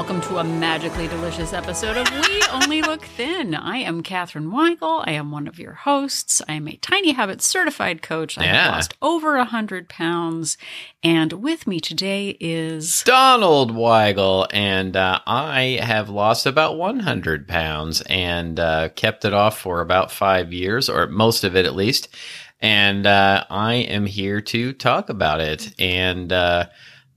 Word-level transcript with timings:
Welcome 0.00 0.22
to 0.22 0.38
a 0.38 0.44
magically 0.44 1.08
delicious 1.08 1.52
episode 1.52 1.98
of 1.98 2.10
We 2.10 2.42
Only 2.50 2.80
Look 2.80 3.04
Thin. 3.04 3.54
I 3.54 3.76
am 3.76 4.02
Katherine 4.02 4.50
Weigel. 4.50 5.04
I 5.06 5.12
am 5.12 5.30
one 5.30 5.46
of 5.46 5.58
your 5.58 5.74
hosts. 5.74 6.40
I 6.48 6.54
am 6.54 6.66
a 6.68 6.76
Tiny 6.76 7.12
Habits 7.12 7.44
certified 7.46 8.00
coach. 8.00 8.38
I 8.38 8.44
Yeah. 8.44 8.64
have 8.64 8.74
lost 8.76 8.94
over 9.02 9.36
a 9.36 9.40
100 9.40 9.90
pounds. 9.90 10.56
And 11.02 11.34
with 11.34 11.66
me 11.66 11.80
today 11.80 12.38
is. 12.40 13.02
Donald 13.04 13.72
Weigel, 13.72 14.46
and 14.54 14.96
uh, 14.96 15.20
I 15.26 15.78
have 15.82 16.08
lost 16.08 16.46
about 16.46 16.78
100 16.78 17.46
pounds 17.46 18.00
and 18.08 18.58
uh, 18.58 18.88
kept 18.96 19.26
it 19.26 19.34
off 19.34 19.58
for 19.60 19.82
about 19.82 20.10
five 20.10 20.50
years, 20.50 20.88
or 20.88 21.08
most 21.08 21.44
of 21.44 21.54
it 21.54 21.66
at 21.66 21.74
least. 21.76 22.08
And 22.58 23.06
uh, 23.06 23.44
I 23.50 23.74
am 23.74 24.06
here 24.06 24.40
to 24.40 24.72
talk 24.72 25.10
about 25.10 25.42
it. 25.42 25.74
And 25.78 26.32
uh, 26.32 26.68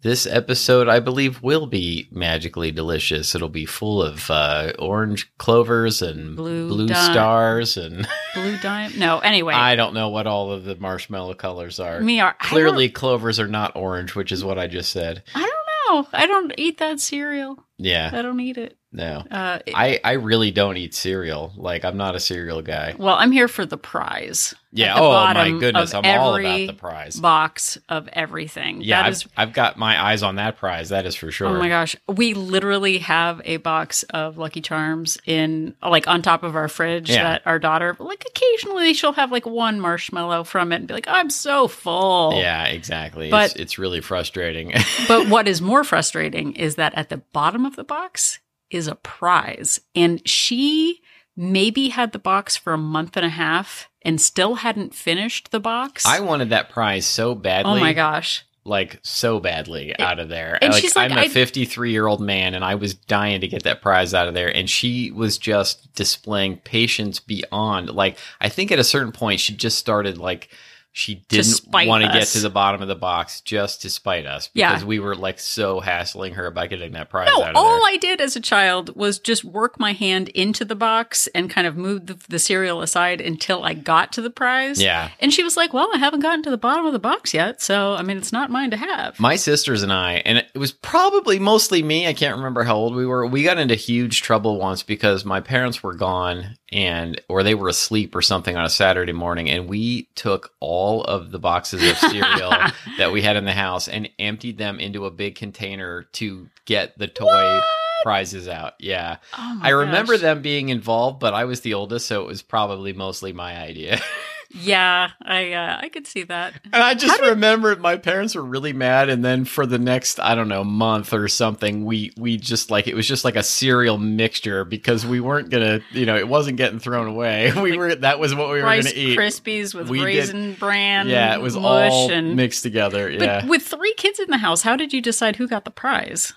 this 0.03 0.27
episode, 0.27 0.87
I 0.87 0.99
believe, 0.99 1.41
will 1.41 1.65
be 1.65 2.07
magically 2.11 2.71
delicious. 2.71 3.33
It'll 3.35 3.49
be 3.49 3.65
full 3.65 4.03
of 4.03 4.29
uh, 4.29 4.73
orange 4.77 5.31
clovers 5.37 6.01
and 6.01 6.35
Blue 6.35 6.67
blue 6.67 6.87
dot- 6.87 7.11
stars, 7.11 7.77
and 7.77 8.07
Blue 8.35 8.57
Dime? 8.57 8.97
No, 8.99 9.19
anyway. 9.19 9.53
I 9.53 9.75
don't 9.75 9.93
know 9.93 10.09
what 10.09 10.27
all 10.27 10.51
of 10.51 10.63
the 10.65 10.75
marshmallow 10.75 11.35
colors 11.35 11.79
are. 11.79 11.99
me 12.01 12.19
are. 12.19 12.35
Clearly, 12.39 12.89
clovers 12.89 13.39
are 13.39 13.47
not 13.47 13.75
orange, 13.75 14.13
which 14.15 14.31
is 14.31 14.43
what 14.43 14.59
I 14.59 14.67
just 14.67 14.91
said. 14.91 15.23
I 15.33 15.39
don't 15.39 16.03
know. 16.03 16.07
I 16.13 16.25
don't 16.27 16.53
eat 16.57 16.77
that 16.79 16.99
cereal. 16.99 17.63
Yeah, 17.77 18.09
I 18.13 18.21
don't 18.21 18.39
eat 18.39 18.57
it. 18.57 18.77
No. 18.93 19.23
Uh, 19.29 19.59
I, 19.73 19.99
I 20.03 20.13
really 20.13 20.51
don't 20.51 20.77
eat 20.77 20.93
cereal. 20.93 21.51
Like 21.57 21.83
I'm 21.83 21.97
not 21.97 22.15
a 22.15 22.19
cereal 22.19 22.61
guy. 22.61 22.95
well, 22.97 23.15
I'm 23.15 23.31
here 23.31 23.47
for 23.47 23.65
the 23.65 23.77
prize. 23.77 24.53
Yeah. 24.75 24.95
The 24.95 25.01
Oh 25.01 25.11
my 25.33 25.51
goodness, 25.59 25.93
I'm 25.93 26.03
all 26.05 26.35
about 26.35 26.57
the 26.67 26.73
prize. 26.73 27.15
Box 27.19 27.77
of 27.89 28.07
everything. 28.11 28.81
Yeah, 28.81 29.01
that 29.01 29.05
I've, 29.07 29.13
is 29.13 29.27
I've 29.37 29.53
got 29.53 29.77
my 29.77 30.01
eyes 30.03 30.23
on 30.23 30.35
that 30.37 30.57
prize. 30.57 30.89
That 30.89 31.05
is 31.05 31.15
for 31.15 31.29
sure. 31.31 31.47
Oh 31.49 31.59
my 31.59 31.67
gosh. 31.69 31.95
We 32.07 32.33
literally 32.33 32.97
have 32.99 33.39
a 33.45 33.57
box 33.57 34.01
of 34.03 34.37
Lucky 34.39 34.61
Charms 34.61 35.17
in 35.25 35.75
like 35.83 36.07
on 36.07 36.21
top 36.23 36.41
of 36.43 36.55
our 36.55 36.67
fridge 36.67 37.09
Yeah. 37.09 37.23
that 37.23 37.41
our 37.45 37.59
daughter 37.59 37.95
like 37.99 38.25
occasionally 38.27 38.93
she'll 38.95 39.13
have 39.13 39.31
like 39.31 39.45
one 39.45 39.79
marshmallow 39.79 40.43
from 40.45 40.71
it 40.71 40.77
and 40.77 40.87
be 40.87 40.93
like, 40.95 41.07
I'm 41.07 41.29
so 41.29 41.67
full. 41.67 42.33
Yeah, 42.35 42.65
exactly. 42.65 43.29
But- 43.29 43.51
it's, 43.51 43.55
it's 43.59 43.77
really 43.77 44.01
frustrating. 44.01 44.73
But 45.07 45.27
what 45.27 45.47
is 45.47 45.61
more 45.61 45.83
frustrating 45.83 46.53
is 46.53 46.75
that 46.75 46.93
at 46.95 47.09
the 47.09 47.17
bottom 47.17 47.65
of 47.65 47.75
the 47.75 47.83
box 47.83 48.39
is 48.73 48.87
a 48.87 48.95
prize. 48.95 49.79
And 49.95 50.27
she 50.27 51.01
maybe 51.35 51.89
had 51.89 52.11
the 52.11 52.19
box 52.19 52.55
for 52.55 52.73
a 52.73 52.77
month 52.77 53.17
and 53.17 53.25
a 53.25 53.29
half 53.29 53.89
and 54.03 54.19
still 54.19 54.55
hadn't 54.55 54.93
finished 54.93 55.51
the 55.51 55.59
box. 55.59 56.05
I 56.05 56.19
wanted 56.19 56.49
that 56.49 56.69
prize 56.69 57.05
so 57.05 57.35
badly. 57.35 57.71
oh 57.71 57.79
my 57.79 57.93
gosh. 57.93 58.45
Like 58.65 58.99
so 59.03 59.39
badly 59.41 59.97
out 59.99 60.19
of 60.19 60.29
there. 60.29 60.57
and 60.61 60.71
like, 60.71 60.81
she's 60.81 60.95
like, 60.95 61.11
I'm 61.11 61.17
a 61.17 61.21
I- 61.23 61.27
53 61.27 61.91
year 61.91 62.07
old 62.07 62.21
man, 62.21 62.53
and 62.53 62.63
I 62.63 62.75
was 62.75 62.93
dying 62.93 63.41
to 63.41 63.47
get 63.47 63.63
that 63.63 63.81
prize 63.81 64.13
out 64.13 64.29
of 64.29 64.33
there. 64.33 64.55
And 64.55 64.69
she 64.69 65.11
was 65.11 65.37
just 65.37 65.93
displaying 65.95 66.57
patience 66.57 67.19
beyond. 67.19 67.89
Like 67.89 68.17
I 68.39 68.47
think 68.47 68.71
at 68.71 68.79
a 68.79 68.83
certain 68.85 69.11
point, 69.11 69.41
she 69.41 69.53
just 69.53 69.77
started 69.77 70.17
like 70.17 70.47
she 70.95 71.15
didn't 71.27 71.61
want 71.71 72.03
to 72.03 72.09
get 72.13 72.27
to 72.27 72.39
the 72.39 72.51
bottom 72.51 72.81
of 72.83 72.87
the 72.87 72.93
box 72.95 73.41
just 73.41 73.81
to 73.81 73.89
spite 73.89 74.27
us 74.27 74.51
Yeah. 74.53 74.69
because 74.69 74.85
we 74.85 74.99
were 74.99 75.15
like 75.15 75.39
so 75.39 75.79
hassling 75.79 76.35
her 76.35 76.45
about 76.45 76.69
getting 76.69 76.91
that 76.93 77.09
prize 77.09 77.29
No, 77.35 77.43
out 77.43 77.49
of 77.49 77.55
all 77.55 77.79
there. 77.79 77.93
I 77.93 77.97
did 77.97 78.21
as 78.21 78.35
a 78.35 78.39
child 78.39 78.95
was 78.95 79.17
just 79.17 79.43
work 79.43 79.79
my 79.79 79.93
hand 79.93 80.29
into 80.29 80.63
the 80.63 80.75
box 80.75 81.27
and 81.33 81.49
kind 81.49 81.65
of 81.65 81.75
move 81.75 82.05
the, 82.05 82.19
the 82.29 82.37
cereal 82.37 82.81
aside 82.83 83.21
until 83.21 83.63
I 83.63 83.73
got 83.73 84.13
to 84.13 84.21
the 84.21 84.29
prize. 84.29 84.79
yeah. 84.79 85.09
And 85.19 85.33
she 85.33 85.43
was 85.43 85.57
like, 85.57 85.73
Well, 85.73 85.89
I 85.93 85.97
haven't 85.97 86.19
gotten 86.19 86.43
to 86.43 86.51
the 86.51 86.57
bottom 86.59 86.85
of 86.85 86.93
the 86.93 86.99
box 86.99 87.33
yet. 87.33 87.59
So, 87.59 87.93
I 87.95 88.03
mean, 88.03 88.17
it's 88.17 88.31
not 88.31 88.51
mine 88.51 88.69
to 88.69 88.77
have. 88.77 89.19
My 89.19 89.35
sisters 89.35 89.81
and 89.81 89.91
I, 89.91 90.21
and 90.25 90.37
it 90.37 90.57
was 90.57 90.71
probably 90.71 91.39
mostly 91.39 91.81
me. 91.81 92.05
I 92.07 92.13
can't 92.13 92.35
remember 92.37 92.63
how 92.63 92.75
old 92.75 92.93
we 92.95 93.07
were. 93.07 93.25
We 93.25 93.41
got 93.41 93.57
into 93.57 93.73
huge 93.73 94.21
trouble 94.21 94.59
once 94.59 94.83
because 94.83 95.25
my 95.25 95.39
parents 95.41 95.81
were 95.81 95.95
gone 95.95 96.55
and, 96.71 97.19
or 97.29 97.41
they 97.41 97.55
were 97.55 97.67
asleep 97.69 98.15
or 98.15 98.21
something 98.21 98.55
on 98.55 98.63
a 98.65 98.69
Saturday 98.69 99.11
morning. 99.13 99.49
And 99.49 99.67
we 99.67 100.09
took 100.15 100.51
all 100.59 100.82
of 101.03 101.31
the 101.31 101.39
boxes 101.39 101.89
of 101.89 101.97
cereal 101.97 102.53
that 102.97 103.11
we 103.11 103.21
had 103.21 103.35
in 103.35 103.45
the 103.45 103.53
house 103.53 103.87
and 103.87 104.09
emptied 104.19 104.57
them 104.57 104.79
into 104.79 105.05
a 105.05 105.11
big 105.11 105.35
container 105.35 106.03
to 106.13 106.47
get 106.65 106.97
the 106.97 107.07
toy 107.07 107.61
prizes 108.03 108.47
out. 108.47 108.73
Yeah. 108.79 109.17
Oh 109.37 109.59
I 109.61 109.69
remember 109.69 110.13
gosh. 110.13 110.21
them 110.21 110.41
being 110.41 110.69
involved, 110.69 111.19
but 111.19 111.33
I 111.33 111.45
was 111.45 111.61
the 111.61 111.73
oldest. 111.73 112.07
So 112.07 112.21
it 112.21 112.27
was 112.27 112.41
probably 112.41 112.93
mostly 112.93 113.33
my 113.33 113.57
idea. 113.57 113.99
Yeah, 114.55 115.09
I 115.21 115.53
uh, 115.53 115.79
I 115.81 115.89
could 115.89 116.05
see 116.05 116.23
that. 116.23 116.53
And 116.65 116.75
I 116.75 116.93
just 116.93 117.19
did- 117.19 117.29
remember 117.31 117.75
my 117.75 117.97
parents 117.97 118.35
were 118.35 118.43
really 118.43 118.71
mad, 118.73 119.09
and 119.09 119.25
then 119.25 119.45
for 119.45 119.65
the 119.65 119.79
next 119.79 120.19
I 120.19 120.35
don't 120.35 120.47
know 120.47 120.63
month 120.63 121.11
or 121.13 121.27
something, 121.27 121.85
we 121.85 122.11
we 122.17 122.37
just 122.37 122.69
like 122.69 122.87
it 122.87 122.95
was 122.95 123.07
just 123.07 123.25
like 123.25 123.35
a 123.35 123.41
cereal 123.43 123.97
mixture 123.97 124.63
because 124.63 125.05
we 125.05 125.19
weren't 125.19 125.49
gonna, 125.49 125.81
you 125.91 126.05
know, 126.05 126.15
it 126.15 126.27
wasn't 126.27 126.57
getting 126.57 126.79
thrown 126.79 127.07
away. 127.07 127.51
We 127.63 127.71
Like 127.71 127.79
were 127.79 127.95
that 127.95 128.19
was 128.19 128.35
what 128.35 128.47
we 128.49 128.55
were 128.61 128.61
gonna 128.61 128.89
eat. 128.93 129.17
Krispies 129.17 129.73
with 129.73 129.89
We 129.89 129.97
did- 129.99 130.05
raisin 130.05 130.53
bran. 130.53 131.07
yeah, 131.09 131.33
it 131.33 131.41
was 131.41 131.55
all 131.55 132.11
and. 132.11 132.35
mixed 132.35 132.61
together. 132.63 133.09
but 133.17 133.21
yeah, 133.25 133.45
with 133.47 133.63
three 133.63 133.93
kids 133.95 134.19
in 134.19 134.29
the 134.29 134.37
house, 134.37 134.61
how 134.61 134.75
did 134.75 134.93
you 134.93 135.01
decide 135.01 135.37
who 135.37 135.47
got 135.47 135.65
the 135.65 135.71
prize? 135.71 136.33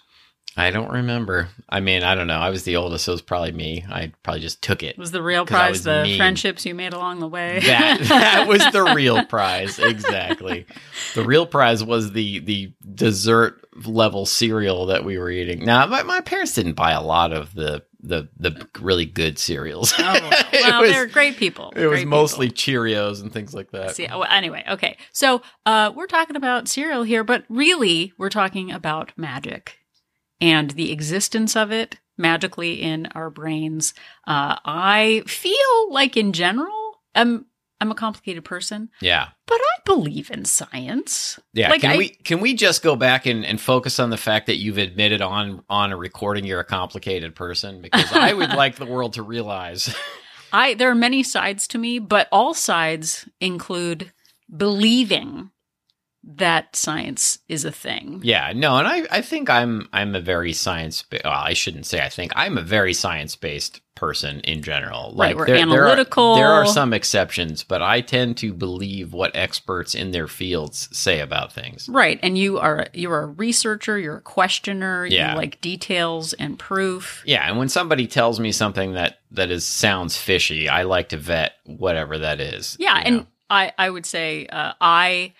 I 0.58 0.70
don't 0.70 0.90
remember. 0.90 1.48
I 1.68 1.80
mean, 1.80 2.02
I 2.02 2.14
don't 2.14 2.26
know. 2.26 2.38
I 2.38 2.48
was 2.48 2.64
the 2.64 2.76
oldest, 2.76 3.04
so 3.04 3.12
it 3.12 3.16
was 3.16 3.22
probably 3.22 3.52
me. 3.52 3.84
I 3.90 4.12
probably 4.22 4.40
just 4.40 4.62
took 4.62 4.82
it. 4.82 4.96
Was 4.96 5.10
the 5.10 5.22
real 5.22 5.44
prize 5.44 5.82
the 5.82 6.04
mean. 6.04 6.16
friendships 6.16 6.64
you 6.64 6.74
made 6.74 6.94
along 6.94 7.20
the 7.20 7.28
way? 7.28 7.60
That 7.60 8.00
that 8.08 8.48
was 8.48 8.64
the 8.72 8.82
real 8.94 9.24
prize, 9.26 9.78
exactly. 9.78 10.66
The 11.14 11.24
real 11.24 11.46
prize 11.46 11.84
was 11.84 12.12
the 12.12 12.38
the 12.38 12.72
dessert 12.94 13.66
level 13.84 14.24
cereal 14.24 14.86
that 14.86 15.04
we 15.04 15.18
were 15.18 15.30
eating. 15.30 15.64
Now, 15.64 15.84
my, 15.86 16.02
my 16.02 16.22
parents 16.22 16.54
didn't 16.54 16.72
buy 16.72 16.92
a 16.92 17.02
lot 17.02 17.32
of 17.34 17.54
the 17.54 17.84
the 18.00 18.28
the 18.38 18.66
really 18.80 19.04
good 19.04 19.38
cereals. 19.38 19.92
Oh, 19.98 20.30
well, 20.52 20.80
was- 20.80 20.90
they're 20.90 21.06
great 21.06 21.36
people. 21.36 21.74
it 21.76 21.86
was 21.86 22.04
mostly 22.06 22.46
people. 22.48 22.56
Cheerios 22.56 23.20
and 23.20 23.30
things 23.30 23.52
like 23.52 23.72
that. 23.72 23.94
See, 23.94 24.06
well, 24.08 24.24
anyway, 24.24 24.64
okay. 24.70 24.96
So 25.12 25.42
uh, 25.66 25.92
we're 25.94 26.06
talking 26.06 26.36
about 26.36 26.66
cereal 26.66 27.02
here, 27.02 27.24
but 27.24 27.44
really, 27.50 28.14
we're 28.16 28.30
talking 28.30 28.70
about 28.72 29.12
magic 29.18 29.80
and 30.40 30.70
the 30.72 30.92
existence 30.92 31.56
of 31.56 31.70
it 31.72 31.98
magically 32.18 32.82
in 32.82 33.06
our 33.14 33.30
brains. 33.30 33.94
Uh, 34.26 34.56
I 34.64 35.22
feel 35.26 35.92
like, 35.92 36.16
in 36.16 36.32
general, 36.32 37.00
I'm 37.14 37.46
I'm 37.78 37.90
a 37.90 37.94
complicated 37.94 38.42
person, 38.42 38.88
Yeah, 39.02 39.28
but 39.46 39.58
I 39.60 39.76
believe 39.84 40.30
in 40.30 40.46
science. 40.46 41.38
yeah. 41.52 41.68
Like, 41.68 41.82
can 41.82 41.90
I- 41.90 41.96
we 41.98 42.08
can 42.08 42.40
we 42.40 42.54
just 42.54 42.82
go 42.82 42.96
back 42.96 43.26
and, 43.26 43.44
and 43.44 43.60
focus 43.60 43.98
on 44.00 44.08
the 44.08 44.16
fact 44.16 44.46
that 44.46 44.56
you've 44.56 44.78
admitted 44.78 45.20
on 45.20 45.62
on 45.68 45.92
a 45.92 45.96
recording 45.96 46.44
you're 46.46 46.60
a 46.60 46.64
complicated 46.64 47.34
person? 47.34 47.82
Because 47.82 48.10
I 48.12 48.32
would 48.32 48.50
like 48.54 48.76
the 48.76 48.86
world 48.86 49.12
to 49.14 49.22
realize. 49.22 49.94
I 50.54 50.72
there 50.72 50.90
are 50.90 50.94
many 50.94 51.22
sides 51.22 51.68
to 51.68 51.78
me, 51.78 51.98
but 51.98 52.28
all 52.32 52.54
sides 52.54 53.28
include 53.42 54.10
believing 54.66 55.50
that 56.26 56.74
science 56.74 57.38
is 57.48 57.64
a 57.64 57.70
thing. 57.70 58.20
Yeah, 58.24 58.52
no, 58.54 58.76
and 58.76 58.88
I, 58.88 59.06
I 59.10 59.20
think 59.22 59.48
I'm 59.48 59.88
I'm 59.92 60.14
a 60.14 60.20
very 60.20 60.52
science. 60.52 61.04
Well, 61.10 61.20
I 61.32 61.52
shouldn't 61.52 61.86
say 61.86 62.00
I 62.00 62.08
think 62.08 62.32
I'm 62.34 62.58
a 62.58 62.62
very 62.62 62.94
science 62.94 63.36
based 63.36 63.80
person 63.94 64.40
in 64.40 64.62
general. 64.62 65.14
Right, 65.16 65.36
we're 65.36 65.46
there, 65.46 65.56
analytical. 65.56 66.34
There 66.34 66.46
are, 66.46 66.48
there 66.48 66.62
are 66.62 66.66
some 66.66 66.92
exceptions, 66.92 67.62
but 67.62 67.80
I 67.80 68.00
tend 68.00 68.36
to 68.38 68.52
believe 68.52 69.12
what 69.12 69.36
experts 69.36 69.94
in 69.94 70.10
their 70.10 70.26
fields 70.26 70.88
say 70.92 71.20
about 71.20 71.52
things. 71.52 71.88
Right, 71.88 72.18
and 72.24 72.36
you 72.36 72.58
are 72.58 72.88
you're 72.92 73.20
a 73.20 73.26
researcher, 73.26 73.96
you're 73.96 74.16
a 74.16 74.20
questioner, 74.20 75.06
Yeah. 75.06 75.32
you 75.32 75.36
like 75.38 75.60
details 75.60 76.32
and 76.32 76.58
proof. 76.58 77.22
Yeah, 77.24 77.48
and 77.48 77.56
when 77.56 77.68
somebody 77.68 78.08
tells 78.08 78.40
me 78.40 78.50
something 78.50 78.94
that 78.94 79.20
that 79.30 79.52
is 79.52 79.64
sounds 79.64 80.16
fishy, 80.16 80.68
I 80.68 80.82
like 80.82 81.10
to 81.10 81.16
vet 81.16 81.52
whatever 81.64 82.18
that 82.18 82.40
is. 82.40 82.76
Yeah, 82.80 83.00
and 83.04 83.16
know? 83.18 83.26
I 83.48 83.72
I 83.78 83.90
would 83.90 84.06
say 84.06 84.46
uh, 84.46 84.72
I 84.80 85.32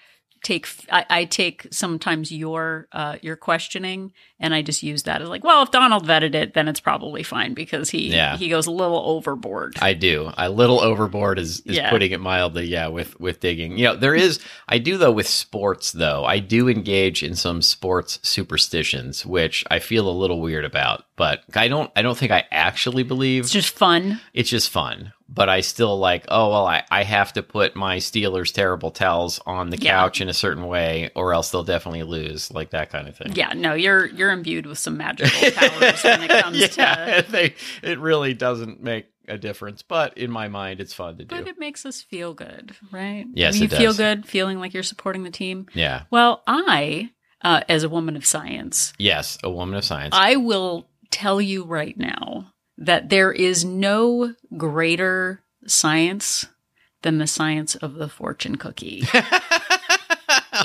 take 0.47 0.69
I, 0.93 1.05
I 1.11 1.25
take 1.25 1.67
sometimes 1.73 2.31
your 2.31 2.87
uh, 2.93 3.17
your 3.21 3.35
questioning 3.35 4.13
and 4.38 4.55
I 4.55 4.62
just 4.62 4.83
use 4.83 5.05
that 5.05 5.23
as 5.23 5.29
like, 5.29 5.43
well, 5.44 5.62
if 5.62 5.71
Donald 5.71 6.06
vetted 6.06 6.35
it, 6.35 6.53
then 6.55 6.69
it's 6.69 6.81
probably 6.81 7.23
fine 7.23 7.55
because 7.55 7.91
he 7.91 8.09
Yeah. 8.09 8.37
he 8.37 8.49
goes 8.49 8.67
a 8.67 8.71
little 8.71 8.99
overboard. 9.06 9.77
I 9.81 9.94
do. 9.94 10.31
A 10.37 10.49
little 10.50 10.81
overboard 10.81 11.38
is, 11.38 11.61
is 11.61 11.77
Yeah. 11.77 11.91
putting 11.91 12.12
it 12.12 12.21
mildly. 12.21 12.67
Yeah, 12.67 12.88
with 12.88 13.19
with 13.21 13.41
digging. 13.41 13.79
You 13.79 13.87
know, 13.87 13.97
there 13.97 14.15
is. 14.15 14.41
I 14.69 14.79
do 14.79 14.99
though 14.99 15.12
with 15.12 15.27
sports 15.29 15.93
though. 15.93 16.25
I 16.25 16.38
do 16.41 16.69
engage 16.69 17.23
in 17.23 17.35
some 17.35 17.62
sports 17.62 18.19
superstitions, 18.23 19.25
which 19.27 19.65
I 19.71 19.79
feel 19.79 20.09
a 20.09 20.11
little 20.11 20.41
weird 20.41 20.65
about. 20.65 21.05
But 21.17 21.44
I 21.55 21.69
don't. 21.69 21.91
I 21.97 22.03
don't 22.03 22.17
think 22.17 22.31
I 22.33 22.44
actually 22.50 23.03
believe. 23.03 23.44
it's 23.44 23.53
just 23.53 23.75
fun. 23.77 24.21
It's 24.35 24.50
just 24.50 24.69
fun. 24.71 25.12
But 25.29 25.49
I 25.49 25.61
still 25.61 25.99
like. 25.99 26.27
Oh 26.29 26.50
well, 26.50 26.67
I 26.67 26.85
I 26.91 27.03
have 27.05 27.33
to 27.33 27.43
put 27.43 27.75
my 27.75 27.97
Steelers 27.97 28.53
terrible 28.53 28.91
towels 28.91 29.41
on 29.47 29.71
the 29.71 29.79
Yeah. 29.79 29.93
couch 29.93 30.21
in 30.21 30.29
a 30.29 30.35
certain 30.35 30.67
way, 30.67 31.11
or 31.17 31.33
else 31.33 31.50
they'll 31.50 31.65
definitely 31.65 32.03
lose. 32.05 32.53
Like 32.53 32.71
that 32.71 32.91
kind 32.91 33.09
of 33.09 33.17
thing. 33.17 33.33
Yeah, 33.35 33.53
no, 33.56 33.73
you're 33.75 34.06
you're 34.06 34.25
imbued 34.31 34.67
with 34.67 34.78
some 34.78 34.96
magical 34.96 35.50
powers 35.52 36.02
when 36.05 36.23
it 36.23 36.31
comes 36.43 36.76
yeah, 36.76 37.20
to 37.23 37.31
they, 37.31 37.55
it 37.82 37.99
really 37.99 38.34
doesn't 38.34 38.82
make 38.82 39.06
a 39.28 39.37
difference. 39.38 39.82
But 39.82 40.17
in 40.19 40.31
my 40.31 40.49
mind, 40.49 40.81
it's 40.81 40.94
fun 40.94 41.19
to 41.19 41.25
do. 41.25 41.34
but 41.37 41.46
it 41.49 41.58
makes 41.58 41.84
us 41.84 42.02
feel 42.02 42.34
good, 42.34 42.75
right? 42.93 43.25
Yes, 43.34 43.58
you 43.58 43.64
it 43.64 43.70
feel 43.73 43.90
does. 43.90 43.96
good 43.96 44.26
feeling 44.26 44.58
like 44.61 44.73
you're 44.75 44.82
supporting 44.82 45.23
the 45.25 45.31
team. 45.31 45.67
yeah. 45.75 46.02
Well, 46.11 46.43
I 46.46 47.11
uh, 47.43 47.62
as 47.69 47.82
a 47.82 47.88
woman 47.88 48.17
of 48.17 48.25
science, 48.25 48.93
Yes, 48.99 49.38
a 49.43 49.50
woman 49.50 49.76
of 49.76 49.84
science. 49.84 50.14
I 50.17 50.37
will 50.37 50.88
tell 51.11 51.40
you 51.40 51.64
right 51.64 51.96
now 51.96 52.52
that 52.78 53.08
there 53.08 53.32
is 53.32 53.64
no 53.64 54.34
greater 54.56 55.43
science 55.67 56.46
than 57.02 57.19
the 57.19 57.26
science 57.26 57.75
of 57.76 57.94
the 57.94 58.08
fortune 58.08 58.56
cookie. 58.56 59.05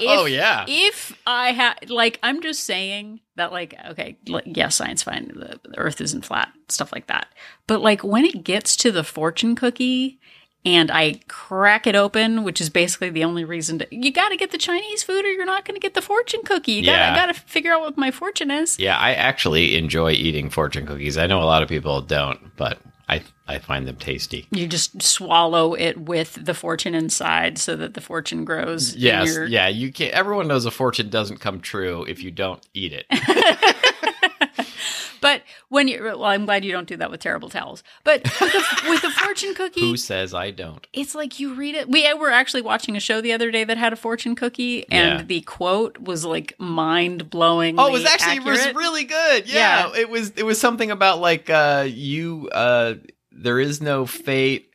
oh 0.01 0.25
yeah. 0.25 0.65
if 0.67 1.17
I 1.25 1.51
had, 1.51 1.89
like, 1.89 2.19
I'm 2.23 2.41
just 2.41 2.63
saying 2.63 3.19
that, 3.35 3.51
like, 3.51 3.75
okay, 3.89 4.17
like, 4.27 4.43
yeah, 4.47 4.69
science 4.69 5.03
fine, 5.03 5.27
the, 5.29 5.59
the 5.63 5.77
Earth 5.77 6.01
isn't 6.01 6.25
flat, 6.25 6.51
stuff 6.69 6.91
like 6.91 7.07
that. 7.07 7.27
But 7.67 7.81
like, 7.81 8.03
when 8.03 8.25
it 8.25 8.43
gets 8.43 8.75
to 8.77 8.91
the 8.91 9.03
fortune 9.03 9.55
cookie, 9.55 10.19
and 10.63 10.91
I 10.91 11.19
crack 11.27 11.87
it 11.87 11.95
open, 11.95 12.43
which 12.43 12.61
is 12.61 12.69
basically 12.69 13.09
the 13.09 13.23
only 13.23 13.43
reason 13.43 13.79
to, 13.79 13.87
you 13.89 14.11
got 14.13 14.29
to 14.29 14.37
get 14.37 14.51
the 14.51 14.59
Chinese 14.59 15.01
food, 15.01 15.25
or 15.25 15.29
you're 15.29 15.43
not 15.45 15.65
going 15.65 15.73
to 15.73 15.81
get 15.81 15.95
the 15.95 16.03
fortune 16.03 16.41
cookie. 16.45 16.73
You 16.73 16.83
Yeah. 16.83 17.15
got 17.15 17.33
to 17.33 17.33
figure 17.33 17.73
out 17.73 17.81
what 17.81 17.97
my 17.97 18.11
fortune 18.11 18.51
is. 18.51 18.77
Yeah, 18.77 18.95
I 18.95 19.13
actually 19.13 19.75
enjoy 19.75 20.11
eating 20.11 20.51
fortune 20.51 20.85
cookies. 20.85 21.17
I 21.17 21.25
know 21.25 21.41
a 21.41 21.45
lot 21.45 21.63
of 21.63 21.69
people 21.69 22.01
don't, 22.01 22.55
but 22.57 22.77
I 23.11 23.21
I 23.47 23.59
find 23.59 23.85
them 23.87 23.97
tasty. 23.97 24.47
You 24.51 24.65
just 24.65 25.01
swallow 25.01 25.73
it 25.73 25.97
with 25.99 26.39
the 26.45 26.53
fortune 26.53 26.95
inside, 26.95 27.57
so 27.57 27.75
that 27.75 27.93
the 27.93 28.01
fortune 28.01 28.45
grows. 28.45 28.95
Yes, 28.95 29.35
your- 29.35 29.45
yeah, 29.45 29.67
you 29.67 29.91
can 29.91 30.09
Everyone 30.11 30.47
knows 30.47 30.65
a 30.65 30.71
fortune 30.71 31.09
doesn't 31.09 31.39
come 31.41 31.59
true 31.59 32.05
if 32.07 32.23
you 32.23 32.31
don't 32.31 32.65
eat 32.73 32.93
it. 32.93 33.05
When 35.81 35.87
you, 35.87 36.03
well, 36.03 36.25
I'm 36.25 36.45
glad 36.45 36.63
you 36.63 36.71
don't 36.71 36.87
do 36.87 36.95
that 36.97 37.09
with 37.09 37.21
terrible 37.21 37.49
towels. 37.49 37.81
But 38.03 38.21
with 38.39 38.39
the, 38.53 38.81
with 38.87 39.01
the 39.01 39.09
fortune 39.23 39.55
cookie, 39.55 39.81
Who 39.81 39.97
says 39.97 40.31
I 40.31 40.51
don't? 40.51 40.85
it's 40.93 41.15
like 41.15 41.39
you 41.39 41.55
read 41.55 41.73
it. 41.73 41.89
We 41.89 42.11
were 42.13 42.29
actually 42.29 42.61
watching 42.61 42.95
a 42.95 42.99
show 42.99 43.19
the 43.19 43.33
other 43.33 43.49
day 43.49 43.63
that 43.63 43.79
had 43.79 43.91
a 43.91 43.95
fortune 43.95 44.35
cookie, 44.35 44.83
and 44.91 45.19
Yeah. 45.21 45.25
the 45.25 45.41
quote 45.41 45.97
was 45.97 46.23
like 46.23 46.53
mind 46.59 47.31
blowing. 47.31 47.79
Oh, 47.79 47.87
it 47.87 47.93
was 47.93 48.05
actually 48.05 48.37
it 48.37 48.43
was 48.43 48.63
really 48.75 49.05
good. 49.05 49.47
Yeah, 49.49 49.87
Yeah. 49.87 49.99
it 50.01 50.09
was 50.09 50.29
it 50.35 50.43
was 50.43 50.59
something 50.59 50.91
about 50.91 51.19
like 51.19 51.49
uh 51.49 51.87
you 51.89 52.47
uh 52.51 52.93
there 53.31 53.59
is 53.59 53.81
no 53.81 54.05
fate. 54.05 54.70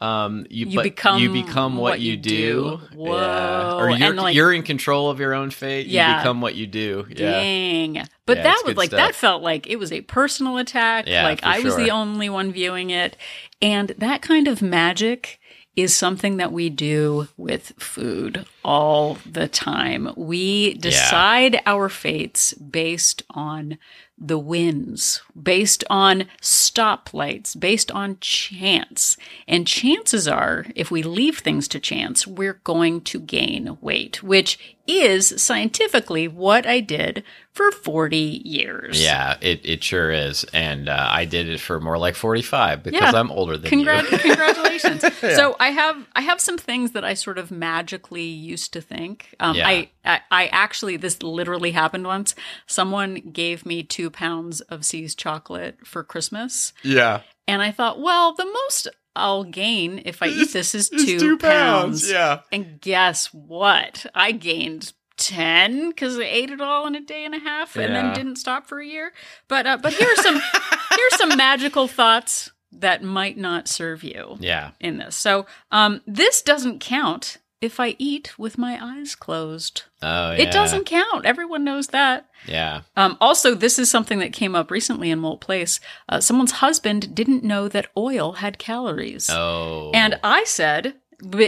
Um, 0.00 0.46
you, 0.48 0.66
You 0.66 0.82
become 0.82 1.20
you 1.20 1.32
become 1.32 1.76
what, 1.76 1.90
what 1.90 2.00
you 2.00 2.12
you 2.12 2.16
do. 2.18 2.30
do. 2.32 2.80
Yeah. 2.92 2.96
Whoa. 2.96 3.78
Or 3.78 3.90
you're 3.90 4.14
like- 4.14 4.34
you're 4.36 4.52
in 4.52 4.62
control 4.62 5.10
of 5.10 5.18
your 5.18 5.34
own 5.34 5.50
fate. 5.50 5.86
You 5.88 5.98
become 5.98 6.40
what 6.40 6.54
you 6.54 6.66
do. 6.68 7.06
Yeah. 7.08 7.16
Dang. 7.32 8.08
But 8.24 8.36
Yeah, 8.38 8.42
that 8.44 8.62
was 8.64 8.76
like 8.76 8.90
stuff. 8.90 8.98
that 8.98 9.14
felt 9.16 9.42
like 9.42 9.66
it 9.66 9.76
was 9.76 9.90
a 9.90 10.02
personal 10.02 10.58
attack. 10.58 11.08
Yeah, 11.08 11.24
like 11.24 11.42
I 11.42 11.60
was 11.60 11.74
the 11.76 11.90
only 11.90 12.28
one 12.28 12.52
viewing 12.52 12.90
it. 12.90 13.16
And 13.60 13.88
that 13.98 14.22
kind 14.22 14.46
of 14.46 14.62
magic 14.62 15.40
is 15.74 15.96
something 15.96 16.36
that 16.38 16.52
we 16.52 16.70
do 16.70 17.26
with 17.36 17.72
food 17.78 18.44
all 18.64 19.18
the 19.26 19.48
time. 19.48 20.12
We 20.16 20.74
decide 20.74 21.60
our 21.66 21.88
fates 21.88 22.52
based 22.54 23.22
on 23.30 23.78
the 24.20 24.38
winds, 24.38 25.22
based 25.40 25.84
on 25.88 26.24
stoplights, 26.42 27.58
based 27.58 27.90
on 27.92 28.18
chance. 28.20 29.16
And 29.46 29.66
chances 29.66 30.26
are, 30.26 30.66
if 30.74 30.90
we 30.90 31.02
leave 31.02 31.38
things 31.38 31.68
to 31.68 31.80
chance, 31.80 32.26
we're 32.26 32.60
going 32.64 33.02
to 33.02 33.20
gain 33.20 33.78
weight, 33.80 34.22
which 34.22 34.76
is 34.88 35.34
scientifically 35.40 36.26
what 36.26 36.66
I 36.66 36.80
did 36.80 37.22
for 37.52 37.70
40 37.70 38.16
years. 38.44 39.02
Yeah, 39.02 39.36
it, 39.40 39.60
it 39.64 39.84
sure 39.84 40.10
is. 40.10 40.44
And 40.52 40.88
uh, 40.88 41.08
I 41.10 41.24
did 41.24 41.48
it 41.48 41.60
for 41.60 41.78
more 41.80 41.98
like 41.98 42.14
45 42.14 42.82
because 42.82 43.00
Yeah. 43.12 43.18
I'm 43.20 43.30
older 43.30 43.58
than 43.58 43.70
Congrat- 43.70 44.10
you. 44.10 44.18
congratulations. 44.18 45.04
So 45.20 45.56
I 45.60 45.68
have 45.70 46.06
I 46.14 46.20
have 46.22 46.40
some 46.40 46.56
things 46.56 46.92
that 46.92 47.04
I 47.04 47.14
sort 47.14 47.36
of 47.38 47.50
magically 47.50 48.22
used 48.22 48.72
to 48.72 48.80
think. 48.80 49.34
Um, 49.40 49.56
Yeah. 49.56 49.68
I, 49.68 49.90
I 50.04 50.20
I 50.30 50.46
actually 50.46 50.96
this 50.96 51.22
literally 51.22 51.72
happened 51.72 52.06
once. 52.06 52.34
Someone 52.66 53.16
gave 53.32 53.66
me 53.66 53.82
two 53.82 54.08
pounds 54.10 54.60
of 54.62 54.84
See's 54.86 55.14
chocolate 55.14 55.78
for 55.84 56.02
Christmas, 56.04 56.72
yeah. 56.82 57.20
and 57.46 57.60
I 57.60 57.72
thought, 57.72 58.00
well, 58.00 58.32
the 58.34 58.44
most 58.44 58.88
I'll 59.18 59.44
gain 59.44 60.02
if 60.04 60.22
I 60.22 60.28
eat 60.28 60.52
this 60.52 60.74
is 60.74 60.88
It's 60.92 61.04
two, 61.04 61.36
pounds. 61.38 62.10
Yeah. 62.10 62.40
And 62.52 62.80
guess 62.80 63.26
what? 63.34 64.06
I 64.14 64.32
gained. 64.32 64.92
10 65.20 65.88
because 65.88 66.16
I 66.16 66.22
ate 66.22 66.50
it 66.50 66.60
all 66.60 66.86
in 66.86 66.94
a 66.94 67.00
day 67.00 67.24
and 67.24 67.34
a 67.34 67.40
half 67.40 67.74
and 67.74 67.92
Yeah. 67.92 68.02
then 68.02 68.14
didn't 68.14 68.36
stop 68.36 68.68
for 68.68 68.78
a 68.78 68.86
year. 68.86 69.12
But 69.48 69.66
uh, 69.66 69.76
but 69.82 69.92
here 69.92 70.06
are 70.08 70.22
some 70.22 70.40
here's 70.96 71.16
some 71.16 71.36
magical 71.36 71.88
thoughts 71.88 72.52
that 72.70 73.02
might 73.02 73.36
not 73.36 73.66
serve 73.66 74.04
you 74.04 74.36
Yeah. 74.38 74.70
in 74.78 74.98
this. 74.98 75.16
So, 75.16 75.46
um, 75.72 76.02
this 76.06 76.40
doesn't 76.40 76.78
count 76.78 77.38
if 77.60 77.80
I 77.80 77.96
eat 77.98 78.38
with 78.38 78.56
my 78.56 78.78
eyes 78.80 79.14
closed. 79.14 79.82
Oh, 80.02 80.32
yeah. 80.32 80.42
It 80.42 80.52
doesn't 80.52 80.86
count. 80.86 81.26
Everyone 81.26 81.64
knows 81.64 81.88
that. 81.88 82.28
Yeah. 82.46 82.82
Um, 82.96 83.16
also, 83.20 83.54
this 83.54 83.78
is 83.78 83.90
something 83.90 84.20
that 84.20 84.32
came 84.32 84.54
up 84.54 84.70
recently 84.70 85.10
in 85.10 85.22
Wolt 85.22 85.40
Place. 85.40 85.80
Uh, 86.08 86.20
someone's 86.20 86.52
husband 86.52 87.14
didn't 87.14 87.42
know 87.42 87.68
that 87.68 87.88
oil 87.96 88.32
had 88.34 88.58
calories. 88.58 89.28
Oh. 89.30 89.90
And 89.92 90.20
I 90.22 90.44
said, 90.44 90.94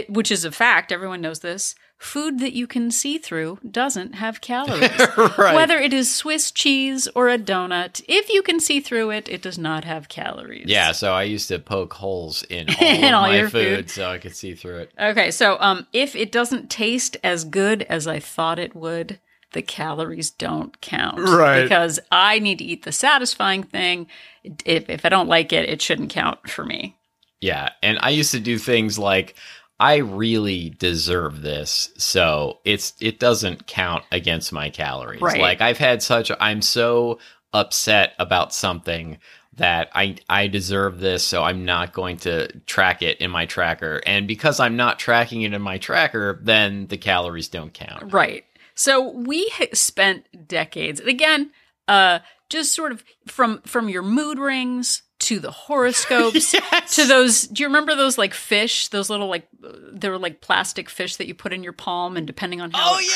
which 0.09 0.31
is 0.31 0.43
a 0.43 0.51
fact, 0.51 0.91
everyone 0.91 1.21
knows 1.21 1.39
this 1.39 1.75
food 2.01 2.39
that 2.39 2.53
you 2.53 2.65
can 2.65 2.89
see 2.89 3.19
through 3.19 3.59
doesn't 3.69 4.15
have 4.15 4.41
calories. 4.51 4.89
right. 5.37 5.55
Whether 5.55 5.77
it 5.77 5.93
is 5.93 6.13
Swiss 6.13 6.49
cheese 6.51 7.07
or 7.13 7.29
a 7.29 7.37
donut, 7.37 8.03
if 8.07 8.27
you 8.29 8.41
can 8.41 8.59
see 8.59 8.79
through 8.79 9.11
it, 9.11 9.29
it 9.29 9.41
does 9.43 9.57
not 9.59 9.85
have 9.85 10.09
calories. 10.09 10.65
Yeah, 10.67 10.93
so 10.93 11.13
I 11.13 11.23
used 11.23 11.47
to 11.49 11.59
poke 11.59 11.93
holes 11.93 12.41
in 12.43 12.67
all 12.81 12.87
In 12.87 13.03
of 13.05 13.13
all 13.13 13.27
my 13.27 13.37
your 13.37 13.49
food, 13.49 13.77
food. 13.77 13.89
so 13.91 14.09
I 14.09 14.17
could 14.17 14.35
see 14.35 14.55
through 14.55 14.79
it. 14.79 14.91
Okay, 14.99 15.29
so 15.29 15.57
um, 15.59 15.85
if 15.93 16.15
it 16.15 16.31
doesn't 16.31 16.71
taste 16.71 17.17
as 17.23 17.43
good 17.43 17.83
as 17.83 18.07
I 18.07 18.19
thought 18.19 18.57
it 18.57 18.75
would, 18.75 19.19
the 19.53 19.61
calories 19.61 20.31
don't 20.31 20.79
count. 20.81 21.19
Right. 21.19 21.61
Because 21.63 21.99
I 22.11 22.39
need 22.39 22.57
to 22.57 22.63
eat 22.63 22.83
the 22.83 22.91
satisfying 22.91 23.61
thing. 23.63 24.07
If, 24.65 24.89
if 24.89 25.05
I 25.05 25.09
don't 25.09 25.27
like 25.27 25.53
it, 25.53 25.69
it 25.69 25.81
shouldn't 25.83 26.09
count 26.09 26.49
for 26.49 26.65
me. 26.65 26.97
Yeah, 27.41 27.69
and 27.83 27.97
I 28.01 28.09
used 28.11 28.31
to 28.31 28.39
do 28.39 28.57
things 28.57 28.97
like 28.99 29.35
I 29.81 29.95
really 29.95 30.69
deserve 30.69 31.41
this, 31.41 31.89
so 31.97 32.59
it's 32.63 32.93
it 33.01 33.19
doesn't 33.19 33.65
count 33.65 34.03
against 34.11 34.53
my 34.53 34.69
calories. 34.69 35.21
Right. 35.21 35.41
Like 35.41 35.59
I've 35.59 35.79
had 35.79 36.03
such 36.03 36.31
I'm 36.39 36.61
so 36.61 37.17
upset 37.51 38.13
about 38.19 38.53
something 38.53 39.17
that 39.55 39.89
I 39.95 40.17
I 40.29 40.45
deserve 40.45 40.99
this, 40.99 41.25
so 41.25 41.43
I'm 41.43 41.65
not 41.65 41.93
going 41.93 42.17
to 42.17 42.59
track 42.67 43.01
it 43.01 43.17
in 43.21 43.31
my 43.31 43.47
tracker. 43.47 43.99
And 44.05 44.27
because 44.27 44.59
I'm 44.59 44.75
not 44.77 44.99
tracking 44.99 45.41
it 45.41 45.51
in 45.51 45.63
my 45.63 45.79
tracker, 45.79 46.39
then 46.43 46.85
the 46.85 46.97
calories 46.97 47.47
don't 47.47 47.73
count. 47.73 48.13
Right. 48.13 48.45
So 48.75 49.09
we 49.09 49.49
ha- 49.53 49.73
spent 49.73 50.47
decades, 50.47 50.99
and 50.99 51.09
again, 51.09 51.49
uh, 51.87 52.19
just 52.49 52.73
sort 52.73 52.91
of 52.91 53.03
from 53.27 53.63
from 53.63 53.89
your 53.89 54.03
mood 54.03 54.37
rings 54.37 55.01
to 55.21 55.39
the 55.39 55.51
horoscopes 55.51 56.53
Yes. 56.53 56.95
to 56.95 57.05
those. 57.05 57.43
Do 57.43 57.63
you 57.63 57.67
remember 57.67 57.95
those 57.95 58.17
like 58.17 58.33
fish? 58.33 58.87
Those 58.89 59.09
little 59.09 59.27
like 59.27 59.47
they 59.91 60.09
were 60.09 60.17
like 60.17 60.41
plastic 60.41 60.89
fish 60.89 61.15
that 61.17 61.27
you 61.27 61.33
put 61.35 61.53
in 61.53 61.63
your 61.63 61.73
palm, 61.73 62.17
and 62.17 62.27
depending 62.27 62.61
on 62.61 62.71
how 62.71 62.93
Oh, 62.95 62.99
it 62.99 63.05
yeah. 63.07 63.13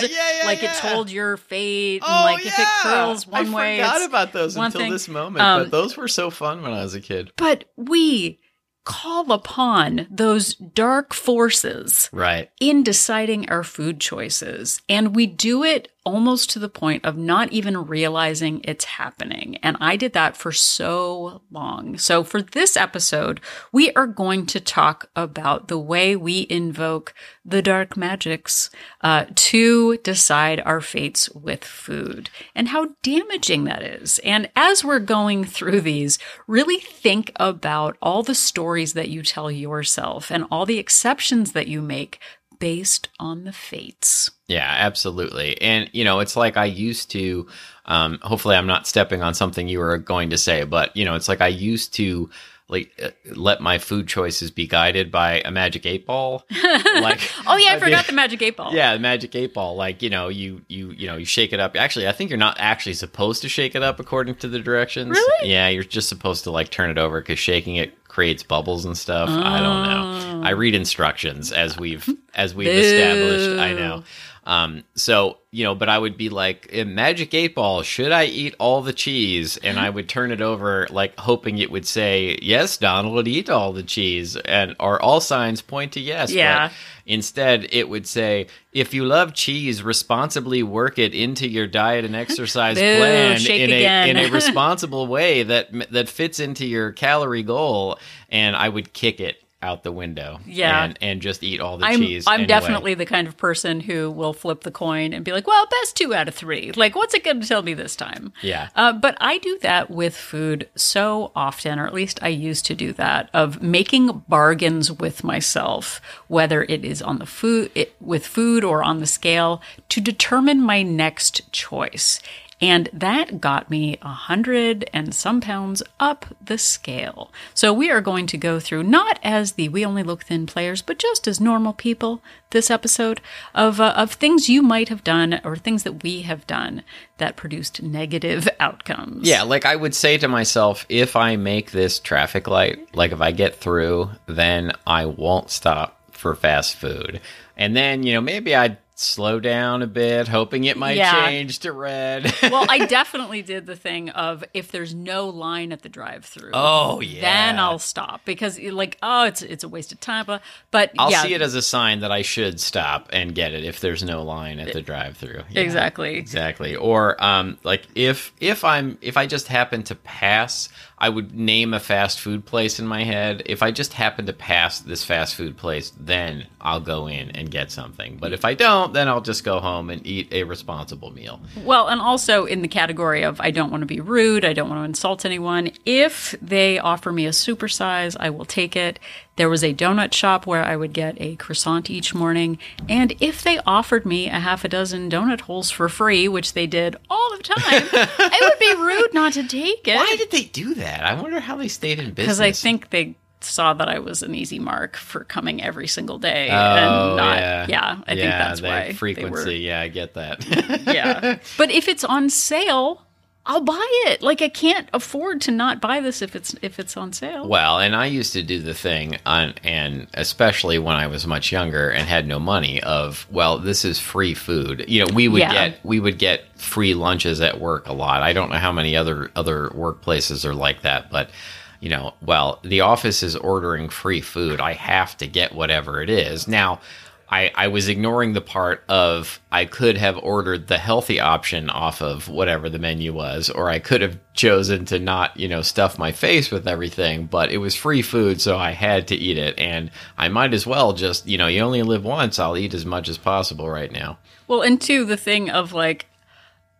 curled, 0.00 0.10
Yeah, 0.10 0.38
yeah, 0.40 0.46
like 0.46 0.62
it 0.62 0.74
told 0.74 1.10
your 1.10 1.36
fate. 1.36 2.02
And 2.02 2.12
Oh, 2.12 2.24
like 2.32 2.44
if 2.46 2.58
it 2.58 2.68
curls 2.82 3.26
one 3.26 3.48
I 3.48 3.54
way, 3.56 3.82
I 3.82 3.86
forgot 3.92 4.08
about 4.08 4.32
those 4.32 4.56
until 4.56 4.80
thing. 4.82 4.90
this 4.92 5.08
moment, 5.08 5.42
Um, 5.44 5.62
but 5.62 5.70
those 5.70 5.96
were 5.96 6.08
so 6.08 6.30
fun 6.30 6.62
when 6.62 6.72
I 6.72 6.82
was 6.82 6.94
a 6.94 7.00
kid. 7.00 7.32
But 7.36 7.64
we 7.76 8.40
call 8.84 9.32
upon 9.32 10.06
those 10.10 10.54
dark 10.56 11.14
forces 11.14 12.10
Right. 12.12 12.50
in 12.60 12.82
deciding 12.82 13.48
our 13.48 13.62
food 13.64 13.98
choices. 14.00 14.82
And 14.90 15.14
we 15.16 15.26
do 15.26 15.62
it 15.64 15.88
almost 16.04 16.50
to 16.50 16.58
the 16.58 16.68
point 16.68 17.04
of 17.04 17.16
not 17.16 17.52
even 17.52 17.86
realizing 17.86 18.60
it's 18.64 18.84
happening. 18.84 19.56
And 19.62 19.76
I 19.80 19.96
did 19.96 20.12
that 20.12 20.36
for 20.36 20.52
so 20.52 21.42
long. 21.50 21.96
So 21.98 22.22
for 22.22 22.42
this 22.42 22.76
episode, 22.76 23.40
we 23.72 23.90
are 23.92 24.06
going 24.06 24.46
to 24.46 24.60
talk 24.60 25.10
about 25.16 25.68
the 25.68 25.78
way 25.78 26.14
we 26.14 26.46
invoke 26.50 27.14
the 27.44 27.62
dark 27.62 27.96
magics 27.96 28.70
uh, 29.00 29.26
to 29.34 29.96
decide 29.98 30.60
our 30.64 30.80
fates 30.80 31.30
with 31.30 31.64
food 31.64 32.30
and 32.54 32.68
how 32.68 32.90
damaging 33.02 33.64
that 33.64 33.82
is. 33.82 34.18
And 34.20 34.50
as 34.54 34.84
we're 34.84 34.98
going 34.98 35.44
through 35.44 35.80
these, 35.80 36.18
really 36.46 36.78
think 36.78 37.32
about 37.36 37.96
all 38.02 38.22
the 38.22 38.34
stories 38.34 38.92
that 38.92 39.08
you 39.08 39.22
tell 39.22 39.50
yourself 39.50 40.30
and 40.30 40.44
all 40.50 40.66
the 40.66 40.78
exceptions 40.78 41.52
that 41.52 41.68
you 41.68 41.80
make 41.80 42.20
based 42.58 43.08
on 43.18 43.44
the 43.44 43.52
fates. 43.52 44.30
Yeah, 44.48 44.68
absolutely. 44.68 45.60
And 45.60 45.88
you 45.92 46.04
know, 46.04 46.20
it's 46.20 46.36
like 46.36 46.56
I 46.56 46.66
used 46.66 47.10
to 47.12 47.46
um 47.86 48.18
hopefully 48.22 48.56
I'm 48.56 48.66
not 48.66 48.86
stepping 48.86 49.22
on 49.22 49.34
something 49.34 49.68
you 49.68 49.78
were 49.78 49.98
going 49.98 50.30
to 50.30 50.38
say, 50.38 50.64
but 50.64 50.96
you 50.96 51.04
know, 51.04 51.14
it's 51.14 51.28
like 51.28 51.40
I 51.40 51.48
used 51.48 51.94
to 51.94 52.30
like 52.68 52.90
uh, 53.02 53.10
let 53.34 53.60
my 53.60 53.78
food 53.78 54.08
choices 54.08 54.50
be 54.50 54.66
guided 54.66 55.12
by 55.12 55.42
a 55.44 55.50
magic 55.50 55.84
8 55.84 56.06
ball. 56.06 56.44
like 56.50 57.20
Oh 57.46 57.56
yeah, 57.56 57.72
I, 57.72 57.76
I 57.76 57.78
forgot 57.78 58.06
the 58.06 58.14
magic 58.14 58.40
eight 58.40 58.56
ball. 58.56 58.74
Yeah, 58.74 58.94
the 58.94 59.00
magic 59.00 59.34
8 59.34 59.52
ball 59.52 59.76
like, 59.76 60.00
you 60.02 60.10
know, 60.10 60.28
you 60.28 60.62
you 60.68 60.90
you 60.92 61.06
know, 61.06 61.16
you 61.16 61.26
shake 61.26 61.52
it 61.52 61.60
up. 61.60 61.76
Actually, 61.76 62.08
I 62.08 62.12
think 62.12 62.30
you're 62.30 62.38
not 62.38 62.56
actually 62.58 62.94
supposed 62.94 63.42
to 63.42 63.48
shake 63.48 63.74
it 63.74 63.82
up 63.82 64.00
according 64.00 64.36
to 64.36 64.48
the 64.48 64.58
directions. 64.58 65.10
Really? 65.10 65.50
Yeah, 65.50 65.68
you're 65.68 65.84
just 65.84 66.08
supposed 66.08 66.44
to 66.44 66.50
like 66.50 66.70
turn 66.70 66.90
it 66.90 66.98
over 66.98 67.20
cuz 67.20 67.38
shaking 67.38 67.76
it 67.76 67.94
creates 68.14 68.44
bubbles 68.44 68.84
and 68.84 68.96
stuff. 68.96 69.28
I 69.28 69.60
don't 69.60 69.82
know. 69.82 70.46
I 70.46 70.50
read 70.50 70.76
instructions 70.76 71.50
as 71.50 71.76
we've 71.76 72.08
as 72.32 72.54
we've 72.54 72.68
established. 72.68 73.58
I 73.58 73.72
know. 73.74 74.04
Um, 74.44 74.84
so 74.94 75.38
you 75.50 75.64
know, 75.64 75.74
but 75.74 75.88
I 75.88 75.98
would 75.98 76.16
be 76.16 76.28
like, 76.28 76.66
in 76.66 76.94
Magic 76.94 77.34
Eight 77.34 77.54
Ball, 77.56 77.82
should 77.82 78.12
I 78.12 78.26
eat 78.26 78.54
all 78.60 78.82
the 78.82 78.92
cheese? 78.92 79.56
And 79.56 79.80
I 79.80 79.90
would 79.90 80.08
turn 80.08 80.30
it 80.30 80.40
over, 80.40 80.86
like 80.90 81.18
hoping 81.18 81.58
it 81.58 81.72
would 81.72 81.86
say, 81.86 82.38
"Yes, 82.40 82.76
Donald, 82.76 83.26
eat 83.26 83.50
all 83.50 83.72
the 83.72 83.82
cheese," 83.82 84.36
and 84.36 84.76
or 84.78 85.02
all 85.02 85.20
signs 85.20 85.60
point 85.60 85.92
to 85.92 86.00
yes. 86.00 86.30
Yeah. 86.30 86.68
But 86.68 86.74
instead, 87.06 87.68
it 87.70 87.88
would 87.88 88.06
say, 88.06 88.46
"If 88.72 88.94
you 88.94 89.04
love 89.04 89.34
cheese, 89.34 89.82
responsibly 89.82 90.62
work 90.62 90.98
it 90.98 91.14
into 91.14 91.48
your 91.48 91.66
diet 91.66 92.04
and 92.04 92.16
exercise 92.16 92.76
Boo, 92.76 92.96
plan 92.98 93.40
in 93.46 93.70
a 93.70 94.10
in 94.10 94.16
a 94.16 94.30
responsible 94.32 95.06
way 95.06 95.42
that 95.42 95.92
that 95.92 96.08
fits 96.08 96.40
into 96.40 96.66
your 96.66 96.92
calorie 96.92 97.42
goal." 97.42 97.98
And 98.30 98.56
I 98.56 98.68
would 98.68 98.92
kick 98.92 99.20
it 99.20 99.43
out 99.64 99.82
the 99.82 99.90
window, 99.92 100.38
Yeah. 100.46 100.84
and, 100.84 100.98
and 101.00 101.20
just 101.22 101.42
eat 101.42 101.60
all 101.60 101.78
the 101.78 101.86
I'm 101.86 101.98
cheese. 102.00 102.26
I'm 102.26 102.34
anyway. 102.34 102.46
definitely 102.46 102.94
the 102.94 103.06
kind 103.06 103.26
of 103.26 103.36
person 103.36 103.80
who 103.80 104.10
will 104.10 104.32
flip 104.32 104.60
the 104.62 104.70
coin 104.70 105.12
and 105.12 105.24
be 105.24 105.32
like, 105.32 105.46
"Well, 105.46 105.66
best 105.80 105.96
two 105.96 106.14
out 106.14 106.28
of 106.28 106.34
three. 106.34 106.70
Like, 106.72 106.94
what's 106.94 107.14
it 107.14 107.24
going 107.24 107.40
to 107.40 107.48
tell 107.48 107.62
me 107.62 107.74
this 107.74 107.96
time?" 107.96 108.32
Yeah. 108.42 108.68
Uh, 108.76 108.92
but 108.92 109.16
I 109.20 109.38
do 109.38 109.58
that 109.62 109.90
with 109.90 110.16
food 110.16 110.68
so 110.76 111.32
often, 111.34 111.78
or 111.78 111.86
at 111.86 111.94
least 111.94 112.18
I 112.22 112.28
used 112.28 112.66
to 112.66 112.74
do 112.74 112.92
that, 112.92 113.30
of 113.32 113.62
making 113.62 114.22
bargains 114.28 114.92
with 114.92 115.24
myself, 115.24 116.00
whether 116.28 116.62
it 116.64 116.84
is 116.84 117.00
on 117.02 117.18
the 117.18 117.26
food 117.26 117.70
it, 117.74 117.94
with 118.00 118.26
food 118.26 118.62
or 118.64 118.82
on 118.84 119.00
the 119.00 119.06
scale, 119.06 119.62
to 119.88 120.00
determine 120.00 120.60
my 120.60 120.82
next 120.82 121.50
choice. 121.52 122.20
And 122.60 122.88
that 122.92 123.40
got 123.40 123.70
me 123.70 123.98
a 124.02 124.08
hundred 124.08 124.88
and 124.92 125.14
some 125.14 125.40
pounds 125.40 125.82
up 125.98 126.26
the 126.44 126.58
scale. 126.58 127.32
So 127.52 127.72
we 127.72 127.90
are 127.90 128.00
going 128.00 128.26
to 128.28 128.38
go 128.38 128.60
through, 128.60 128.84
not 128.84 129.18
as 129.22 129.52
the 129.52 129.68
We 129.68 129.84
Only 129.84 130.02
Look 130.02 130.24
Thin 130.24 130.46
players, 130.46 130.80
but 130.82 130.98
just 130.98 131.26
as 131.26 131.40
normal 131.40 131.72
people 131.72 132.22
this 132.50 132.70
episode 132.70 133.20
of, 133.54 133.80
uh, 133.80 133.92
of 133.96 134.12
things 134.12 134.48
you 134.48 134.62
might 134.62 134.88
have 134.88 135.02
done 135.02 135.40
or 135.44 135.56
things 135.56 135.82
that 135.82 136.02
we 136.02 136.22
have 136.22 136.46
done 136.46 136.82
that 137.18 137.36
produced 137.36 137.82
negative 137.82 138.48
outcomes. 138.60 139.28
Yeah, 139.28 139.42
like 139.42 139.66
I 139.66 139.76
would 139.76 139.94
say 139.94 140.18
to 140.18 140.28
myself, 140.28 140.86
if 140.88 141.16
I 141.16 141.36
make 141.36 141.72
this 141.72 141.98
traffic 141.98 142.46
light, 142.46 142.94
like 142.94 143.12
if 143.12 143.20
I 143.20 143.32
get 143.32 143.56
through, 143.56 144.10
then 144.26 144.72
I 144.86 145.06
won't 145.06 145.50
stop 145.50 146.00
for 146.12 146.34
fast 146.34 146.76
food. 146.76 147.20
And 147.56 147.76
then, 147.76 148.02
you 148.02 148.14
know, 148.14 148.20
maybe 148.20 148.54
I'd 148.54 148.78
slow 148.96 149.40
down 149.40 149.82
a 149.82 149.86
bit, 149.88 150.28
hoping 150.28 150.64
it 150.64 150.76
might 150.76 150.96
Yeah. 150.96 151.26
change 151.26 151.58
to 151.60 151.72
red. 151.72 152.32
well, 152.42 152.64
I 152.68 152.86
definitely 152.86 153.42
did 153.42 153.66
the 153.66 153.74
thing 153.74 154.10
of 154.10 154.44
if 154.54 154.70
there's 154.70 154.94
no 154.94 155.28
line 155.28 155.72
at 155.72 155.82
the 155.82 155.88
drive-through. 155.88 156.52
Oh, 156.54 157.00
yeah. 157.00 157.20
Then 157.20 157.58
I'll 157.58 157.80
stop 157.80 158.24
because 158.24 158.58
like 158.60 158.96
oh 159.02 159.24
it's 159.24 159.42
it's 159.42 159.64
a 159.64 159.68
waste 159.68 159.92
of 159.92 160.00
time. 160.00 160.24
But, 160.26 160.42
but 160.70 160.92
I'll 160.98 161.10
yeah, 161.10 161.22
see 161.22 161.34
it 161.34 161.42
as 161.42 161.54
a 161.54 161.62
sign 161.62 162.00
that 162.00 162.12
I 162.12 162.22
should 162.22 162.60
stop 162.60 163.08
and 163.12 163.34
get 163.34 163.52
it 163.52 163.64
if 163.64 163.80
there's 163.80 164.04
no 164.04 164.22
line 164.22 164.60
at 164.60 164.72
the 164.72 164.82
drive-through. 164.82 165.42
Yeah, 165.50 165.62
exactly. 165.62 166.16
Exactly. 166.16 166.76
Or 166.76 167.22
um 167.22 167.58
like 167.64 167.82
if 167.96 168.32
if 168.40 168.64
I'm 168.64 168.96
if 169.00 169.16
I 169.16 169.26
just 169.26 169.48
happen 169.48 169.82
to 169.84 169.94
pass, 169.96 170.68
I 171.04 171.10
would 171.10 171.34
name 171.34 171.74
a 171.74 171.80
fast 171.80 172.18
food 172.18 172.46
place 172.46 172.80
in 172.80 172.86
my 172.86 173.04
head. 173.04 173.42
If 173.44 173.62
I 173.62 173.72
just 173.72 173.92
happen 173.92 174.24
to 174.24 174.32
pass 174.32 174.80
this 174.80 175.04
fast 175.04 175.34
food 175.34 175.54
place, 175.54 175.92
then 176.00 176.46
I'll 176.62 176.80
go 176.80 177.08
in 177.08 177.30
and 177.32 177.50
get 177.50 177.70
something. 177.70 178.16
But 178.18 178.32
if 178.32 178.46
I 178.46 178.54
don't, 178.54 178.94
then 178.94 179.06
I'll 179.06 179.20
just 179.20 179.44
go 179.44 179.60
home 179.60 179.90
and 179.90 180.06
eat 180.06 180.32
a 180.32 180.44
responsible 180.44 181.10
meal. 181.10 181.42
Well, 181.62 181.88
and 181.88 182.00
also 182.00 182.46
in 182.46 182.62
the 182.62 182.68
category 182.68 183.22
of 183.22 183.38
I 183.38 183.50
don't 183.50 183.70
want 183.70 183.82
to 183.82 183.86
be 183.86 184.00
rude, 184.00 184.46
I 184.46 184.54
don't 184.54 184.70
want 184.70 184.80
to 184.80 184.84
insult 184.84 185.26
anyone. 185.26 185.72
If 185.84 186.34
they 186.40 186.78
offer 186.78 187.12
me 187.12 187.26
a 187.26 187.32
supersize, 187.32 188.16
I 188.18 188.30
will 188.30 188.46
take 188.46 188.74
it. 188.74 188.98
There 189.36 189.48
was 189.48 189.64
a 189.64 189.74
donut 189.74 190.12
shop 190.12 190.46
where 190.46 190.62
I 190.64 190.76
would 190.76 190.92
get 190.92 191.16
a 191.20 191.34
croissant 191.36 191.90
each 191.90 192.14
morning, 192.14 192.58
and 192.88 193.14
if 193.20 193.42
they 193.42 193.58
offered 193.66 194.06
me 194.06 194.28
a 194.28 194.38
half 194.38 194.64
a 194.64 194.68
dozen 194.68 195.10
donut 195.10 195.40
holes 195.42 195.70
for 195.70 195.88
free, 195.88 196.28
which 196.28 196.52
they 196.52 196.68
did 196.68 196.96
all 197.10 197.36
the 197.36 197.42
time, 197.42 197.58
it 197.92 198.40
would 198.40 198.58
be 198.60 198.82
rude 198.82 199.12
not 199.12 199.32
to 199.32 199.42
take 199.46 199.88
it. 199.88 199.96
Why 199.96 200.14
did 200.16 200.30
they 200.30 200.44
do 200.44 200.74
that? 200.74 201.02
I 201.02 201.20
wonder 201.20 201.40
how 201.40 201.56
they 201.56 201.66
stayed 201.68 201.98
in 201.98 202.12
business. 202.12 202.36
Because 202.36 202.40
I 202.40 202.52
think 202.52 202.90
they 202.90 203.16
saw 203.40 203.74
that 203.74 203.88
I 203.90 203.98
was 203.98 204.22
an 204.22 204.34
easy 204.34 204.58
mark 204.58 204.96
for 204.96 205.24
coming 205.24 205.62
every 205.62 205.86
single 205.86 206.18
day 206.18 206.48
Oh, 206.50 206.54
and 206.54 207.16
not. 207.16 207.36
yeah. 207.38 207.66
Yeah, 207.68 207.98
I 208.06 208.14
think 208.14 208.20
that's 208.30 208.62
why 208.62 208.86
they 208.86 208.92
frequency. 208.94 209.30
were- 209.44 209.50
Yeah, 209.50 209.80
I 209.82 209.88
get 209.88 210.14
that. 210.14 210.46
yeah. 210.86 211.38
But 211.58 211.70
if 211.70 211.88
it's 211.88 212.04
on 212.04 212.30
sale, 212.30 213.03
I'll 213.46 213.60
buy 213.60 213.86
it. 214.06 214.22
Like 214.22 214.40
I 214.40 214.48
can't 214.48 214.88
afford 214.94 215.42
to 215.42 215.50
not 215.50 215.80
buy 215.80 216.00
this 216.00 216.22
if 216.22 216.34
it's 216.34 216.54
if 216.62 216.78
it's 216.78 216.96
on 216.96 217.12
sale. 217.12 217.46
Well, 217.46 217.78
and 217.78 217.94
I 217.94 218.06
used 218.06 218.32
to 218.32 218.42
do 218.42 218.60
the 218.62 218.72
thing, 218.72 219.18
on, 219.26 219.52
and 219.62 220.06
especially 220.14 220.78
when 220.78 220.96
I 220.96 221.06
was 221.08 221.26
much 221.26 221.52
younger 221.52 221.90
and 221.90 222.08
had 222.08 222.26
no 222.26 222.38
money. 222.38 222.82
Of 222.82 223.26
well, 223.30 223.58
this 223.58 223.84
is 223.84 223.98
free 224.00 224.32
food. 224.32 224.86
You 224.88 225.04
know, 225.04 225.14
we 225.14 225.28
would 225.28 225.40
Yeah. 225.40 225.52
get 225.52 225.80
we 225.84 226.00
would 226.00 226.18
get 226.18 226.44
free 226.56 226.94
lunches 226.94 227.40
at 227.42 227.60
work 227.60 227.86
a 227.86 227.92
lot. 227.92 228.22
I 228.22 228.32
don't 228.32 228.50
know 228.50 228.56
how 228.58 228.72
many 228.72 228.96
other 228.96 229.30
other 229.36 229.68
workplaces 229.70 230.46
are 230.46 230.54
like 230.54 230.80
that, 230.82 231.10
but 231.10 231.28
you 231.80 231.90
know, 231.90 232.14
well, 232.22 232.60
the 232.64 232.80
office 232.80 233.22
is 233.22 233.36
ordering 233.36 233.90
free 233.90 234.22
food. 234.22 234.58
I 234.58 234.72
have 234.72 235.18
to 235.18 235.26
get 235.26 235.54
whatever 235.54 236.00
it 236.00 236.08
is 236.08 236.48
now. 236.48 236.80
I, 237.34 237.50
I 237.56 237.66
was 237.66 237.88
ignoring 237.88 238.32
the 238.32 238.40
part 238.40 238.84
of 238.88 239.40
I 239.50 239.64
could 239.64 239.96
have 239.96 240.16
ordered 240.18 240.68
the 240.68 240.78
healthy 240.78 241.18
option 241.18 241.68
off 241.68 242.00
of 242.00 242.28
whatever 242.28 242.70
the 242.70 242.78
menu 242.78 243.12
was, 243.12 243.50
or 243.50 243.68
I 243.68 243.80
could 243.80 244.02
have 244.02 244.20
chosen 244.34 244.84
to 244.84 245.00
not, 245.00 245.36
you 245.36 245.48
know, 245.48 245.60
stuff 245.60 245.98
my 245.98 246.12
face 246.12 246.52
with 246.52 246.68
everything, 246.68 247.26
but 247.26 247.50
it 247.50 247.58
was 247.58 247.74
free 247.74 248.02
food, 248.02 248.40
so 248.40 248.56
I 248.56 248.70
had 248.70 249.08
to 249.08 249.16
eat 249.16 249.36
it. 249.36 249.58
And 249.58 249.90
I 250.16 250.28
might 250.28 250.54
as 250.54 250.64
well 250.64 250.92
just, 250.92 251.26
you 251.26 251.36
know, 251.36 251.48
you 251.48 251.60
only 251.60 251.82
live 251.82 252.04
once, 252.04 252.38
I'll 252.38 252.56
eat 252.56 252.72
as 252.72 252.86
much 252.86 253.08
as 253.08 253.18
possible 253.18 253.68
right 253.68 253.90
now. 253.90 254.18
Well, 254.46 254.62
and 254.62 254.80
two, 254.80 255.04
the 255.04 255.16
thing 255.16 255.50
of 255.50 255.72
like 255.72 256.06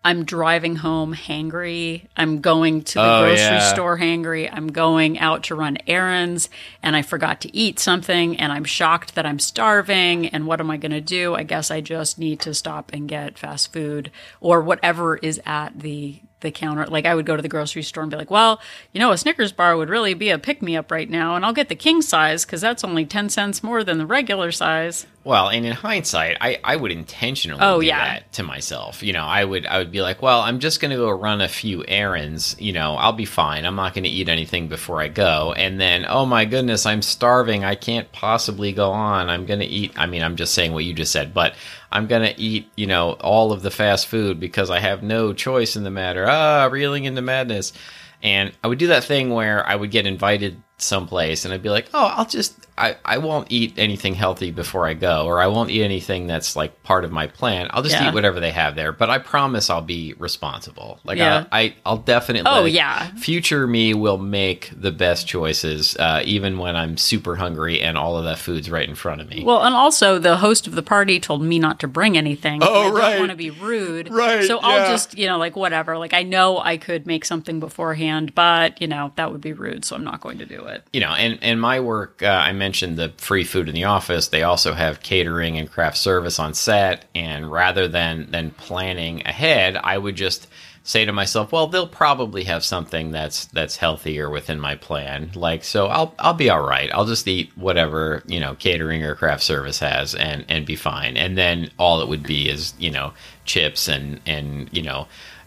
I'm 0.05 0.25
driving 0.25 0.77
home 0.77 1.15
hangry. 1.15 2.07
I'm 2.17 2.41
going 2.43 2.83
to 2.83 2.95
the 2.95 3.01
Oh, 3.05 3.21
grocery 3.23 3.39
yeah. 3.45 3.73
store 3.73 3.99
hangry. 3.99 4.51
I'm 4.53 4.67
going 4.69 5.19
out 5.19 5.45
to 5.45 5.55
run 5.55 5.79
errands 5.87 6.51
and 6.83 6.95
I 6.95 7.01
forgot 7.03 7.41
to 7.43 7.57
eat 7.57 7.79
something 7.79 8.37
and 8.37 8.53
I'm 8.53 8.65
shocked 8.65 9.15
that 9.15 9.25
I'm 9.25 9.39
starving. 9.39 10.27
And 10.29 10.47
what 10.47 10.61
am 10.61 10.71
I 10.71 10.77
going 10.77 10.93
to 10.93 11.01
do? 11.01 11.35
I 11.35 11.43
guess 11.43 11.71
I 11.71 11.81
just 11.81 12.19
need 12.19 12.41
to 12.41 12.53
stop 12.53 12.93
and 12.93 13.09
get 13.09 13.39
fast 13.39 13.73
food 13.73 14.11
or 14.41 14.61
whatever 14.61 15.17
is 15.17 15.41
at 15.47 15.81
the 15.81 16.21
the 16.45 16.53
counter. 16.53 16.87
Like 16.87 17.05
I 17.07 17.17
would 17.17 17.27
go 17.27 17.35
to 17.35 17.43
the 17.43 17.49
grocery 17.49 17.83
store 17.83 18.05
and 18.05 18.11
be 18.11 18.17
like, 18.17 18.31
"Well, 18.31 18.61
you 18.93 19.01
know, 19.01 19.11
a 19.11 19.19
Snickers 19.19 19.51
bar 19.51 19.77
would 19.77 19.89
really 19.89 20.15
be 20.15 20.31
a 20.31 20.39
pick 20.39 20.63
me 20.63 20.77
up 20.77 20.93
right 20.93 21.11
now, 21.11 21.35
and 21.35 21.45
I'll 21.45 21.53
get 21.53 21.69
the 21.69 21.75
king 21.75 22.01
size 22.03 22.45
because 22.45 22.61
that's 22.61 22.85
only 22.85 23.05
ten 23.05 23.29
cents 23.29 23.63
more 23.65 23.83
than 23.83 23.99
the 23.99 24.07
regular 24.07 24.53
size." 24.53 25.07
Well, 25.25 25.49
and 25.49 25.65
in 25.65 25.73
hindsight, 25.73 26.37
I, 26.43 26.61
I 26.63 26.77
would 26.77 26.93
intentionally 26.93 27.59
Oh, 27.63 27.81
do 27.81 27.87
yeah. 27.87 27.99
that 28.05 28.33
to 28.35 28.43
myself. 28.43 29.03
You 29.03 29.15
know, 29.15 29.25
I 29.25 29.43
would 29.43 29.65
I 29.65 29.79
would 29.79 29.91
be 29.91 30.03
like, 30.03 30.21
well, 30.21 30.41
I'm 30.43 30.61
just 30.61 30.81
going 30.83 30.91
to 30.91 30.99
go 30.99 31.09
run 31.09 31.41
a 31.41 31.49
few 31.49 31.83
errands. 31.89 32.55
You 32.59 32.75
know, 32.75 32.97
I'll 32.97 33.15
be 33.15 33.25
fine. 33.25 33.65
I'm 33.65 33.75
not 33.75 33.95
going 33.95 34.05
to 34.05 34.11
eat 34.11 34.29
anything 34.29 34.69
before 34.69 35.01
I 35.01 35.09
go. 35.09 35.55
And 35.57 35.81
then, 35.81 36.05
oh 36.07 36.27
my 36.27 36.45
goodness, 36.45 36.85
I'm 36.85 37.01
starving. 37.01 37.65
I 37.65 37.75
can't 37.75 38.13
possibly 38.13 38.73
go 38.73 38.91
on. 38.93 39.31
I'm 39.31 39.47
going 39.47 39.61
to 39.61 39.67
eat. 39.67 39.93
I 39.97 40.05
mean, 40.05 40.23
I'm 40.23 40.37
just 40.37 40.53
saying 40.53 40.75
what 40.75 40.85
you 40.85 40.93
just 40.93 41.13
said, 41.13 41.33
but 41.33 41.55
I'm 41.95 42.07
going 42.07 42.23
to 42.23 42.39
eat. 42.41 42.71
You 42.77 42.87
know, 42.87 43.13
all 43.13 43.53
of 43.53 43.63
the 43.63 43.71
fast 43.71 44.09
food 44.09 44.39
because 44.39 44.69
I 44.69 44.81
have 44.81 45.03
no 45.03 45.33
choice 45.33 45.77
in 45.77 45.85
the 45.85 45.91
matter. 45.91 46.27
Ah, 46.29 46.69
reeling 46.71 47.05
into 47.05 47.23
madness. 47.23 47.73
And 48.23 48.53
I 48.63 48.69
would 48.69 48.79
do 48.79 48.87
that 48.89 49.05
thing 49.05 49.31
where 49.31 49.67
I 49.67 49.77
would 49.77 49.91
get 49.91 50.07
invited 50.07 50.63
someplace 50.79 51.45
and 51.45 51.53
I'd 51.53 51.63
be 51.63 51.69
like, 51.69 51.89
oh, 51.93 52.13
I'll 52.17 52.25
just, 52.25 52.67
I, 52.77 52.97
I 53.05 53.19
won't 53.19 53.53
eat 53.53 53.75
anything 53.79 54.15
healthy 54.15 54.51
before 54.51 54.87
I 54.87 54.95
go, 54.95 55.27
or 55.27 55.41
I 55.41 55.47
won't 55.47 55.71
eat 55.71 55.83
anything 55.85 56.27
that's 56.27 56.57
like 56.57 56.83
part 56.83 57.05
of 57.05 57.13
my 57.13 57.27
plan. 57.29 57.69
I'll 57.71 57.83
just 57.83 57.95
Yeah. 57.95 58.09
eat 58.09 58.15
whatever 58.15 58.41
they 58.41 58.51
have 58.51 58.75
there, 58.75 58.91
but 58.93 59.11
I 59.11 59.19
promise 59.19 59.71
I'll 59.71 59.81
be 59.81 60.15
responsible. 60.19 60.99
Like, 61.05 61.19
Yeah. 61.19 61.45
I, 61.53 61.61
I, 61.61 61.75
I'll 61.87 61.97
definitely, 61.99 62.51
Oh, 62.51 62.65
yeah. 62.65 63.11
future 63.17 63.67
me 63.67 63.95
will 63.95 64.19
make 64.19 64.71
the 64.77 64.91
best 64.91 65.27
choices, 65.29 65.97
uh, 65.99 66.23
even 66.25 66.59
when 66.59 66.75
I'm 66.75 66.97
super 66.97 67.37
hungry 67.37 67.81
and 67.81 67.97
all 67.97 68.17
of 68.19 68.25
that 68.25 68.39
food's 68.39 68.69
right 68.69 68.89
in 68.89 68.95
front 68.97 69.21
of 69.21 69.29
me. 69.29 69.45
Well, 69.45 69.63
and 69.63 69.75
also 69.75 70.19
the 70.19 70.39
host 70.39 70.67
of 70.67 70.75
the 70.75 70.83
party 70.83 71.21
told 71.21 71.43
me 71.43 71.59
not 71.61 71.79
to 71.81 71.87
bring 71.89 72.17
anything. 72.17 72.61
Oh, 72.63 72.67
I 72.81 72.85
don't 72.87 72.95
right. 72.95 73.19
want 73.21 73.31
to 73.31 73.37
be 73.37 73.51
rude. 73.51 74.11
Right, 74.11 74.45
So 74.45 74.59
I'll 74.59 74.81
yeah. 74.81 74.91
just, 74.91 75.17
you 75.17 75.27
know, 75.27 75.39
like 75.39 75.55
whatever. 75.55 75.97
Like 75.97 76.13
I 76.13 76.23
know 76.25 76.59
I 76.59 76.77
could 76.77 77.07
make 77.07 77.25
something 77.25 77.61
beforehand, 77.61 78.35
but 78.35 78.81
you 78.81 78.89
know 78.89 79.13
that 79.17 79.31
would 79.31 79.41
be 79.41 79.53
rude, 79.53 79.85
so 79.85 79.95
I'm 79.97 80.05
not 80.05 80.21
going 80.21 80.39
to 80.39 80.47
do 80.47 80.65
it. 80.65 80.83
you 80.93 81.01
know, 81.01 81.11
and 81.13 81.39
and 81.43 81.61
my 81.61 81.79
work, 81.81 82.23
uh, 82.23 82.27
I 82.27 82.53
mentioned 82.65 82.97
the 82.97 83.13
free 83.19 83.45
food 83.45 83.69
in 83.69 83.75
the 83.75 83.85
office. 83.85 84.29
They 84.29 84.43
also 84.43 84.73
have 84.73 85.03
catering 85.03 85.59
and 85.59 85.71
craft 85.71 85.99
service 85.99 86.39
on 86.39 86.55
set, 86.55 87.05
and 87.15 87.53
rather 87.53 87.87
than 87.89 88.31
than 88.31 88.53
planning 88.53 89.23
ahead, 89.27 89.77
I 89.77 89.99
would 89.99 90.17
just 90.17 90.47
say 90.83 91.05
to 91.05 91.13
myself, 91.13 91.51
well, 91.53 91.67
they'll 91.67 91.87
probably 91.87 92.45
have 92.45 92.65
something 92.65 93.11
that's 93.11 93.45
that's 93.47 93.77
healthier 93.77 94.31
within 94.31 94.59
my 94.61 94.77
plan. 94.77 95.31
Like, 95.35 95.63
so 95.63 95.89
I'll 95.89 96.15
I'll 96.19 96.33
be 96.35 96.49
all 96.49 96.67
right. 96.67 96.91
I'll 96.95 97.05
just 97.05 97.29
eat 97.29 97.51
whatever 97.57 98.23
you 98.27 98.41
know 98.41 98.55
catering 98.55 99.03
or 99.03 99.15
craft 99.15 99.43
service 99.43 99.79
has, 99.81 100.15
and 100.15 100.47
and 100.49 100.65
be 100.65 100.77
fine. 100.77 101.19
And 101.19 101.37
then 101.37 101.71
all 101.79 102.01
it 102.01 102.09
would 102.09 102.23
be 102.23 102.49
is 102.49 102.73
you 102.79 102.91
know 102.91 103.13
chips 103.45 103.89
and 103.89 104.21
and 104.25 104.71
you 104.73 104.83
know 104.83 105.07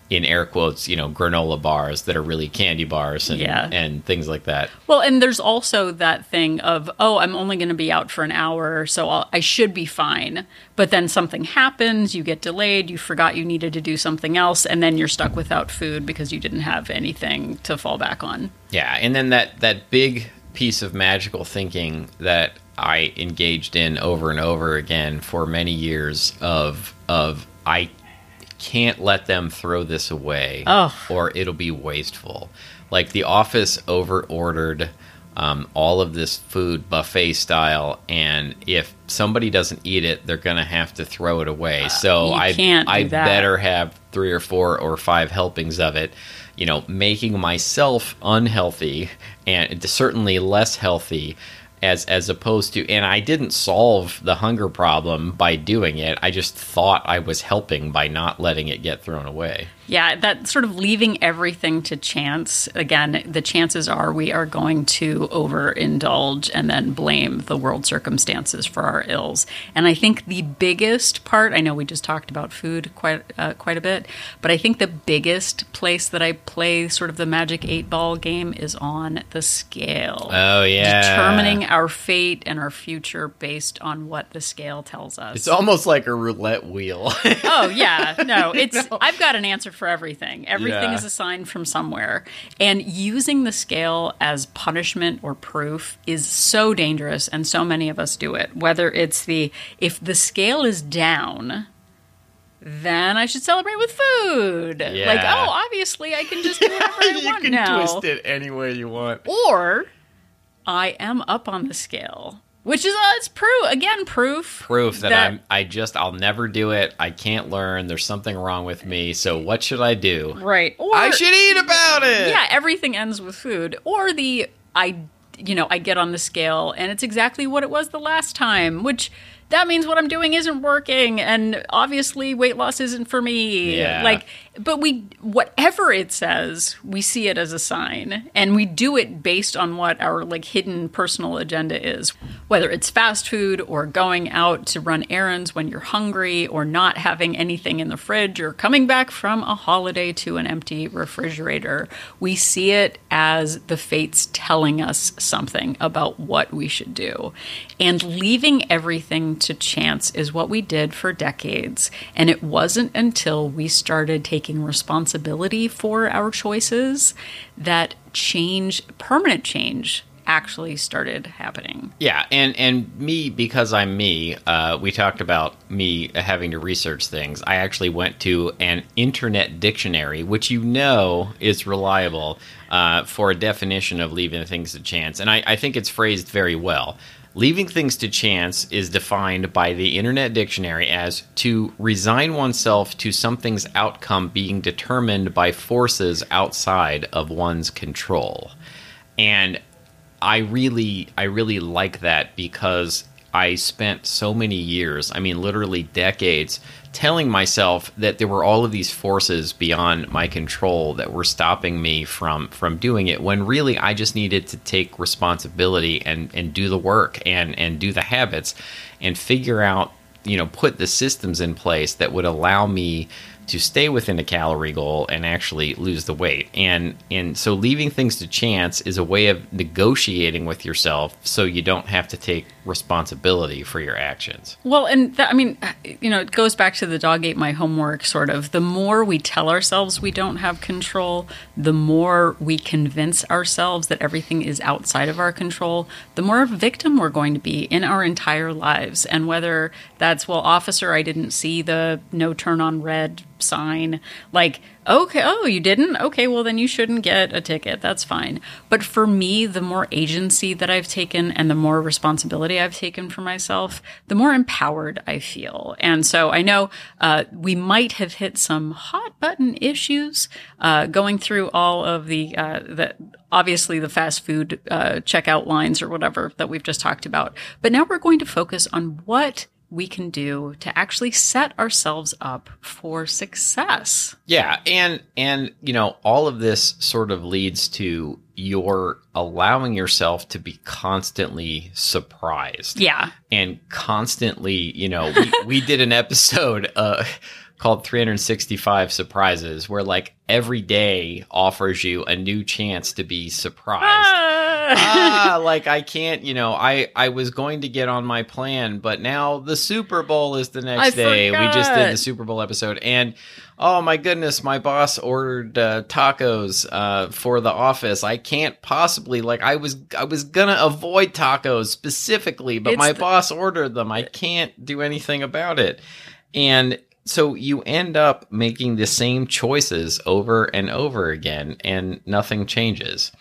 in 0.10 0.24
air 0.24 0.46
quotes, 0.46 0.88
you 0.88 0.96
know, 0.96 1.10
granola 1.10 1.62
bars 1.62 2.04
that 2.04 2.16
are 2.16 2.22
really 2.22 2.48
candy 2.48 2.86
bars 2.86 3.30
and 3.30 3.40
Yeah. 3.42 3.70
and 3.72 4.06
things 4.06 4.28
like 4.28 4.44
that. 4.46 4.70
Well, 4.88 5.02
and 5.02 5.22
there's 5.22 5.40
also 5.40 5.92
that 5.92 6.26
thing 6.28 6.62
of, 6.62 6.90
oh, 7.00 7.18
I'm 7.18 7.36
only 7.36 7.58
going 7.58 7.68
to 7.70 7.76
be 7.76 7.92
out 7.92 8.10
for 8.10 8.24
an 8.24 8.32
hour, 8.32 8.86
so 8.86 9.10
I'll, 9.10 9.28
I 9.34 9.42
should 9.42 9.74
be 9.74 9.86
fine. 9.86 10.48
But 10.78 10.92
then 10.92 11.08
something 11.10 11.44
happens, 11.44 12.16
you 12.16 12.24
get 12.24 12.42
delayed, 12.42 12.90
you 12.90 12.98
forgot 12.98 13.36
you 13.36 13.44
needed 13.44 13.74
to 13.74 13.82
do 13.82 13.98
something 13.98 14.38
else, 14.38 14.66
and 14.66 14.82
then 14.82 14.98
you're 14.98 15.08
stuck 15.10 15.36
without 15.36 15.70
food 15.70 16.06
because 16.06 16.32
you 16.32 16.40
didn't 16.40 16.62
have 16.62 16.90
anything 16.90 17.58
to 17.64 17.78
fall 17.78 17.98
back 17.98 18.24
on. 18.24 18.52
Yeah, 18.70 18.96
and 19.02 19.14
then 19.14 19.30
that 19.30 19.60
that 19.60 19.90
big 19.90 20.30
piece 20.54 20.82
of 20.82 20.94
magical 20.94 21.44
thinking 21.44 22.10
that 22.20 22.54
I 22.78 23.12
engaged 23.18 23.76
in 23.76 23.98
over 23.98 24.32
and 24.32 24.40
over 24.40 24.76
again 24.76 25.20
for 25.20 25.46
many 25.46 25.72
years 25.72 26.34
of 26.40 26.94
of 27.10 27.46
I 27.66 27.90
can't 28.58 29.00
let 29.00 29.26
them 29.26 29.50
throw 29.50 29.84
this 29.84 30.12
away 30.12 30.64
Ugh. 30.66 30.92
or 31.10 31.32
it'll 31.36 31.54
be 31.54 31.72
wasteful. 31.72 32.50
Like 32.92 33.12
the 33.12 33.24
office 33.24 33.82
over 33.88 34.24
ordered 34.24 34.90
um, 35.36 35.68
all 35.76 36.02
of 36.02 36.14
this 36.16 36.38
food 36.38 36.90
buffet 36.90 37.34
style, 37.34 38.00
and 38.10 38.56
if 38.66 38.96
somebody 39.06 39.52
doesn't 39.52 39.82
eat 39.84 40.04
it, 40.04 40.26
they're 40.26 40.38
gonna 40.38 40.66
have 40.66 40.94
to 40.96 41.06
throw 41.06 41.42
it 41.42 41.48
away. 41.48 41.88
so 41.90 42.28
Uh, 42.28 42.30
you 42.30 42.34
I 42.36 42.54
can't 42.54 42.90
I 42.90 43.04
that. 43.04 43.26
better 43.26 43.58
have 43.58 44.00
three 44.12 44.32
or 44.32 44.40
four 44.40 44.80
or 44.80 44.98
five 44.98 45.30
helpings 45.30 45.80
of 45.80 45.96
it. 45.96 46.12
You 46.56 46.66
know, 46.66 46.84
making 46.88 47.40
myself 47.40 48.16
unhealthy 48.24 49.12
and 49.46 49.84
certainly 49.88 50.40
less 50.40 50.78
healthy 50.78 51.38
as 51.82 52.06
as 52.06 52.30
opposed 52.30 52.74
to 52.74 52.90
and 52.90 53.06
I 53.06 53.20
didn't 53.20 53.52
solve 53.52 54.20
the 54.24 54.36
hunger 54.36 54.70
problem 54.70 55.32
by 55.32 55.56
doing 55.56 55.98
it. 55.98 56.18
I 56.22 56.32
just 56.32 56.56
thought 56.56 57.02
I 57.06 57.20
was 57.20 57.42
helping 57.42 57.92
by 57.92 58.08
not 58.08 58.40
letting 58.40 58.68
it 58.68 58.82
get 58.82 59.02
thrown 59.02 59.26
away. 59.26 59.68
Yeah, 59.88 60.16
that 60.18 60.48
sort 60.48 60.66
of 60.66 60.76
leaving 60.76 61.22
everything 61.24 61.82
to 61.84 61.98
chance. 61.98 62.68
Again, 62.76 63.24
the 63.26 63.42
chances 63.42 63.88
are 63.88 64.12
we 64.12 64.32
are 64.32 64.46
going 64.46 64.86
to 64.86 65.28
overindulge 65.30 66.52
and 66.54 66.70
then 66.70 66.92
blame 66.92 67.40
the 67.40 67.58
world 67.58 67.86
circumstances 67.86 68.66
for 68.66 68.84
our 68.84 69.04
ills. 69.08 69.48
And 69.74 69.88
I 69.88 69.94
think 69.94 70.26
the 70.26 70.42
biggest 70.42 71.24
part, 71.24 71.54
I 71.54 71.62
know 71.62 71.74
we 71.74 71.86
just 71.86 72.04
talked 72.04 72.30
about 72.30 72.52
food 72.52 72.94
quite 72.96 73.24
uh, 73.38 73.54
quite 73.54 73.78
a 73.78 73.82
bit, 73.82 74.08
but 74.42 74.52
I 74.52 74.58
think 74.58 74.80
the 74.80 74.88
biggest 74.88 75.72
place 75.74 76.10
that 76.10 76.22
I 76.22 76.34
play 76.34 76.88
sort 76.90 77.10
of 77.10 77.18
the 77.18 77.26
magic 77.26 77.66
8 77.66 77.90
ball 77.90 78.16
game 78.18 78.54
is 78.56 78.76
on 78.76 79.24
the 79.32 79.42
scale. 79.42 80.30
Oh 80.32 80.64
yeah. 80.64 81.02
Determining 81.02 81.66
our 81.66 81.88
fate 81.88 82.44
and 82.46 82.60
our 82.60 82.72
future 82.72 83.28
based 83.28 83.80
on 83.82 84.08
what 84.10 84.32
the 84.32 84.42
scale 84.42 84.84
tells 84.84 85.18
us. 85.18 85.38
It's 85.38 85.48
almost 85.48 85.86
like 85.86 86.08
a 86.08 86.14
roulette 86.14 86.66
wheel. 86.66 87.14
Oh 87.50 87.70
yeah, 87.70 88.16
no, 88.26 88.52
it's 88.52 88.78
I've 89.02 89.18
got 89.20 89.36
an 89.36 89.46
answer 89.46 89.72
for 89.78 89.88
everything. 89.88 90.48
Everything 90.48 90.90
Yeah. 90.92 90.96
is 90.96 91.04
assigned 91.06 91.48
from 91.48 91.64
somewhere. 91.64 92.26
And 92.60 92.82
using 92.82 93.44
the 93.46 93.52
scale 93.54 94.14
as 94.20 94.48
punishment 94.48 95.20
or 95.22 95.34
proof 95.36 95.98
is 96.06 96.28
so 96.28 96.74
dangerous 96.74 97.28
and 97.30 97.48
so 97.48 97.64
many 97.64 97.88
of 97.88 98.00
us 98.00 98.16
do 98.18 98.36
it. 98.36 98.56
Whether 98.56 98.92
it's 98.92 99.24
the 99.24 99.52
if 99.78 100.00
the 100.04 100.16
scale 100.16 100.64
is 100.64 100.82
down, 100.82 101.68
then 102.60 103.16
I 103.18 103.26
should 103.28 103.44
celebrate 103.44 103.78
with 103.78 103.92
food. 103.92 104.80
Like, 104.82 105.22
oh, 105.24 105.64
obviously 105.66 106.14
I 106.16 106.24
can 106.26 106.44
just 106.44 106.60
do 106.60 106.68
whatever 106.70 106.94
I 107.00 107.22
want 107.26 107.44
now. 107.44 107.80
You 107.80 107.86
can 107.86 107.88
twist 107.88 108.04
it 108.04 108.22
any 108.26 108.50
way 108.50 108.74
you 108.74 108.90
want. 108.90 109.22
Or 109.48 109.86
I 110.66 110.96
am 111.00 111.22
up 111.28 111.48
on 111.48 111.68
the 111.68 111.74
scale. 111.74 112.42
Which 112.68 112.84
is 112.84 112.94
uh, 112.94 113.12
it's 113.16 113.30
proof 113.30 113.64
again 113.70 114.04
proof 114.04 114.60
Proof 114.64 115.00
that, 115.00 115.14
I'm 115.14 115.40
I 115.50 115.64
just 115.64 115.96
I'll 115.96 116.12
never 116.12 116.50
do 116.50 116.72
it. 116.72 116.94
I 117.00 117.12
can't 117.12 117.50
learn. 117.50 117.88
There's 117.88 118.04
something 118.04 118.36
wrong 118.36 118.66
with 118.66 118.86
me. 118.86 119.14
So 119.14 119.38
what 119.38 119.64
should 119.64 119.80
I 119.80 119.94
do? 119.94 120.34
right. 120.42 120.76
Or 120.78 120.94
I 120.94 121.10
should 121.12 121.34
eat 121.34 121.58
about 121.58 122.04
it. 122.04 122.28
yeah, 122.28 122.46
everything 122.50 122.98
ends 122.98 123.22
with 123.22 123.36
food. 123.36 123.78
Or 123.86 124.12
the 124.12 124.50
I 124.76 124.98
you 125.38 125.56
know, 125.56 125.68
I 125.70 125.78
get 125.78 125.98
on 125.98 126.12
the 126.12 126.18
scale 126.18 126.74
and 126.76 126.92
it's 126.92 127.04
exactly 127.04 127.48
what 127.48 127.64
it 127.64 127.70
was 127.70 127.90
the 127.90 128.00
last 128.00 128.36
time, 128.36 128.84
which 128.84 129.12
that 129.50 129.68
means 129.68 129.88
what 129.88 129.98
I'm 129.98 130.10
doing 130.10 130.34
isn't 130.34 130.62
working 130.62 131.22
and 131.22 131.64
obviously 131.70 132.34
weight 132.34 132.58
loss 132.58 132.82
isn't 132.82 133.06
for 133.06 133.22
me. 133.22 133.78
Yeah. 133.78 134.04
Like 134.04 134.26
but 134.60 134.80
we 134.80 135.08
whatever 135.22 135.92
it 135.92 136.12
says, 136.12 136.76
we 136.84 137.02
see 137.02 137.28
it 137.28 137.38
as 137.38 137.54
a 137.54 137.60
sign 137.60 138.30
and 138.34 138.56
we 138.56 138.66
do 138.66 138.98
it 138.98 139.22
based 139.22 139.56
on 139.56 139.78
what 139.78 140.00
our 140.02 140.24
like 140.26 140.46
hidden 140.46 140.90
personal 140.90 141.38
agenda 141.38 141.86
is. 141.86 142.10
Whether 142.48 142.70
it's 142.70 142.90
fast 142.90 143.30
food 143.30 143.62
or 143.62 143.86
going 143.86 144.30
out 144.30 144.66
to 144.68 144.80
run 144.80 145.06
errands 145.10 145.54
when 145.54 145.68
you're 145.68 145.80
hungry 145.80 146.48
or 146.48 146.66
not 146.66 146.98
having 146.98 147.38
anything 147.38 147.80
in 147.80 147.90
the 147.90 147.98
fridge 147.98 148.40
or 148.40 148.54
coming 148.54 148.88
back 148.88 149.12
from 149.12 149.44
a 149.44 149.56
holiday 149.56 150.14
to 150.14 150.38
an 150.38 150.48
empty 150.48 150.88
refrigerator, 150.88 151.88
we 152.20 152.36
see 152.36 152.72
it 152.72 152.98
as 153.12 153.60
the 153.64 153.78
fates 153.78 154.30
telling 154.34 154.82
us 154.82 155.14
something 155.18 155.78
about 155.80 156.20
what 156.20 156.54
we 156.54 156.68
should 156.68 156.94
do. 156.94 157.34
And 157.80 158.02
leaving 158.02 158.70
everything 158.72 159.38
to 159.40 159.54
chance 159.54 160.12
is 160.12 160.34
what 160.34 160.50
we 160.50 160.62
did 160.62 160.94
for 160.94 161.14
decades. 161.14 161.92
And 162.16 162.30
it 162.30 162.42
wasn't 162.42 162.96
until 162.96 163.50
we 163.50 163.68
started 163.68 164.24
taking 164.48 164.64
responsibility 164.64 165.68
for 165.68 166.10
our 166.10 166.32
choices 166.32 167.14
that 167.58 167.96
change, 168.14 168.82
permanent 168.98 169.44
change, 169.44 170.06
actually 170.26 170.76
started 170.76 171.26
happening. 171.26 171.94
Yeah, 172.00 172.26
and 172.32 172.56
and 172.58 172.98
me 173.00 173.30
because 173.30 173.74
I'm 173.74 173.96
me. 173.96 174.38
Uh, 174.46 174.78
we 174.82 174.92
talked 174.92 175.22
about 175.22 175.56
me 175.70 176.12
having 176.16 176.52
to 176.52 176.60
research 176.60 177.08
things. 177.08 177.42
I 177.46 177.56
actually 177.56 177.90
went 177.90 178.20
to 178.22 178.52
an 178.60 178.84
internet 178.96 179.60
dictionary, 179.60 180.24
which 180.24 180.50
you 180.50 180.64
know 180.64 181.30
is 181.40 181.68
reliable 181.68 182.40
uh, 182.70 183.04
for 183.06 183.32
a 183.32 183.36
definition 183.36 184.00
of 184.02 184.12
leaving 184.12 184.46
things 184.46 184.74
to 184.74 184.82
chance, 184.82 185.20
and 185.20 185.30
I, 185.30 185.44
I 185.46 185.56
think 185.56 185.76
it's 185.76 185.90
phrased 185.90 186.28
very 186.30 186.56
well. 186.56 186.98
Leaving 187.38 187.68
things 187.68 187.96
to 187.98 188.10
chance 188.10 188.66
is 188.72 188.90
defined 188.90 189.54
by 189.54 189.72
the 189.72 190.00
Internet 190.00 190.34
Dictionary 190.34 190.88
as 190.88 191.22
to 191.36 191.72
resign 191.78 192.34
oneself 192.34 192.98
to 192.98 193.12
something's 193.12 193.68
outcome 193.76 194.30
being 194.30 194.60
determined 194.60 195.36
by 195.36 195.52
forces 195.52 196.24
outside 196.32 197.06
of 197.14 197.30
one's 197.30 197.70
control. 197.70 198.50
And 199.20 199.62
I 200.20 200.38
really 200.38 201.10
I 201.16 201.26
really 201.26 201.60
like 201.60 202.00
that 202.00 202.36
because 202.36 203.04
I 203.38 203.54
spent 203.54 204.08
so 204.08 204.34
many 204.34 204.56
years, 204.56 205.12
I 205.14 205.20
mean 205.20 205.40
literally 205.42 205.84
decades, 205.84 206.60
telling 206.92 207.30
myself 207.30 207.92
that 207.96 208.18
there 208.18 208.28
were 208.28 208.44
all 208.44 208.66
of 208.66 208.72
these 208.72 208.90
forces 208.92 209.54
beyond 209.54 210.10
my 210.10 210.28
control 210.28 210.96
that 210.96 211.14
were 211.14 211.24
stopping 211.24 211.80
me 211.80 212.04
from 212.04 212.48
from 212.48 212.78
doing 212.78 213.06
it 213.08 213.22
when 213.22 213.46
really 213.46 213.78
I 213.78 213.94
just 213.94 214.16
needed 214.16 214.48
to 214.48 214.58
take 214.58 214.98
responsibility 214.98 216.04
and 216.04 216.32
and 216.34 216.52
do 216.52 216.68
the 216.68 216.80
work 216.80 217.20
and 217.28 217.58
and 217.60 217.80
do 217.80 217.94
the 217.94 218.02
habits 218.02 218.56
and 219.00 219.16
figure 219.16 219.62
out, 219.62 219.92
you 220.24 220.38
know, 220.38 220.48
put 220.48 220.80
the 220.80 220.88
systems 220.88 221.40
in 221.40 221.54
place 221.54 221.94
that 221.94 222.12
would 222.12 222.26
allow 222.26 222.66
me 222.66 223.08
to 223.46 223.60
stay 223.60 223.88
within 223.88 224.20
a 224.20 224.24
calorie 224.24 224.74
goal 224.74 225.06
and 225.10 225.26
actually 225.26 225.76
lose 225.76 226.06
the 226.06 226.14
weight. 226.14 226.50
And 226.56 226.96
and 227.12 227.38
so 227.38 227.54
leaving 227.54 227.92
things 227.92 228.16
to 228.18 228.28
chance 228.28 228.82
is 228.82 228.98
a 228.98 229.04
way 229.04 229.28
of 229.28 229.54
negotiating 229.54 230.46
with 230.48 230.66
yourself 230.66 231.16
so 231.24 231.44
you 231.44 231.62
don't 231.62 231.86
have 231.86 232.08
to 232.08 232.18
take 232.18 232.46
responsibility 232.68 233.64
for 233.64 233.80
your 233.80 233.98
actions. 233.98 234.58
Well, 234.64 234.86
and 234.86 235.20
I 235.20 235.34
mean, 235.34 235.58
you 236.02 236.10
know, 236.10 236.20
it 236.20 236.32
goes 236.32 236.56
back 236.56 236.76
to 236.76 236.86
the 236.86 237.00
dog 237.00 237.26
ate 237.26 237.38
my 237.38 237.52
homework 237.52 238.06
sort 238.06 238.30
of. 238.30 238.52
The 238.52 238.62
more 238.62 239.04
we 239.04 239.18
tell 239.18 239.50
ourselves 239.50 240.02
we 240.02 240.12
don't 240.12 240.38
have 240.38 240.62
control, 240.62 241.28
the 241.56 241.74
more 241.74 242.36
we 242.40 242.58
convince 242.58 243.24
ourselves 243.30 243.88
that 243.88 244.02
everything 244.02 244.42
is 244.42 244.60
outside 244.62 245.10
of 245.10 245.20
our 245.20 245.32
control, 245.32 245.88
the 246.16 246.22
more 246.22 246.46
victim 246.46 246.98
we're 246.98 247.10
going 247.10 247.34
to 247.34 247.40
be 247.40 247.64
in 247.64 247.84
our 247.84 248.04
entire 248.04 248.54
lives. 248.54 249.06
And 249.06 249.28
whether 249.28 249.72
that's, 249.98 250.28
well, 250.28 250.40
officer, 250.40 250.94
I 250.94 251.02
didn't 251.02 251.32
see 251.32 251.62
the 251.62 252.02
no 252.12 252.34
turn 252.34 252.62
on 252.62 252.82
red 252.82 253.24
sign, 253.40 254.00
like, 254.32 254.60
okay, 254.88 255.22
oh, 255.24 255.46
you 255.46 255.60
didn't? 255.60 255.98
Okay, 255.98 256.28
well, 256.28 256.44
then 256.44 256.58
you 256.58 256.68
shouldn't 256.68 257.04
get 257.04 257.34
a 257.34 257.42
ticket. 257.42 257.82
That's 257.82 258.04
fine. 258.04 258.40
But 258.70 258.84
for 258.84 259.06
me, 259.06 259.46
the 259.46 259.62
more 259.62 259.88
agency 259.92 260.54
that 260.54 260.70
I've 260.70 260.88
taken 260.88 261.32
and 261.32 261.50
the 261.50 261.56
more 261.56 261.82
responsibility 261.82 262.60
I've 262.60 262.76
taken 262.76 263.10
for 263.10 263.22
myself, 263.22 263.82
the 264.08 264.16
more 264.16 264.34
empowered 264.34 265.02
I 265.06 265.20
feel. 265.20 265.76
And 265.80 266.06
so 266.06 266.30
I 266.32 266.42
know 266.42 266.70
uh, 267.02 267.26
we 267.32 267.56
might 267.56 267.94
have 267.94 268.14
hit 268.14 268.38
some 268.38 268.72
hot 268.72 269.20
button 269.20 269.58
issues 269.62 270.30
uh, 270.60 270.88
going 270.88 271.18
through 271.18 271.50
all 271.52 271.84
of 271.84 272.08
the, 272.08 272.36
uh, 272.38 272.60
the 272.60 272.96
obviously 273.32 273.80
the 273.80 273.90
fast 273.90 274.26
food 274.26 274.60
uh, 274.72 274.96
checkout 275.02 275.46
lines 275.46 275.82
or 275.82 275.90
whatever 275.90 276.32
that 276.38 276.50
we've 276.50 276.64
just 276.64 276.80
talked 276.80 277.06
about. 277.06 277.36
But 277.62 277.72
now 277.72 277.86
we're 277.88 277.98
going 277.98 278.20
to 278.20 278.26
focus 278.26 278.68
on 278.72 279.02
what 279.06 279.48
we 279.70 279.88
can 279.88 280.10
do 280.10 280.56
to 280.60 280.78
actually 280.78 281.12
set 281.12 281.58
ourselves 281.60 282.14
up 282.22 282.50
for 282.62 283.06
success. 283.06 284.16
Yeah, 284.26 284.60
and 284.66 285.02
and 285.16 285.54
you 285.62 285.74
know, 285.74 285.98
all 286.04 286.28
of 286.28 286.40
this 286.40 286.76
sort 286.80 287.12
of 287.12 287.24
leads 287.26 287.68
to 287.70 288.20
your 288.36 289.00
allowing 289.16 289.74
yourself 289.74 290.30
to 290.30 290.40
be 290.40 290.60
constantly 290.64 291.72
surprised. 291.74 292.80
Yeah. 292.80 293.12
and 293.32 293.60
constantly, 293.70 294.54
you 294.54 294.88
know, 294.90 295.12
we, 295.16 295.32
we 295.46 295.62
did 295.62 295.82
an 295.82 295.92
episode 295.92 296.72
uh, 296.76 297.04
called 297.58 297.84
365 297.84 298.92
surprises 298.92 299.68
where 299.68 299.84
like 299.84 300.14
every 300.30 300.62
day 300.62 301.26
offers 301.32 301.84
you 301.84 302.04
a 302.04 302.16
new 302.16 302.44
chance 302.44 302.94
to 302.94 303.04
be 303.04 303.30
surprised 303.30 303.84
ah, 304.70 305.40
like 305.44 305.68
I 305.68 305.82
can't, 305.82 306.24
you 306.24 306.34
know, 306.34 306.54
I 306.54 306.90
I 306.96 307.10
was 307.10 307.32
going 307.32 307.62
to 307.62 307.70
get 307.70 307.90
on 307.90 308.06
my 308.06 308.24
plan, 308.24 308.80
but 308.80 309.02
now 309.02 309.40
the 309.40 309.56
Super 309.56 310.04
Bowl 310.04 310.36
is 310.36 310.50
the 310.50 310.62
next 310.62 310.82
I 310.82 310.90
day. 310.92 311.32
We 311.32 311.48
just 311.48 311.74
did 311.74 311.92
the 311.92 311.98
Super 311.98 312.24
Bowl 312.24 312.42
episode, 312.42 312.78
and 312.80 313.16
oh 313.58 313.82
my 313.82 313.98
goodness, 313.98 314.44
my 314.44 314.60
boss 314.60 314.98
ordered 314.98 315.58
uh, 315.58 315.84
tacos 315.84 316.66
uh, 316.72 317.10
for 317.10 317.40
the 317.40 317.52
office. 317.52 318.04
I 318.04 318.18
can't 318.18 318.62
possibly 318.62 319.22
like 319.22 319.42
I 319.42 319.56
was 319.56 319.78
I 319.98 320.04
was 320.06 320.24
gonna 320.26 320.58
avoid 320.60 321.14
tacos 321.14 321.68
specifically, 321.68 322.60
but 322.60 322.74
It's 322.74 322.80
my 322.80 322.94
the- 322.94 323.00
boss 323.00 323.32
ordered 323.32 323.74
them. 323.74 323.92
I 323.92 324.04
can't 324.04 324.64
do 324.64 324.82
anything 324.82 325.24
about 325.24 325.60
it, 325.60 325.82
and. 326.34 326.80
So 327.10 327.36
you 327.36 327.62
end 327.62 327.98
up 327.98 328.32
making 328.32 328.76
the 328.76 328.88
same 328.88 329.28
choices 329.28 330.00
over 330.06 330.46
and 330.46 330.70
over 330.70 331.10
again, 331.10 331.58
and 331.64 332.02
nothing 332.06 332.46
changes. 332.46 333.12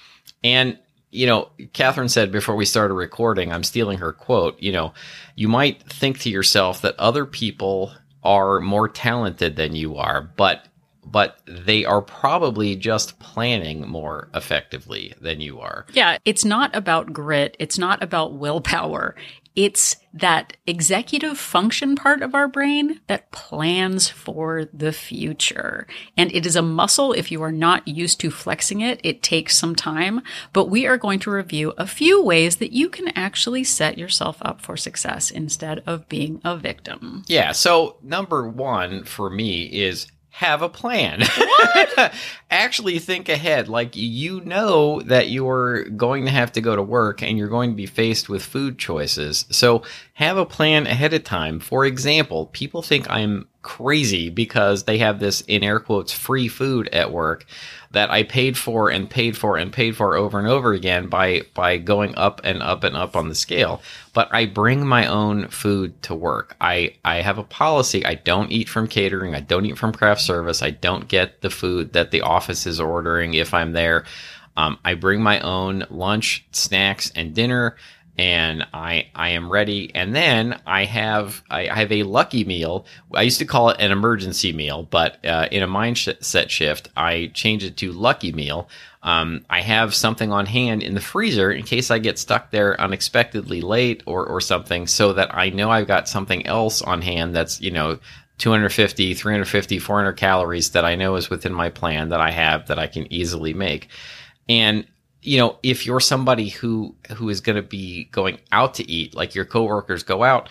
And 0.42 0.79
you 1.11 1.27
know, 1.27 1.49
Catherine 1.72 2.09
said 2.09 2.31
before 2.31 2.57
we 2.57 2.66
started 2.66 2.94
recording, 2.94 3.53
I'm 3.53 3.62
stealing 3.62 3.99
her 3.99 4.12
quote, 4.12 4.61
you 4.61 4.72
know, 4.72 4.92
you 5.35 5.49
might 5.49 5.83
think 5.85 6.18
to 6.20 6.31
yourself 6.31 6.83
that 6.83 6.99
other 6.99 7.25
people 7.25 7.92
are 8.22 8.61
more 8.61 8.88
talented 8.88 9.57
than 9.57 9.75
you 9.75 9.96
are, 9.96 10.20
but 10.20 10.68
but 11.05 11.40
they 11.46 11.85
are 11.85 12.03
probably 12.03 12.75
just 12.75 13.18
planning 13.20 13.88
more 13.88 14.29
effectively 14.35 15.14
than 15.20 15.40
you 15.40 15.61
are. 15.61 15.87
Yeah, 15.92 16.18
it's 16.25 16.44
not 16.44 16.75
about 16.75 17.12
grit. 17.12 17.57
It's 17.61 17.79
not 17.79 18.03
about 18.03 18.35
willpower. 18.35 19.14
It's 19.57 19.97
that 20.12 20.57
executive 20.66 21.38
function 21.38 21.97
part 21.97 22.23
of 22.23 22.35
our 22.35 22.47
brain 22.47 23.01
that 23.07 23.31
plans 23.33 24.09
for 24.09 24.66
the 24.73 24.92
future. 24.92 25.87
And 26.16 26.31
it 26.35 26.47
is 26.47 26.57
a 26.57 26.62
muscle. 26.62 27.12
If 27.12 27.33
you 27.33 27.42
are 27.42 27.53
not 27.53 27.88
used 27.88 28.21
to 28.21 28.31
flexing 28.31 28.81
it, 28.83 29.01
it 29.03 29.23
takes 29.23 29.57
some 29.57 29.75
time. 29.75 30.21
But 30.53 30.66
we 30.66 30.87
are 30.87 30.99
going 30.99 31.19
to 31.21 31.31
review 31.31 31.73
a 31.77 31.87
few 31.87 32.23
ways 32.23 32.57
that 32.57 32.73
you 32.73 32.88
can 32.88 33.09
actually 33.16 33.64
set 33.64 33.99
yourself 33.99 34.37
up 34.42 34.61
for 34.61 34.77
success 34.77 35.31
instead 35.31 35.83
of 35.87 36.09
being 36.09 36.40
a 36.45 36.57
victim. 36.57 37.25
Yeah, 37.27 37.53
so 37.53 37.97
number 38.03 38.49
1 38.49 39.05
for 39.05 39.31
me 39.31 39.64
is 39.64 40.07
have 40.37 40.61
a 40.61 40.68
plan. 40.68 41.22
Actually 42.51 42.99
think 42.99 43.31
ahead. 43.31 43.70
Like 43.70 43.96
you 43.96 44.42
know 44.42 45.01
that 45.01 45.31
you're 45.31 45.85
going 45.85 46.27
to 46.27 46.31
have 46.31 46.53
to 46.53 46.61
go 46.61 46.77
to 46.77 46.83
work 46.83 47.22
and 47.22 47.38
you're 47.38 47.49
going 47.49 47.70
to 47.70 47.77
be 47.77 47.87
faced 47.87 48.29
with 48.29 48.44
food 48.44 48.79
choices. 48.79 49.46
So 49.51 49.83
have 50.12 50.37
a 50.37 50.44
plan 50.44 50.87
ahead 50.87 51.14
of 51.14 51.25
time. 51.25 51.59
For 51.59 51.87
example, 51.87 52.46
people 52.53 52.83
think 52.83 53.09
I'm 53.09 53.49
crazy 53.66 54.31
because 54.31 54.85
they 54.85 54.98
have 54.98 55.18
this 55.18 55.40
in 55.40 55.64
air 55.64 55.81
quotes 55.81 56.12
free 56.12 56.46
food 56.46 56.88
at 56.92 57.11
work 57.11 57.44
that 57.90 58.12
I 58.12 58.22
paid 58.22 58.57
for 58.57 58.90
and 58.90 59.11
paid 59.11 59.37
for 59.37 59.57
and 59.57 59.72
paid 59.72 59.96
for 59.96 60.16
over 60.16 60.38
and 60.38 60.46
over 60.46 60.72
again 60.72 61.09
by 61.09 61.42
by 61.52 61.79
going 61.79 62.14
up 62.14 62.40
and 62.44 62.62
up 62.62 62.85
and 62.85 62.96
up 62.96 63.16
on 63.16 63.29
the 63.29 63.35
scale. 63.35 63.83
But 64.12 64.33
I 64.33 64.46
bring 64.46 64.87
my 64.87 65.07
own 65.07 65.48
food 65.48 66.00
to 66.02 66.14
work. 66.14 66.55
I 66.61 66.94
I 67.05 67.22
have 67.22 67.38
a 67.38 67.42
policy. 67.42 68.07
I 68.07 68.14
don't 68.14 68.52
eat 68.52 68.68
from 68.68 68.87
catering. 68.87 69.35
I 69.35 69.40
don't 69.40 69.66
eat 69.66 69.79
from 69.79 69.92
craft 69.92 70.20
service. 70.20 70.62
I 70.62 70.70
don't 70.70 71.09
get 71.09 71.40
the 71.40 71.50
food 71.50 71.92
that 71.94 72.12
the 72.12 72.20
office 72.20 72.68
is 72.68 72.79
ordering 72.79 73.35
if 73.35 73.52
I'm 73.52 73.72
there. 73.72 74.05
Um, 74.57 74.79
I 74.85 74.94
bring 74.94 75.20
my 75.22 75.40
own 75.40 75.85
lunch, 75.90 76.46
snacks, 76.52 77.11
and 77.16 77.35
dinner 77.35 77.74
and 78.18 78.66
I 78.72 79.09
I 79.14 79.31
am 79.31 79.50
ready. 79.50 79.94
And 79.94 80.14
then 80.14 80.61
I 80.66 80.85
have 80.85 81.42
I, 81.50 81.68
I 81.68 81.74
have 81.74 81.92
a 81.92 82.05
lucky 82.05 82.44
meal. 82.44 82.87
I 83.14 83.22
used 83.22 83.38
to 83.38 83.44
call 83.44 83.70
it 83.70 83.81
an 83.81 83.92
emergency 83.92 84.52
meal, 84.52 84.85
but 84.85 85.24
uh, 85.24 85.48
in 85.50 85.62
a 85.62 85.68
mindset 85.68 86.50
shift, 86.50 86.88
I 86.96 87.31
changed 87.35 87.66
it 87.66 87.76
to 87.79 87.92
lucky 87.92 88.33
meal. 88.33 88.68
Um, 89.02 89.44
I 89.48 89.61
have 89.61 89.94
something 89.94 90.33
on 90.33 90.46
hand 90.46 90.83
in 90.83 90.94
the 90.94 91.00
freezer 91.00 91.52
in 91.52 91.64
case 91.64 91.90
I 91.90 91.98
get 91.98 92.18
stuck 92.18 92.50
there 92.50 92.81
unexpectedly 92.81 93.61
late 93.61 94.02
or 94.07 94.26
or 94.26 94.40
something, 94.40 94.87
so 94.87 95.12
that 95.12 95.35
I 95.35 95.50
know 95.50 95.70
I've 95.70 95.87
got 95.87 96.09
something 96.09 96.46
else 96.46 96.83
on 96.83 97.02
hand 97.02 97.35
that's 97.35 97.61
you 97.61 97.70
know 97.70 97.98
250, 98.38 99.14
350, 99.14 99.79
400 99.79 100.12
calories 100.12 100.70
that 100.70 100.85
I 100.85 100.94
know 100.94 101.16
is 101.16 101.31
within 101.31 101.55
my 101.55 101.70
plan 101.70 102.11
that 102.11 102.20
I 102.20 102.31
have 102.31 102.66
that 102.68 102.79
I 102.79 102.87
can 102.87 103.11
easily 103.12 103.55
make. 103.55 103.88
And 104.48 104.87
you 105.27 105.39
know, 105.39 105.59
if 105.62 105.85
you're 105.85 106.01
somebody 106.01 106.49
who 106.49 106.95
who 107.17 107.29
is 107.29 107.41
going 107.41 107.57
to 107.57 107.62
be 107.62 108.05
going 108.12 108.39
out 108.53 108.75
to 108.75 108.91
eat, 108.91 109.15
like 109.15 109.35
your 109.35 109.45
coworkers 109.45 110.03
go 110.03 110.23
out, 110.23 110.49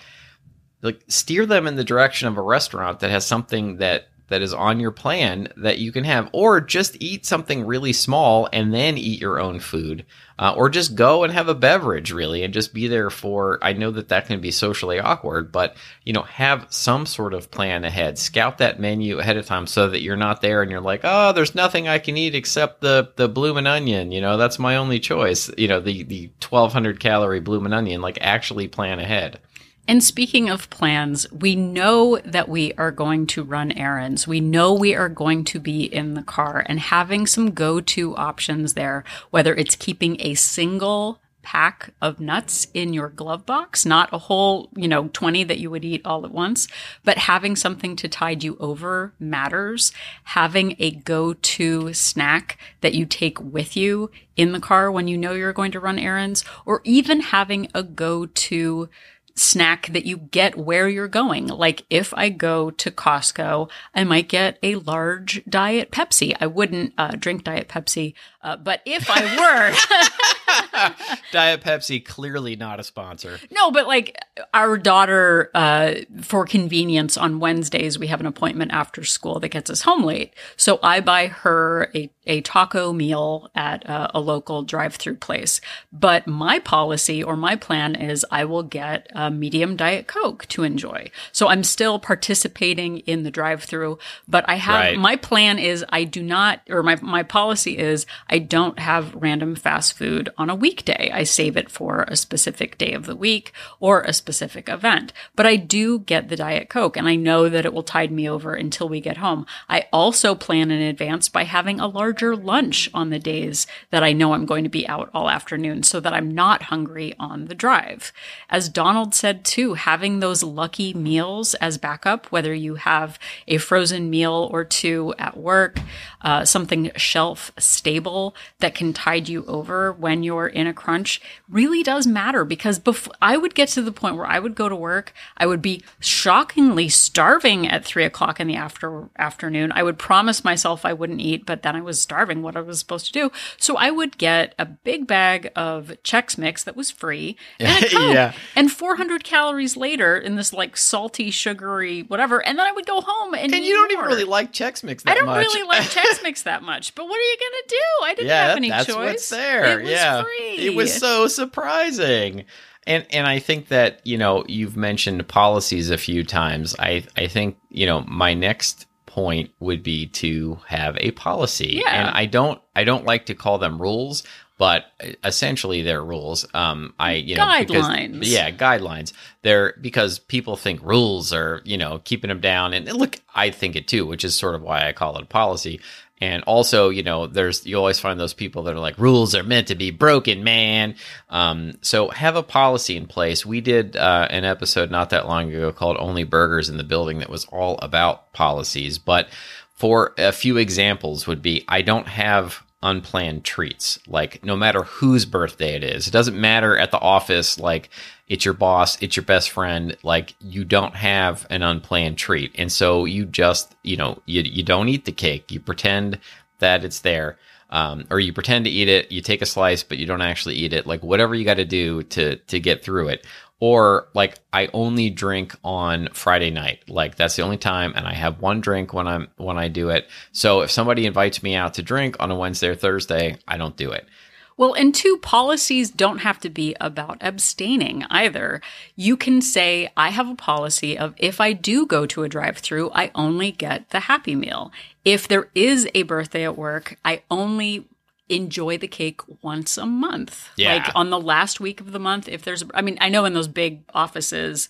like 0.81 1.01
steer 1.07 1.45
them 1.45 1.65
in 1.65 1.75
the 1.75 1.83
direction 1.83 2.27
of 2.27 2.37
a 2.37 2.41
restaurant 2.41 2.99
that 2.99 3.09
has 3.09 3.25
something 3.25 3.77
that 3.77 4.09
that 4.27 4.41
is 4.41 4.53
on 4.53 4.79
your 4.79 4.91
plan 4.91 5.47
that 5.57 5.77
you 5.77 5.91
can 5.91 6.03
have, 6.03 6.29
or 6.31 6.61
just 6.61 6.97
eat 6.99 7.25
something 7.25 7.65
really 7.65 7.93
small 7.93 8.49
and 8.51 8.73
then 8.73 8.97
eat 8.97 9.21
your 9.21 9.39
own 9.39 9.59
food, 9.59 10.05
uh, 10.39 10.53
or 10.55 10.69
just 10.69 10.95
go 10.95 11.23
and 11.23 11.31
have 11.31 11.47
a 11.47 11.55
beverage 11.55 12.11
really 12.11 12.43
and 12.43 12.53
just 12.53 12.73
be 12.73 12.87
there 12.87 13.09
for. 13.09 13.59
I 13.61 13.73
know 13.73 13.91
that 13.91 14.09
that 14.09 14.27
can 14.27 14.41
be 14.41 14.51
socially 14.51 14.99
awkward, 14.99 15.51
but 15.51 15.75
you 16.03 16.13
know, 16.13 16.23
have 16.23 16.67
some 16.69 17.05
sort 17.05 17.33
of 17.33 17.51
plan 17.51 17.83
ahead. 17.83 18.17
Scout 18.17 18.57
that 18.57 18.79
menu 18.79 19.19
ahead 19.19 19.37
of 19.37 19.45
time 19.45 19.67
so 19.67 19.89
that 19.89 20.01
you're 20.01 20.15
not 20.15 20.41
there 20.41 20.61
and 20.61 20.71
you're 20.71 20.81
like, 20.81 21.01
oh, 21.03 21.31
there's 21.31 21.55
nothing 21.55 21.87
I 21.87 21.99
can 21.99 22.17
eat 22.17 22.35
except 22.35 22.81
the 22.81 23.11
the 23.15 23.29
bloomin' 23.29 23.67
onion. 23.67 24.11
You 24.11 24.21
know, 24.21 24.37
that's 24.37 24.59
my 24.59 24.77
only 24.77 24.99
choice. 24.99 25.49
You 25.57 25.67
know, 25.67 25.79
the 25.79 26.03
the 26.03 26.31
1200 26.41 26.99
calorie 26.99 27.39
bloomin' 27.39 27.73
onion. 27.73 28.01
Like, 28.01 28.17
actually 28.21 28.67
plan 28.67 28.99
ahead. 28.99 29.39
And 29.87 30.03
speaking 30.03 30.49
of 30.49 30.69
plans, 30.71 31.31
we 31.31 31.55
know 31.55 32.17
that 32.25 32.49
we 32.49 32.73
are 32.73 32.91
going 32.91 33.27
to 33.27 33.43
run 33.43 33.71
errands. 33.71 34.27
We 34.27 34.39
know 34.39 34.73
we 34.73 34.95
are 34.95 35.09
going 35.09 35.43
to 35.45 35.59
be 35.59 35.83
in 35.83 36.15
the 36.15 36.23
car 36.23 36.63
and 36.65 36.79
having 36.79 37.27
some 37.27 37.51
go 37.51 37.81
to 37.81 38.15
options 38.15 38.73
there, 38.73 39.03
whether 39.29 39.53
it's 39.53 39.75
keeping 39.75 40.17
a 40.19 40.33
single 40.33 41.19
pack 41.45 41.91
of 42.01 42.19
nuts 42.19 42.67
in 42.73 42.91
your 42.91 43.07
glove 43.07 43.45
box, 43.45 43.85
not 43.85 44.11
a 44.11 44.17
whole, 44.17 44.67
you 44.75 44.87
know, 44.87 45.09
20 45.13 45.43
that 45.43 45.59
you 45.59 45.69
would 45.69 45.85
eat 45.85 46.01
all 46.03 46.25
at 46.25 46.31
once, 46.31 46.67
but 47.03 47.19
having 47.19 47.55
something 47.55 47.95
to 47.95 48.09
tide 48.09 48.43
you 48.43 48.57
over 48.59 49.13
matters. 49.19 49.91
Having 50.23 50.75
a 50.79 50.89
go 50.89 51.33
to 51.33 51.93
snack 51.93 52.57
that 52.81 52.95
you 52.95 53.05
take 53.05 53.39
with 53.39 53.77
you 53.77 54.09
in 54.35 54.53
the 54.53 54.59
car 54.59 54.91
when 54.91 55.07
you 55.07 55.19
know 55.19 55.33
you're 55.33 55.53
going 55.53 55.71
to 55.71 55.79
run 55.79 55.99
errands, 55.99 56.43
or 56.65 56.81
even 56.83 57.21
having 57.21 57.67
a 57.75 57.83
go 57.83 58.25
to 58.25 58.89
snack 59.35 59.87
that 59.87 60.05
you 60.05 60.17
get 60.17 60.57
where 60.57 60.87
you're 60.87 61.07
going. 61.07 61.47
Like 61.47 61.85
if 61.89 62.13
I 62.13 62.29
go 62.29 62.71
to 62.71 62.91
Costco, 62.91 63.69
I 63.93 64.03
might 64.03 64.29
get 64.29 64.57
a 64.63 64.75
large 64.75 65.43
diet 65.47 65.91
Pepsi. 65.91 66.35
I 66.39 66.47
wouldn't 66.47 66.93
uh, 66.97 67.15
drink 67.17 67.43
diet 67.43 67.67
Pepsi, 67.67 68.13
uh, 68.41 68.55
but 68.55 68.81
if 68.85 69.09
I 69.09 69.23
were, 69.35 69.75
Diet 71.31 71.61
Pepsi 71.61 72.03
clearly 72.03 72.55
not 72.55 72.79
a 72.79 72.83
sponsor. 72.83 73.39
no, 73.51 73.71
but 73.71 73.87
like 73.87 74.17
our 74.53 74.77
daughter, 74.77 75.49
uh, 75.53 75.95
for 76.21 76.45
convenience 76.45 77.17
on 77.17 77.39
Wednesdays, 77.39 77.99
we 77.99 78.07
have 78.07 78.19
an 78.19 78.25
appointment 78.25 78.71
after 78.71 79.03
school 79.03 79.39
that 79.39 79.49
gets 79.49 79.69
us 79.69 79.81
home 79.81 80.03
late. 80.03 80.33
So 80.57 80.79
I 80.81 81.01
buy 81.01 81.27
her 81.27 81.91
a, 81.95 82.09
a 82.27 82.41
taco 82.41 82.93
meal 82.93 83.49
at 83.55 83.87
uh, 83.89 84.07
a 84.13 84.19
local 84.19 84.63
drive 84.63 84.95
through 84.95 85.15
place. 85.15 85.61
But 85.91 86.27
my 86.27 86.59
policy 86.59 87.23
or 87.23 87.35
my 87.35 87.55
plan 87.55 87.95
is 87.95 88.25
I 88.31 88.45
will 88.45 88.63
get 88.63 89.07
a 89.13 89.29
medium 89.31 89.75
diet 89.75 90.07
Coke 90.07 90.45
to 90.47 90.63
enjoy. 90.63 91.09
So 91.31 91.47
I'm 91.47 91.63
still 91.63 91.99
participating 91.99 92.99
in 92.99 93.23
the 93.23 93.31
drive 93.31 93.63
through, 93.63 93.99
but 94.27 94.47
I 94.47 94.55
have 94.55 94.75
Right. 94.75 94.97
my 94.97 95.15
plan 95.15 95.57
is 95.59 95.85
I 95.89 96.03
do 96.03 96.21
not, 96.21 96.61
or 96.69 96.83
my, 96.83 96.97
my 97.01 97.23
policy 97.23 97.77
is 97.77 98.05
I 98.29 98.39
don't 98.39 98.79
have 98.79 99.13
random 99.15 99.55
fast 99.55 99.93
food 99.97 100.29
on 100.37 100.49
a 100.49 100.55
weekday. 100.55 101.11
I 101.13 101.23
save 101.23 101.55
it 101.55 101.69
for 101.71 102.05
a 102.07 102.15
specific 102.15 102.77
day 102.77 102.93
of 102.93 103.05
the 103.05 103.15
week 103.15 103.51
or 103.79 104.01
a 104.01 104.13
specific 104.13 104.67
event. 104.67 105.13
But 105.35 105.45
I 105.45 105.55
do 105.55 105.99
get 105.99 106.29
the 106.29 106.35
Diet 106.35 106.69
Coke 106.69 106.97
and 106.97 107.07
I 107.07 107.15
know 107.15 107.47
that 107.49 107.65
it 107.65 107.73
will 107.73 107.83
tide 107.83 108.11
me 108.11 108.27
over 108.29 108.53
until 108.53 108.89
we 108.89 108.99
get 109.01 109.17
home. 109.17 109.45
I 109.69 109.87
also 109.93 110.35
plan 110.35 110.71
in 110.71 110.81
advance 110.81 111.29
by 111.29 111.43
having 111.43 111.79
a 111.79 111.87
larger 112.15 112.35
lunch 112.37 112.89
on 112.93 113.09
the 113.09 113.19
days 113.19 113.67
that 113.89 114.01
I 114.01 114.13
know 114.13 114.33
I'm 114.33 114.45
going 114.45 114.63
to 114.63 114.69
be 114.69 114.87
out 114.87 115.09
all 115.13 115.29
afternoon 115.29 115.83
so 115.83 115.99
that 115.99 116.13
I'm 116.13 116.31
not 116.31 116.63
hungry 116.63 117.13
on 117.19 117.47
the 117.47 117.55
drive. 117.55 118.13
As 118.49 118.69
Donald 118.69 119.13
said 119.13 119.43
too, 119.43 119.73
having 119.73 120.21
those 120.21 120.41
lucky 120.41 120.93
meals 120.93 121.55
as 121.55 121.77
backup, 121.77 122.31
whether 122.31 122.53
you 122.53 122.75
have 122.75 123.19
a 123.49 123.57
frozen 123.57 124.09
meal 124.09 124.49
or 124.49 124.63
two 124.63 125.13
at 125.19 125.35
work, 125.35 125.77
uh, 126.21 126.45
something 126.45 126.89
shelf 126.95 127.51
stable 127.59 128.33
that 128.59 128.73
can 128.73 128.93
tide 128.93 129.27
you 129.27 129.43
over 129.45 129.91
when 129.91 130.23
you're 130.23 130.47
in 130.47 130.67
a 130.67 130.73
crunch 130.73 131.19
really 131.49 131.83
does 131.83 132.07
matter 132.07 132.45
because 132.45 132.79
bef- 132.79 133.11
I 133.21 133.35
would 133.35 133.55
get 133.55 133.67
to 133.69 133.81
the 133.81 133.91
point 133.91 134.15
where 134.15 134.25
I 134.25 134.39
would 134.39 134.55
go 134.55 134.69
to 134.69 134.75
work, 134.75 135.13
I 135.35 135.45
would 135.45 135.61
be 135.61 135.83
shockingly 135.99 136.87
starving 136.87 137.67
at 137.67 137.83
three 137.83 138.05
o'clock 138.05 138.39
in 138.39 138.47
the 138.47 138.55
after 138.55 139.09
afternoon. 139.17 139.73
I 139.75 139.83
would 139.83 139.99
promise 139.99 140.45
myself 140.45 140.85
I 140.85 140.93
wouldn't 140.93 141.19
eat, 141.19 141.45
but 141.45 141.61
then 141.61 141.75
I 141.75 141.81
was 141.81 142.04
starving 142.05 142.41
what 142.41 142.55
I 142.55 142.61
was 142.61 142.79
supposed 142.79 143.07
to 143.07 143.11
do. 143.11 143.31
So 143.57 143.75
I 143.75 143.91
would 143.91 144.17
get 144.17 144.55
a 144.57 144.65
big 144.65 145.07
bag 145.07 145.51
of 145.55 145.91
Chex 146.03 146.37
Mix 146.37 146.63
that 146.63 146.75
was 146.75 146.91
free 146.91 147.35
and. 147.59 147.85
Yeah. 148.15 148.33
And 148.55 148.71
400 148.71 149.23
calories 149.23 149.75
later 149.75 150.15
in 150.17 150.35
this 150.35 150.53
like 150.53 150.77
salty, 150.77 151.31
sugary, 151.31 152.03
whatever. 152.03 152.45
And 152.45 152.57
then 152.57 152.65
I 152.65 152.71
would 152.71 152.85
go 152.85 153.01
home 153.01 153.33
and 153.33 153.53
And 153.53 153.65
you 153.65 153.73
don't 153.73 153.91
even 153.91 154.05
really 154.05 154.23
like 154.23 154.53
Chex 154.53 154.83
Mix 154.83 155.03
that 155.03 155.09
much. 155.09 155.17
I 155.17 155.19
don't 155.19 155.25
much. 155.25 155.45
really 155.45 155.67
like 155.67 155.83
Chex 155.83 156.23
Mix 156.23 156.43
that 156.43 156.63
much, 156.63 156.93
but 156.95 157.05
what 157.05 157.17
are 157.17 157.23
you 157.23 157.37
gonna 157.39 157.67
do? 157.67 158.05
I 158.05 158.13
didn't 158.15 158.27
yeah, 158.27 158.47
have 158.47 158.57
any 158.57 158.69
that's 158.69 158.85
choice. 158.85 158.95
what's 158.95 159.29
there. 159.29 159.79
It 159.79 159.83
was 159.83 159.91
yeah, 159.91 160.23
free. 160.23 160.57
it 160.57 160.75
was 160.75 160.93
so 160.93 161.27
surprising. 161.27 162.45
And 162.87 163.05
and 163.11 163.25
I 163.25 163.39
think 163.39 163.69
that 163.69 164.01
you 164.05 164.17
know 164.17 164.45
you've 164.47 164.77
mentioned 164.77 165.27
policies 165.27 165.89
a 165.89 165.97
few 165.97 166.23
times. 166.23 166.75
I 166.77 167.03
I 167.17 167.27
think 167.27 167.57
you 167.69 167.85
know 167.85 168.01
my 168.07 168.33
next 168.33 168.85
point 169.15 169.49
would 169.61 169.81
be 169.81 170.07
to 170.07 170.59
have 170.67 170.97
a 170.99 171.11
policy. 171.11 171.81
Yeah. 171.85 171.89
And 171.89 172.09
I 172.09 172.25
don't 172.25 172.59
I 172.75 172.83
don't 172.83 173.05
like 173.05 173.27
to 173.27 173.33
call 173.33 173.57
them 173.57 173.81
rules, 173.81 174.23
but 174.57 174.87
essentially 175.23 175.81
they're 175.83 176.03
rules. 176.03 176.45
Um, 176.53 176.93
I 176.99 177.13
you 177.13 177.37
know 177.37 177.49
because- 177.59 177.87
Guidelines. 177.87 178.19
yeah, 178.23 178.51
guidelines. 178.51 179.13
They're 179.41 179.73
because 179.79 180.19
people 180.19 180.57
think 180.57 180.81
rules 180.83 181.31
are 181.31 181.61
you 181.63 181.77
know 181.77 182.01
keeping 182.03 182.27
them 182.27 182.41
down, 182.41 182.73
and 182.73 182.91
look, 182.91 183.21
I 183.33 183.51
think 183.51 183.77
it 183.77 183.87
too, 183.87 184.05
which 184.05 184.25
is 184.25 184.35
sort 184.35 184.53
of 184.55 184.61
why 184.61 184.85
I 184.87 184.91
call 184.91 185.15
it 185.17 185.23
a 185.23 185.27
policy. 185.27 185.79
And 186.21 186.43
also, 186.43 186.89
you 186.89 187.03
know, 187.03 187.27
there's 187.27 187.65
you 187.65 187.77
always 187.77 187.99
find 187.99 188.17
those 188.19 188.33
people 188.33 188.63
that 188.63 188.75
are 188.75 188.79
like 188.79 188.97
rules 188.97 189.35
are 189.35 189.43
meant 189.43 189.67
to 189.67 189.75
be 189.75 189.91
broken, 189.91 190.43
man. 190.45 190.95
Um, 191.29 191.73
so 191.81 192.09
have 192.09 192.37
a 192.37 192.43
policy 192.43 192.95
in 192.95 193.05
place. 193.05 193.45
We 193.45 193.59
did 193.59 193.97
uh, 193.97 194.27
an 194.29 194.45
episode 194.45 194.91
not 194.91 195.09
that 195.09 195.27
long 195.27 195.49
ago 195.49 195.73
called 195.73 195.97
"Only 195.99 196.23
Burgers 196.23 196.69
in 196.69 196.77
the 196.77 196.85
Building" 196.85 197.19
that 197.19 197.29
was 197.29 197.45
all 197.45 197.77
about 197.79 198.31
policies. 198.31 198.97
But 198.97 199.27
for 199.73 200.13
a 200.17 200.31
few 200.31 200.55
examples, 200.55 201.27
would 201.27 201.41
be 201.41 201.65
I 201.67 201.81
don't 201.81 202.07
have 202.07 202.63
unplanned 202.81 203.43
treats. 203.43 203.99
Like 204.07 204.43
no 204.43 204.55
matter 204.55 204.83
whose 204.83 205.25
birthday 205.25 205.75
it 205.75 205.83
is, 205.83 206.07
it 206.07 206.11
doesn't 206.11 206.39
matter 206.39 206.77
at 206.77 206.91
the 206.91 206.99
office. 206.99 207.59
Like 207.59 207.89
it's 208.27 208.45
your 208.45 208.53
boss, 208.53 209.01
it's 209.01 209.15
your 209.15 209.25
best 209.25 209.51
friend. 209.51 209.95
Like 210.03 210.35
you 210.39 210.65
don't 210.65 210.95
have 210.95 211.45
an 211.49 211.61
unplanned 211.61 212.17
treat, 212.17 212.55
and 212.57 212.71
so 212.71 213.05
you 213.05 213.25
just 213.25 213.75
you 213.83 213.97
know 213.97 214.21
you 214.25 214.41
you 214.41 214.63
don't 214.63 214.89
eat 214.89 215.05
the 215.05 215.11
cake. 215.11 215.51
You 215.51 215.59
pretend 215.59 216.19
that 216.59 216.83
it's 216.83 217.01
there. 217.01 217.37
Um, 217.71 218.05
or 218.11 218.19
you 218.19 218.31
pretend 218.31 218.65
to 218.65 218.71
eat 218.71 218.87
it, 218.87 219.11
you 219.11 219.21
take 219.21 219.41
a 219.41 219.45
slice, 219.45 219.83
but 219.83 219.97
you 219.97 220.05
don't 220.05 220.21
actually 220.21 220.55
eat 220.55 220.71
it. 220.71 220.85
Like 220.85 221.03
whatever 221.03 221.33
you 221.35 221.43
got 221.43 221.55
to 221.55 221.65
do 221.65 222.03
to 222.03 222.37
to 222.37 222.59
get 222.59 222.83
through 222.83 223.09
it. 223.09 223.25
Or 223.59 224.07
like 224.13 224.39
I 224.53 224.69
only 224.73 225.09
drink 225.09 225.55
on 225.63 226.09
Friday 226.13 226.51
night. 226.51 226.83
Like 226.87 227.15
that's 227.15 227.35
the 227.35 227.41
only 227.41 227.57
time, 227.57 227.93
and 227.95 228.07
I 228.07 228.13
have 228.13 228.41
one 228.41 228.61
drink 228.61 228.93
when 228.93 229.07
I'm 229.07 229.27
when 229.37 229.57
I 229.57 229.67
do 229.67 229.89
it. 229.89 230.07
So 230.31 230.61
if 230.61 230.71
somebody 230.71 231.05
invites 231.05 231.41
me 231.43 231.55
out 231.55 231.75
to 231.75 231.83
drink 231.83 232.17
on 232.19 232.31
a 232.31 232.35
Wednesday 232.35 232.69
or 232.69 232.75
Thursday, 232.75 233.37
I 233.47 233.57
don't 233.57 233.77
do 233.77 233.91
it. 233.91 234.07
Well, 234.57 234.73
and 234.73 234.95
two, 234.95 235.17
policies 235.17 235.91
don't 235.91 236.19
have 236.19 236.39
to 236.39 236.49
be 236.49 236.75
about 236.79 237.17
abstaining 237.21 238.05
either. 238.09 238.61
You 238.95 239.17
can 239.17 239.41
say, 239.41 239.89
I 239.97 240.09
have 240.11 240.29
a 240.29 240.35
policy 240.35 240.97
of 240.97 241.13
if 241.17 241.41
I 241.41 241.51
do 241.51 241.85
go 241.85 242.05
to 242.05 242.23
a 242.23 242.29
drive 242.29 242.59
through, 242.59 242.89
I 242.91 243.11
only 243.15 243.51
get 243.51 243.89
the 243.89 244.01
Happy 244.01 244.33
Meal. 244.33 244.71
If 245.03 245.27
there 245.27 245.49
is 245.55 245.89
a 245.93 246.03
birthday 246.03 246.45
at 246.45 246.57
work, 246.57 246.97
I 247.03 247.23
only 247.29 247.85
enjoy 248.29 248.77
the 248.77 248.87
cake 248.87 249.21
once 249.43 249.77
a 249.77 249.85
month. 249.85 250.49
Yeah. 250.55 250.75
Like 250.75 250.91
on 250.95 251.09
the 251.09 251.19
last 251.19 251.59
week 251.59 251.81
of 251.81 251.91
the 251.91 251.99
month, 251.99 252.27
if 252.29 252.43
there's, 252.43 252.63
I 252.73 252.81
mean, 252.81 252.97
I 253.01 253.09
know 253.09 253.25
in 253.25 253.33
those 253.33 253.49
big 253.49 253.81
offices, 253.93 254.69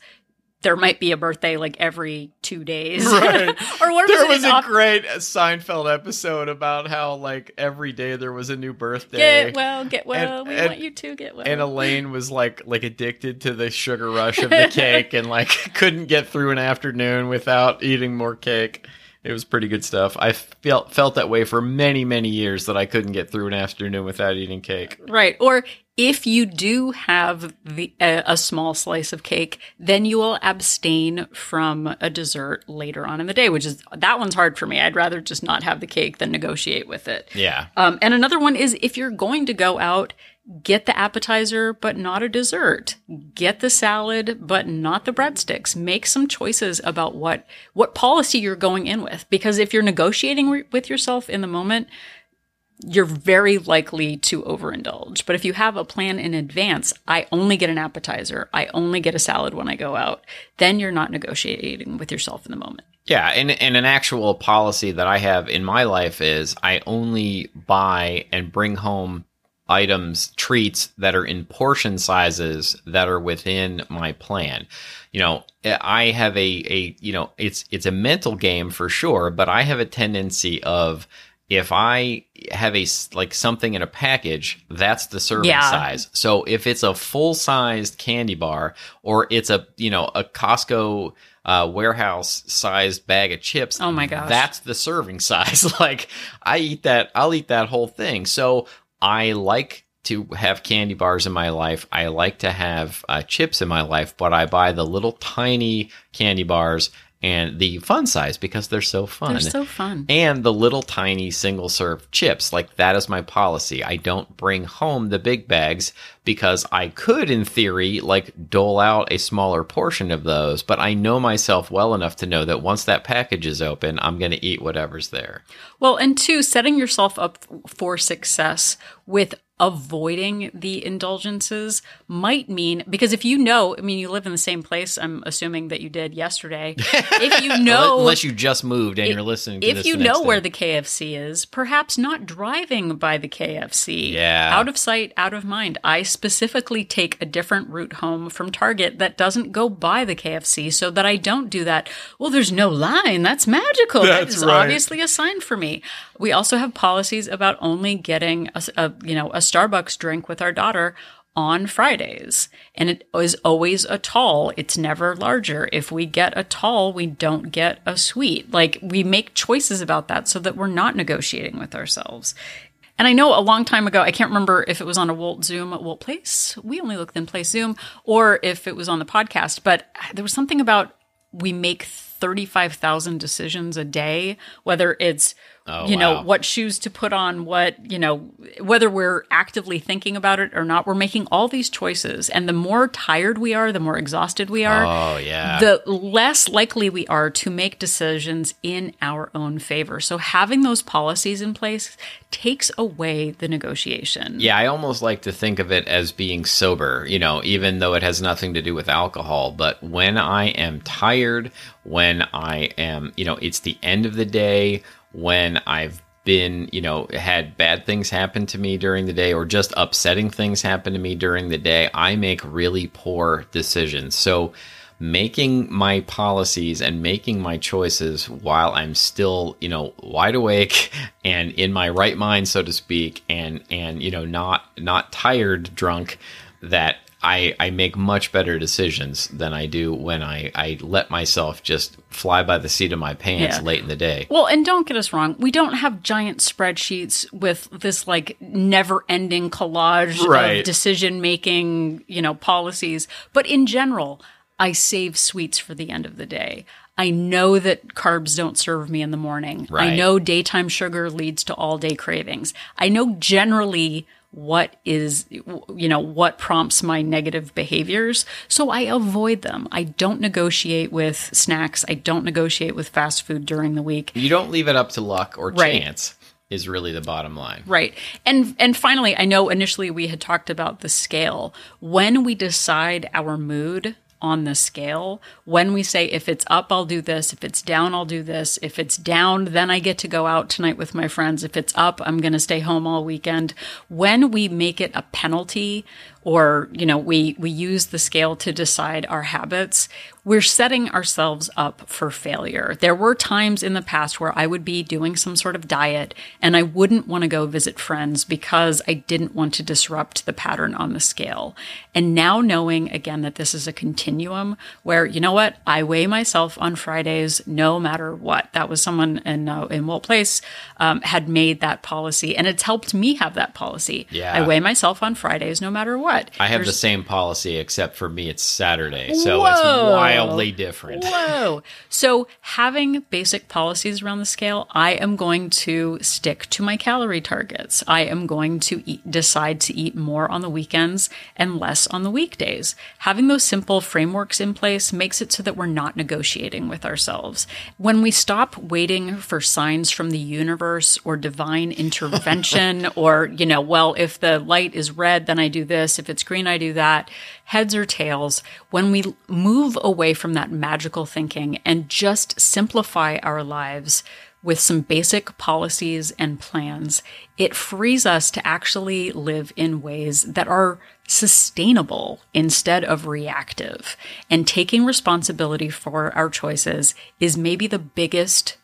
there 0.66 0.76
might 0.76 1.00
be 1.00 1.12
a 1.14 1.18
birthday 1.18 1.56
like 1.56 1.78
every 1.80 2.32
two 2.42 2.66
days. 2.66 3.06
Right. 3.12 3.50
or 3.82 3.92
what 3.94 4.08
There 4.08 4.28
was 4.28 4.38
was 4.40 4.44
a 4.44 4.50
Off- 4.52 4.66
great 4.66 5.06
Seinfeld 5.06 5.94
episode 5.94 6.50
about 6.50 6.88
how 6.90 7.16
like 7.16 7.52
every 7.58 7.94
day 7.94 8.16
there 8.18 8.34
was 8.34 8.50
a 8.50 8.56
new 8.58 8.74
birthday. 8.74 9.46
Get 9.46 9.56
well, 9.56 9.86
get 9.86 10.06
well. 10.06 10.40
And- 10.40 10.48
we 10.50 10.56
and- 10.56 10.68
want 10.68 10.80
you 10.80 10.92
to 10.92 11.16
get 11.16 11.36
well. 11.36 11.46
and 11.48 11.62
Elaine 11.62 12.12
was 12.12 12.30
like 12.32 12.64
like 12.66 12.84
addicted 12.84 13.42
to 13.42 13.54
the 13.54 13.70
sugar 13.70 14.10
rush 14.12 14.40
of 14.40 14.50
the 14.50 14.68
cake 14.72 15.14
and 15.14 15.28
like 15.28 15.48
couldn't 15.76 16.08
get 16.08 16.28
through 16.28 16.52
an 16.52 16.58
afternoon 16.58 17.30
without 17.30 17.84
eating 17.84 18.16
more 18.18 18.36
cake. 18.36 18.88
It 19.24 19.32
was 19.32 19.44
pretty 19.44 19.68
good 19.68 19.84
stuff. 19.86 20.16
I 20.20 20.34
felt 20.34 20.92
felt 20.94 21.16
that 21.16 21.30
way 21.30 21.46
for 21.46 21.62
many 21.62 22.06
many 22.06 22.30
years 22.30 22.66
that 22.66 22.76
I 22.78 22.86
couldn't 22.86 23.14
get 23.14 23.32
through 23.32 23.48
an 23.48 23.54
afternoon 23.54 24.04
without 24.06 24.36
eating 24.36 24.62
cake. 24.62 25.00
Right. 25.08 25.36
Or 25.40 25.64
if 25.98 26.28
you 26.28 26.46
do 26.46 26.92
have 26.92 27.54
the, 27.64 27.94
a, 28.02 28.22
a 28.26 28.38
small 28.38 28.74
slice 28.74 29.14
of 29.14 29.24
cake, 29.24 29.60
then 29.80 30.04
you 30.04 30.18
will 30.18 30.38
abstain 30.42 31.26
from 31.28 31.96
a 32.02 32.10
dessert 32.10 32.66
later 32.68 33.08
on 33.08 33.22
in 33.22 33.28
the 33.28 33.34
day, 33.34 33.48
which 33.48 33.66
is 33.66 33.82
that 33.96 34.20
one's 34.20 34.36
hard 34.36 34.58
for 34.58 34.68
me. 34.68 34.82
I'd 34.82 34.96
rather 34.96 35.22
just 35.22 35.42
not 35.42 35.64
have 35.64 35.80
the 35.80 35.88
cake 35.88 36.18
than 36.18 36.32
negotiate 36.32 36.88
with 36.88 37.08
it. 37.08 37.30
Yeah. 37.34 37.68
Um, 37.78 37.98
and 38.02 38.14
another 38.14 38.40
one 38.40 38.58
is 38.58 38.78
if 38.82 38.98
you're 38.98 39.12
going 39.12 39.46
to 39.46 39.54
go 39.54 39.80
out, 39.80 40.14
get 40.64 40.86
the 40.86 40.98
appetizer, 40.98 41.74
but 41.74 41.98
not 41.98 42.22
a 42.22 42.30
dessert. 42.30 42.98
Get 43.34 43.62
the 43.62 43.70
salad, 43.70 44.40
but 44.42 44.68
not 44.68 45.06
the 45.06 45.14
breadsticks. 45.14 45.76
Make 45.76 46.06
some 46.06 46.28
choices 46.28 46.82
about 46.84 47.16
what, 47.16 47.48
what 47.74 47.96
policy 47.96 48.40
you're 48.40 48.56
going 48.56 48.86
in 48.86 49.02
with. 49.02 49.26
Because 49.30 49.58
if 49.58 49.74
you're 49.74 49.82
negotiating 49.82 50.50
re- 50.50 50.64
with 50.72 50.90
yourself 50.90 51.30
in 51.30 51.42
the 51.42 51.48
moment, 51.48 51.88
you're 52.80 53.06
very 53.06 53.58
likely 53.58 54.18
to 54.18 54.44
overindulge. 54.44 55.26
But 55.26 55.36
if 55.36 55.46
you 55.46 55.54
have 55.54 55.78
a 55.78 55.86
plan 55.86 56.20
in 56.20 56.34
advance, 56.34 56.94
I 57.08 57.28
only 57.32 57.58
get 57.58 57.70
an 57.70 57.78
appetizer, 57.78 58.50
I 58.54 58.68
only 58.74 59.00
get 59.00 59.16
a 59.16 59.20
salad 59.20 59.54
when 59.54 59.70
I 59.70 59.76
go 59.76 59.96
out, 59.96 60.24
then 60.58 60.80
you're 60.80 60.92
not 60.92 61.12
negotiating 61.12 61.98
with 61.98 62.12
yourself 62.12 62.46
in 62.46 62.52
the 62.52 62.58
moment. 62.58 62.88
Yeah, 63.06 63.28
and 63.30 63.52
and 63.52 63.78
an 63.78 63.86
actual 63.86 64.34
policy 64.34 64.92
that 64.92 65.06
I 65.06 65.20
have 65.20 65.48
in 65.48 65.64
my 65.64 65.84
life 65.84 66.22
is 66.22 66.56
I 66.64 66.82
only 66.88 67.52
buy 67.68 68.26
and 68.32 68.52
bring 68.52 68.76
home 68.76 69.26
items, 69.68 70.32
treats 70.36 70.88
that 70.98 71.16
are 71.16 71.26
in 71.26 71.46
portion 71.46 71.98
sizes 71.98 72.76
that 72.86 73.08
are 73.08 73.20
within 73.20 73.84
my 73.90 74.12
plan. 74.14 74.68
You 75.12 75.20
know, 75.20 75.44
I 75.64 76.12
have 76.12 76.36
a 76.36 76.40
a 76.40 76.96
you 77.00 77.14
know, 77.14 77.30
it's 77.38 77.66
it's 77.70 77.86
a 77.86 77.92
mental 77.92 78.36
game 78.36 78.72
for 78.72 78.90
sure, 78.90 79.30
but 79.30 79.50
I 79.50 79.62
have 79.62 79.80
a 79.80 79.86
tendency 79.86 80.62
of 80.64 81.08
if 81.50 81.72
I 81.72 82.26
have 82.52 82.76
a 82.76 82.86
like 83.14 83.34
something 83.34 83.74
in 83.76 83.82
a 83.82 83.88
package, 83.88 84.66
that's 84.70 85.08
the 85.08 85.20
serving 85.20 85.50
Yeah. 85.50 85.70
size. 85.70 86.08
So 86.14 86.44
if 86.44 86.66
it's 86.68 86.84
a 86.84 86.94
full 86.96 87.34
sized 87.36 87.98
candy 87.98 88.36
bar 88.36 88.74
or 89.04 89.28
it's 89.30 89.50
a 89.50 89.68
you 89.78 89.90
know 89.92 90.10
a 90.16 90.24
Costco 90.24 91.14
uh, 91.46 91.70
warehouse 91.72 92.44
sized 92.48 93.06
bag 93.06 93.32
of 93.32 93.42
chips, 93.42 93.80
Oh 93.80 93.92
my 93.92 94.08
gosh. 94.08 94.28
that's 94.30 94.60
the 94.60 94.74
serving 94.74 95.20
size. 95.32 95.72
like 95.80 96.08
I 96.42 96.58
eat 96.58 96.84
that, 96.84 97.12
I'll 97.14 97.34
eat 97.34 97.50
that 97.50 97.70
whole 97.70 97.88
thing. 97.88 98.26
So 98.26 98.68
I 99.02 99.34
like 99.34 99.84
to 100.06 100.24
have 100.36 100.62
candy 100.64 100.94
bars 100.94 101.26
in 101.28 101.34
my 101.34 101.50
life. 101.50 101.88
I 101.92 102.08
like 102.08 102.40
to 102.40 102.52
have 102.52 103.04
uh, 103.10 103.22
chips 103.24 103.62
in 103.62 103.68
my 103.68 103.82
life, 103.82 104.16
but 104.18 104.34
I 104.34 104.46
buy 104.46 104.72
the 104.72 104.86
little 104.86 105.14
tiny 105.14 105.90
candy 106.14 106.44
bars 106.44 106.92
and 107.26 107.58
the 107.58 107.80
fun 107.80 108.06
size 108.06 108.38
because 108.38 108.68
they're 108.68 108.82
so 108.84 109.08
fun 109.08 109.32
They're 109.32 109.40
so 109.42 109.66
fun. 109.66 110.06
and 110.10 110.44
the 110.44 110.54
little 110.54 110.84
tiny 110.84 111.32
single 111.32 111.70
serve 111.70 112.10
chips. 112.12 112.54
Like 112.54 112.76
that 112.76 112.96
is 112.96 113.10
my 113.10 113.22
policy. 113.22 113.84
I 113.84 113.96
don't 113.96 114.38
bring 114.38 114.66
home 114.66 115.10
the 115.10 115.18
big 115.18 115.48
bags 115.48 115.92
because 116.24 116.68
I 116.72 116.90
could, 116.90 117.32
in 117.32 117.44
theory, 117.44 118.00
like 118.00 118.50
dole 118.50 118.80
out 118.80 119.12
a 119.12 119.18
smaller 119.18 119.64
portion 119.64 120.12
of 120.12 120.24
those, 120.24 120.62
but 120.62 120.80
I 120.80 120.94
know 120.94 121.20
myself 121.20 121.72
well 121.72 121.96
enough 121.96 122.16
to 122.18 122.26
know 122.28 122.46
that 122.46 122.62
once 122.62 122.84
that 122.84 123.04
package 123.04 123.48
is 123.48 123.62
open, 123.62 123.98
I'm 124.04 124.20
going 124.20 124.32
to 124.32 124.46
eat 124.46 124.62
whatever's 124.62 125.10
there. 125.10 125.44
Well, 125.80 125.96
and 125.98 126.16
two, 126.16 126.44
setting 126.44 126.78
yourself 126.78 127.18
up 127.18 127.40
for 127.68 127.98
success 127.98 128.78
with 129.08 129.34
avoiding 129.60 130.52
the 130.54 130.86
indulgences 130.86 131.82
might 132.10 132.50
mean 132.50 132.84
because 132.90 133.14
if 133.14 133.24
you 133.24 133.38
know, 133.38 133.76
I 133.78 133.82
mean, 133.82 133.98
you 134.00 134.10
live 134.10 134.26
in 134.26 134.34
the 134.34 134.38
same 134.38 134.62
place. 134.62 134.98
I'm 134.98 135.24
assuming 135.26 135.70
that 135.70 135.80
you 135.80 135.90
did 135.90 136.14
yesterday. 136.14 136.76
If 137.18 137.42
you 137.42 137.58
know, 137.60 138.00
Unless 138.00 138.24
you 138.24 138.32
just 138.32 138.64
moved 138.64 139.00
and 139.00 139.08
you're 139.08 139.22
listening 139.22 139.62
to 139.62 139.68
if 139.68 139.78
this 139.78 139.86
you 139.86 139.96
know 139.96 140.22
where 140.22 140.42
the 140.42 140.50
KFC 140.50 141.18
is, 141.18 141.46
perhaps 141.46 141.98
not 141.98 142.26
driving 142.26 142.96
by 142.98 143.18
the 143.18 143.30
KFC. 143.30 144.12
Yeah. 144.12 144.50
Out 144.54 144.68
of 144.68 144.78
sight, 144.78 145.14
out 145.16 145.34
of 145.34 145.46
mind. 145.46 145.78
I 145.84 146.04
specifically 146.04 146.84
take 146.84 147.20
a 147.22 147.26
different 147.26 147.70
route 147.70 147.94
home 147.94 148.30
from 148.30 148.52
Target 148.52 149.00
that 149.00 149.18
doesn't 149.18 149.54
go 149.54 149.70
by 149.70 150.04
the 150.04 150.16
KFC 150.16 150.74
so 150.74 150.92
that 150.92 151.06
I 151.06 151.16
don't 151.16 151.50
do 151.50 151.64
that. 151.64 151.90
Well, 152.20 152.30
there's 152.30 152.52
no 152.52 152.70
line. 152.70 153.22
That's 153.22 153.48
magical. 153.48 154.04
that 154.04 154.28
That's 154.28 154.44
right. 154.44 154.64
obviously 154.64 155.02
a 155.02 155.08
sign 155.08 155.40
for 155.40 155.56
me. 155.56 155.82
We 156.20 156.32
also 156.32 156.58
have 156.58 156.74
policies 156.74 157.28
about 157.28 157.58
only 157.62 157.96
getting 157.96 158.50
a, 158.56 158.64
a 158.78 158.94
you 159.04 159.16
know, 159.16 159.32
a 159.34 159.42
Starbucks 159.52 159.98
drink 159.98 160.28
with 160.28 160.42
our 160.42 160.52
daughter 160.52 160.96
on 161.36 161.68
Fridays. 161.68 162.50
And 162.76 162.90
it 162.90 163.08
is 163.14 163.36
always 163.44 163.84
a 163.86 163.98
tall. 163.98 164.54
It's 164.56 164.78
never 164.78 165.16
larger. 165.16 165.68
If 165.74 165.92
we 165.92 166.06
get 166.06 166.38
a 166.38 166.44
tall, 166.44 166.94
we 166.94 167.06
don't 167.08 167.52
get 167.52 167.80
a 167.86 167.98
sweet. 167.98 168.52
Like 168.52 168.80
we 168.82 169.04
make 169.04 169.34
choices 169.34 169.82
about 169.82 170.08
that 170.08 170.28
so 170.28 170.40
that 170.40 170.56
we're 170.56 170.68
not 170.68 170.96
negotiating 170.96 171.60
with 171.60 171.76
ourselves. 171.76 172.36
And 172.98 173.08
I 173.08 173.14
know 173.14 173.38
a 173.38 173.42
long 173.42 173.66
time 173.66 173.88
ago, 173.88 174.02
I 174.02 174.12
can't 174.12 174.30
remember 174.30 174.64
if 174.68 174.80
it 174.80 174.86
was 174.86 174.98
on 174.98 175.10
a 175.10 175.14
Wolt 175.14 175.44
Zoom 175.44 175.74
at 175.74 175.84
Wolt 175.84 176.00
Place. 176.00 176.58
We 176.64 176.80
Only 176.80 176.96
Look 176.96 177.12
Thin 177.12 177.26
Place 177.26 177.50
Zoom, 177.50 177.76
or 178.06 178.40
if 178.42 178.68
it 178.68 178.76
was 178.76 178.88
on 178.88 179.00
the 179.00 179.06
podcast, 179.06 179.64
but 179.64 179.94
there 180.14 180.24
was 180.24 180.32
something 180.32 180.62
about 180.62 180.96
we 181.34 181.52
make 181.52 181.84
35,000 181.84 183.20
decisions 183.20 183.76
a 183.76 183.84
day, 183.84 184.38
whether 184.64 184.96
it's 185.02 185.36
Oh, 185.68 185.88
you 185.88 185.98
know 185.98 186.14
wow. 186.16 186.24
what 186.24 186.46
shoes 186.46 186.78
to 186.80 186.92
put 186.92 187.12
on 187.12 187.44
what 187.44 187.92
you 187.92 187.98
know 187.98 188.18
whether 188.62 188.88
we're 188.88 189.24
actively 189.32 189.80
thinking 189.80 190.16
about 190.16 190.40
it 190.40 190.52
or 190.54 190.64
not 190.64 190.86
we're 190.86 190.94
making 190.94 191.28
all 191.32 191.48
these 191.48 191.72
choices 191.72 192.30
and 192.30 192.48
the 192.48 192.54
more 192.54 192.88
tired 192.88 193.40
we 193.40 193.56
are 193.56 193.72
the 193.72 193.80
more 193.80 193.98
exhausted 193.98 194.52
we 194.52 194.64
are 194.64 194.86
Oh, 194.86 195.18
yeah. 195.18 195.60
the 195.60 195.82
less 195.90 196.48
likely 196.48 196.92
we 196.92 197.08
are 197.08 197.32
to 197.32 197.50
make 197.50 197.80
decisions 197.80 198.54
in 198.62 198.94
our 199.02 199.32
own 199.34 199.58
favor 199.58 200.00
so 200.00 200.20
having 200.20 200.62
those 200.62 200.84
policies 200.84 201.42
in 201.42 201.56
place 201.56 201.98
takes 202.30 202.70
away 202.78 203.32
the 203.32 203.48
negotiation 203.48 204.40
Yeah, 204.40 204.58
I 204.58 204.68
almost 204.68 205.02
like 205.02 205.24
to 205.24 205.32
think 205.32 205.58
of 205.58 205.72
it 205.72 205.88
as 205.88 206.12
being 206.12 206.46
sober, 206.46 207.06
you 207.08 207.18
know, 207.18 207.42
even 207.44 207.80
though 207.80 207.94
it 207.96 208.04
has 208.04 208.22
nothing 208.22 208.54
to 208.56 208.62
do 208.62 208.76
with 208.76 208.90
alcohol. 208.90 209.52
But 209.52 209.82
when 209.82 210.18
I 210.18 210.48
am 210.50 210.82
tired, 210.82 211.52
when 211.84 212.28
I 212.34 212.72
am, 212.78 213.14
you 213.16 213.24
know, 213.26 213.38
it's 213.42 213.60
the 213.62 213.78
end 213.82 214.06
of 214.06 214.16
the 214.16 214.26
day, 214.26 214.84
when 215.16 215.62
I've 215.66 216.02
been, 216.26 216.70
you 216.72 216.82
know, 216.82 217.08
had 217.14 217.56
bad 217.56 217.86
things 217.86 218.10
happen 218.10 218.46
to 218.48 218.58
me 218.58 218.78
during 218.78 219.06
the 219.06 219.14
day 219.14 219.34
or 219.34 219.46
just 219.46 219.74
upsetting 219.78 220.30
things 220.30 220.62
happen 220.62 220.94
to 220.94 221.00
me 221.00 221.16
during 221.16 221.50
the 221.50 221.58
day, 221.58 221.90
I 221.94 222.16
make 222.16 222.42
really 222.44 222.88
poor 222.88 223.46
decisions. 223.52 224.16
So, 224.16 224.54
making 224.98 225.72
my 225.72 226.00
policies 226.02 226.82
and 226.82 227.02
making 227.02 227.42
my 227.42 227.58
choices 227.58 228.30
while 228.30 228.72
I'm 228.72 228.96
still, 228.96 229.58
you 229.60 229.68
know, 229.68 229.94
wide 230.02 230.36
awake 230.36 230.92
and 231.26 231.52
in 231.52 231.74
my 231.74 231.90
right 231.90 232.18
mind, 232.18 232.48
so 232.48 232.64
to 232.64 232.74
speak, 232.74 233.24
and 233.30 233.64
and 233.70 234.02
you 234.02 234.12
know, 234.12 234.26
not 234.26 234.66
not 234.78 235.12
tired, 235.12 235.76
drunk, 235.76 236.18
that 236.62 236.98
I 237.26 237.56
I 237.60 237.72
make 237.72 237.98
much 237.98 238.32
better 238.32 238.60
decisions 238.60 239.28
than 239.30 239.52
I 239.54 239.66
do 239.66 239.94
when 239.94 240.22
I 240.22 240.52
I 240.54 240.78
let 240.80 241.10
myself 241.10 241.64
just 241.64 241.98
fly 242.10 242.44
by 242.44 242.60
the 242.60 242.70
seat 242.70 242.94
of 242.94 243.00
my 243.00 243.16
pants 243.16 243.58
Yeah. 243.58 243.64
late 243.64 243.82
in 243.82 243.88
the 243.88 243.96
day. 243.96 244.28
Well, 244.30 244.46
and 244.46 244.64
don't 244.64 244.88
get 244.88 244.96
us 244.96 245.12
wrong, 245.12 245.36
we 245.40 245.50
don't 245.52 245.74
have 245.74 246.04
giant 246.04 246.38
spreadsheets 246.38 247.32
with 247.34 247.68
this 247.72 248.08
like 248.08 248.38
never 248.40 249.04
ending 249.10 249.50
collage 249.50 250.20
Right. 250.26 250.60
of 250.60 250.66
decision 250.66 251.20
making, 251.20 252.04
you 252.08 252.22
know, 252.22 252.36
policies. 252.36 253.08
But 253.34 253.48
in 253.48 253.66
general, 253.66 254.22
I 254.60 254.72
save 254.72 255.18
sweets 255.18 255.58
for 255.58 255.74
the 255.74 255.90
end 255.90 256.06
of 256.06 256.18
the 256.18 256.26
day. 256.28 256.66
I 256.98 257.10
know 257.10 257.60
that 257.60 257.90
carbs 257.90 258.38
don't 258.38 258.58
serve 258.58 258.90
me 258.90 259.02
in 259.02 259.12
the 259.12 259.18
morning. 259.18 259.68
I 259.74 259.94
know 259.98 260.18
daytime 260.18 260.70
sugar 260.70 261.10
leads 261.10 261.44
to 261.46 261.54
all 261.54 261.78
day 261.78 261.94
cravings. 261.96 262.54
I 262.78 262.88
know 262.88 263.16
generally 263.20 264.08
what 264.36 264.76
is 264.84 265.26
you 265.32 265.88
know 265.88 266.00
what 266.00 266.38
prompts 266.38 266.84
my 266.84 267.02
negative 267.02 267.56
behaviors 267.56 268.26
so 268.50 268.70
i 268.70 268.82
avoid 268.82 269.42
them 269.44 269.66
i 269.72 269.84
don't 269.84 270.20
negotiate 270.20 270.92
with 270.92 271.30
snacks 271.32 271.86
i 271.88 271.94
don't 271.94 272.26
negotiate 272.26 272.76
with 272.76 272.90
fast 272.90 273.24
food 273.24 273.46
during 273.46 273.76
the 273.76 273.82
week 273.82 274.12
You 274.14 274.28
don't 274.30 274.52
leave 274.52 274.68
it 274.68 274.76
up 274.76 274.90
to 274.90 275.02
luck 275.02 275.36
or 275.38 275.52
Right. 275.52 275.82
chance 275.82 276.16
is 276.50 276.68
really 276.68 276.92
the 276.92 277.02
bottom 277.02 277.36
line. 277.36 277.64
Right. 277.66 277.96
And 278.24 278.56
and 278.60 278.78
finally, 278.78 279.18
I 279.18 279.26
know 279.26 279.50
initially 279.50 279.90
we 279.90 280.08
had 280.08 280.22
talked 280.22 280.52
about 280.52 280.82
the 280.82 280.90
scale. 280.90 281.56
When 281.80 282.24
we 282.24 282.36
decide 282.36 283.10
our 283.16 283.36
mood 283.36 283.96
on 284.22 284.44
the 284.44 284.56
scale, 284.56 285.22
when 285.44 285.74
we 285.74 285.84
say 285.84 286.06
if 286.06 286.28
it's 286.28 286.46
up 286.48 286.72
I'll 286.72 286.86
do 286.86 287.02
this, 287.02 287.34
if 287.34 287.44
it's 287.44 287.62
down 287.62 287.94
I'll 287.94 288.06
do 288.06 288.24
this, 288.24 288.58
if 288.62 288.80
it's 288.80 288.98
down 288.98 289.46
then 289.46 289.70
I 289.70 289.80
get 289.80 289.98
to 290.00 290.08
go 290.08 290.28
out 290.28 290.50
tonight 290.50 290.78
with 290.78 290.96
my 290.96 291.08
friends, 291.08 291.44
if 291.44 291.56
it's 291.56 291.74
up 291.76 292.02
I'm 292.06 292.20
going 292.20 292.34
to 292.34 292.40
stay 292.40 292.60
home 292.60 292.88
all 292.88 293.04
weekend. 293.04 293.54
When 293.90 294.32
we 294.32 294.48
make 294.48 294.80
it 294.82 294.92
a 294.94 295.04
penalty 295.04 295.86
or, 296.26 296.68
you 296.74 296.86
know, 296.86 296.98
we 296.98 297.36
we 297.40 297.50
use 297.50 297.86
the 297.86 298.00
scale 298.00 298.36
to 298.38 298.52
decide 298.52 299.06
our 299.06 299.22
habits, 299.22 299.88
we're 300.26 300.42
setting 300.42 300.90
ourselves 300.90 301.52
up 301.56 301.88
for 301.88 302.10
failure. 302.10 302.76
There 302.80 302.96
were 302.96 303.14
times 303.14 303.62
in 303.62 303.74
the 303.74 303.82
past 303.84 304.20
where 304.20 304.36
I 304.38 304.48
would 304.48 304.66
be 304.66 304.82
doing 304.82 305.16
some 305.16 305.36
sort 305.36 305.56
of 305.56 305.68
diet 305.68 306.16
and 306.42 306.58
I 306.58 306.64
wouldn't 306.64 307.08
want 307.08 307.22
to 307.22 307.28
go 307.28 307.46
visit 307.46 307.80
friends 307.80 308.26
because 308.26 308.82
I 308.88 308.96
didn't 308.96 309.36
want 309.36 309.54
to 309.54 309.64
disrupt 309.64 310.26
the 310.26 310.34
pattern 310.34 310.74
on 310.74 310.94
the 310.94 311.00
scale. 311.00 311.56
And 311.94 312.16
now 312.16 312.42
knowing 312.42 312.92
again 312.92 313.22
that 313.22 313.36
this 313.36 313.54
is 313.54 313.68
a 313.68 313.74
continuum 313.74 314.58
where, 314.82 315.06
you 315.06 315.20
know 315.20 315.32
what, 315.32 315.58
I 315.68 315.84
weigh 315.84 316.08
myself 316.08 316.58
on 316.60 316.76
Fridays 316.76 317.46
no 317.46 317.80
matter 317.80 318.16
what. 318.16 318.50
That 318.54 318.68
was 318.68 318.82
someone 318.82 319.20
in, 319.20 319.48
uh, 319.48 319.66
in 319.66 319.86
Wolt 319.86 320.02
Place 320.02 320.42
um, 320.78 321.02
had 321.02 321.30
made 321.30 321.62
that 321.62 321.84
policy 321.84 322.36
and 322.36 322.48
it's 322.48 322.64
helped 322.64 322.96
me 322.96 323.14
have 323.16 323.36
that 323.36 323.54
policy. 323.54 324.08
Yeah. 324.10 324.34
I 324.34 324.48
weigh 324.48 324.60
myself 324.60 325.04
on 325.04 325.14
Fridays 325.14 325.62
no 325.62 325.70
matter 325.70 326.00
what. 326.00 326.15
I 326.40 326.48
have 326.48 326.66
the 326.66 326.74
same 326.74 327.04
policy 327.04 327.58
except 327.58 327.96
for 327.96 328.10
me 328.10 328.30
it's 328.30 328.44
Saturday. 328.44 329.14
So 329.14 329.40
Whoa. 329.40 329.46
it's 329.46 329.62
wildly 329.62 330.52
different. 330.52 331.04
Whoa. 331.04 331.64
So, 331.90 332.28
having 332.42 333.02
basic 333.10 333.48
policies 333.48 334.02
around 334.02 334.20
the 334.20 334.26
scale, 334.26 334.68
I 334.72 334.92
am 334.92 335.16
going 335.16 335.50
to 335.52 335.98
stick 336.02 336.48
to 336.48 336.64
my 336.64 336.78
calorie 336.78 337.22
targets. 337.22 337.84
I 337.88 338.02
am 338.02 338.28
going 338.28 338.60
to 338.62 338.84
eat, 338.86 339.10
decide 339.10 339.60
to 339.62 339.74
eat 339.74 339.96
more 339.96 340.30
on 340.30 340.42
the 340.42 340.50
weekends 340.50 341.10
and 341.36 341.60
less 341.60 341.88
on 341.88 342.04
the 342.04 342.12
weekdays. 342.12 342.76
Having 343.00 343.28
those 343.28 343.44
simple 343.44 343.82
frameworks 343.82 344.40
in 344.40 344.54
place 344.54 344.92
makes 344.92 345.22
it 345.22 345.32
so 345.32 345.44
that 345.44 345.58
we're 345.58 345.66
not 345.66 345.96
negotiating 345.96 346.68
with 346.68 346.86
ourselves. 346.86 347.48
When 347.78 348.02
we 348.02 348.12
stop 348.12 348.58
waiting 348.58 349.18
for 349.18 349.42
signs 349.42 349.92
from 349.92 350.12
the 350.12 350.18
universe 350.18 350.98
or 351.04 351.18
divine 351.18 351.72
intervention, 351.86 352.88
or, 352.96 353.28
you 353.28 353.46
know, 353.46 353.62
well, 353.62 353.96
if 353.98 354.20
the 354.20 354.40
light 354.40 354.76
is 354.76 354.92
red, 354.92 355.26
then 355.26 355.40
I 355.40 355.48
do 355.48 355.64
this. 355.64 356.00
If 356.00 356.05
it's 356.10 356.24
green, 356.24 356.48
I 356.48 356.58
do 356.58 356.74
that. 356.74 357.10
Heads 357.46 357.76
or 357.76 357.86
tails, 357.86 358.44
when 358.70 358.92
we 358.92 359.16
move 359.28 359.78
away 359.82 360.14
from 360.14 360.34
that 360.34 360.52
magical 360.52 361.06
thinking 361.06 361.60
and 361.66 361.90
just 361.90 362.40
simplify 362.40 363.18
our 363.18 363.44
lives 363.44 364.04
with 364.44 364.60
some 364.60 364.82
basic 364.82 365.38
policies 365.40 366.12
and 366.20 366.40
plans, 366.40 367.02
it 367.38 367.56
frees 367.56 368.06
us 368.06 368.30
to 368.30 368.48
actually 368.48 369.12
live 369.12 369.52
in 369.56 369.82
ways 369.82 370.22
that 370.22 370.48
are 370.48 370.80
sustainable 371.08 372.22
instead 372.34 372.84
of 372.84 373.08
reactive. 373.08 373.98
And 374.30 374.48
taking 374.48 374.86
responsibility 374.86 375.70
for 375.70 376.16
our 376.16 376.30
choices 376.30 376.94
is 377.20 377.38
maybe 377.38 377.66
the 377.66 377.80
biggest 377.80 378.58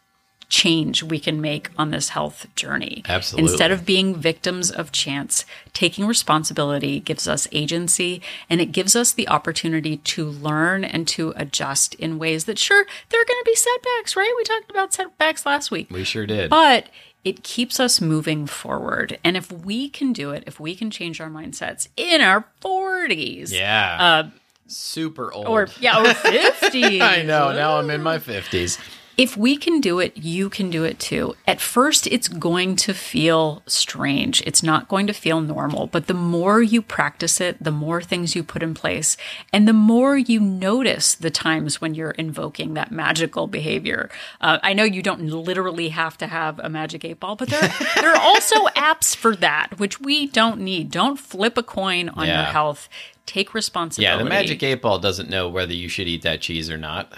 change 0.52 1.02
we 1.02 1.18
can 1.18 1.40
make 1.40 1.70
on 1.78 1.92
this 1.92 2.10
health 2.10 2.46
journey. 2.58 3.04
Absolutely. 3.08 3.50
Instead 3.50 3.72
of 3.72 3.86
being 3.86 4.14
victims 4.14 4.70
of 4.70 4.92
chance, 4.92 5.46
taking 5.72 6.06
responsibility 6.06 7.00
gives 7.00 7.26
us 7.26 7.48
agency 7.54 8.22
and 8.50 8.60
it 8.60 8.74
gives 8.74 8.94
us 8.94 9.14
the 9.14 9.30
opportunity 9.30 9.98
to 9.98 10.26
learn 10.26 10.84
and 10.84 11.08
to 11.08 11.34
adjust 11.38 11.94
in 11.96 12.20
ways 12.20 12.44
that, 12.46 12.60
sure, 12.60 12.86
there 13.10 13.22
are 13.22 13.26
going 13.26 13.40
to 13.40 13.46
be 13.46 13.56
setbacks, 13.56 14.18
right? 14.18 14.34
We 14.36 14.44
talked 14.44 14.70
about 14.70 14.94
setbacks 14.94 15.46
last 15.46 15.72
week. 15.72 15.90
We 15.90 16.04
sure 16.04 16.26
did. 16.26 16.50
But 16.50 16.90
it 17.24 17.44
keeps 17.44 17.80
us 17.80 18.02
moving 18.02 18.46
forward. 18.46 19.20
And 19.24 19.38
if 19.38 19.50
we 19.54 19.88
can 19.88 20.12
do 20.12 20.32
it, 20.32 20.44
if 20.48 20.60
we 20.60 20.76
can 20.76 20.92
change 20.92 21.22
our 21.22 21.30
mindsets 21.30 21.88
in 21.96 22.20
our 22.20 22.46
40s, 22.62 23.54
yeah. 23.54 24.30
Super 24.68 25.32
old. 25.34 25.48
Uh, 25.48 25.50
or 25.50 25.68
yeah, 25.80 26.02
or 26.02 26.06
50s. 26.14 27.02
I 27.02 27.22
know. 27.24 27.54
Now 27.54 27.78
I'm 27.78 27.90
in 27.90 28.02
my 28.02 28.18
50s. 28.20 28.80
If 29.18 29.36
we 29.38 29.58
can 29.58 29.82
do 29.82 30.00
it, 30.00 30.16
you 30.18 30.50
can 30.50 30.70
do 30.70 30.84
it 30.84 31.00
too. 31.00 31.36
At 31.48 31.62
first, 31.62 32.08
it's 32.08 32.28
going 32.28 32.76
to 32.78 32.94
feel 32.94 33.62
strange. 33.68 34.42
It's 34.46 34.64
not 34.64 34.88
going 34.88 35.08
to 35.08 35.14
feel 35.14 35.42
normal. 35.42 35.88
But 35.88 36.08
the 36.08 36.14
more 36.14 36.62
you 36.62 36.82
practice 36.82 37.42
it, 37.42 37.62
the 37.62 37.72
more 37.72 38.02
things 38.02 38.36
you 38.36 38.44
put 38.44 38.64
in 38.64 38.74
place, 38.74 39.18
and 39.52 39.68
the 39.68 39.74
more 39.74 40.18
you 40.18 40.40
notice 40.40 41.14
the 41.16 41.30
times 41.30 41.82
when 41.82 41.94
you're 41.94 42.12
invoking 42.12 42.74
that 42.74 42.92
magical 42.92 43.48
behavior. 43.48 44.10
Uh, 44.40 44.60
I 44.64 44.74
know 44.74 44.84
you 44.84 45.02
don't 45.02 45.22
literally 45.22 45.90
have 45.90 46.18
to 46.20 46.28
have 46.28 46.60
a 46.60 46.70
magic 46.70 47.04
eight 47.06 47.20
ball, 47.20 47.36
but 47.36 47.50
there, 47.50 47.62
there 47.96 48.14
are 48.14 48.22
also 48.22 48.56
apps 48.76 49.16
for 49.16 49.36
that, 49.38 49.78
which 49.78 50.00
we 50.00 50.28
don't 50.28 50.62
need. 50.62 50.92
Don't 50.92 51.20
flip 51.20 51.58
a 51.58 51.64
coin 51.64 52.10
on 52.10 52.28
your 52.28 52.38
health. 52.38 52.88
Take 53.26 53.54
responsibility. 53.54 54.18
Yeah, 54.18 54.24
the 54.24 54.30
magic 54.30 54.64
eight 54.64 54.82
ball 54.82 55.00
doesn't 55.00 55.30
know 55.30 55.48
whether 55.48 55.74
you 55.74 55.90
should 55.90 56.08
eat 56.08 56.24
that 56.24 56.42
cheese 56.42 56.70
or 56.70 56.78
not. 56.78 57.14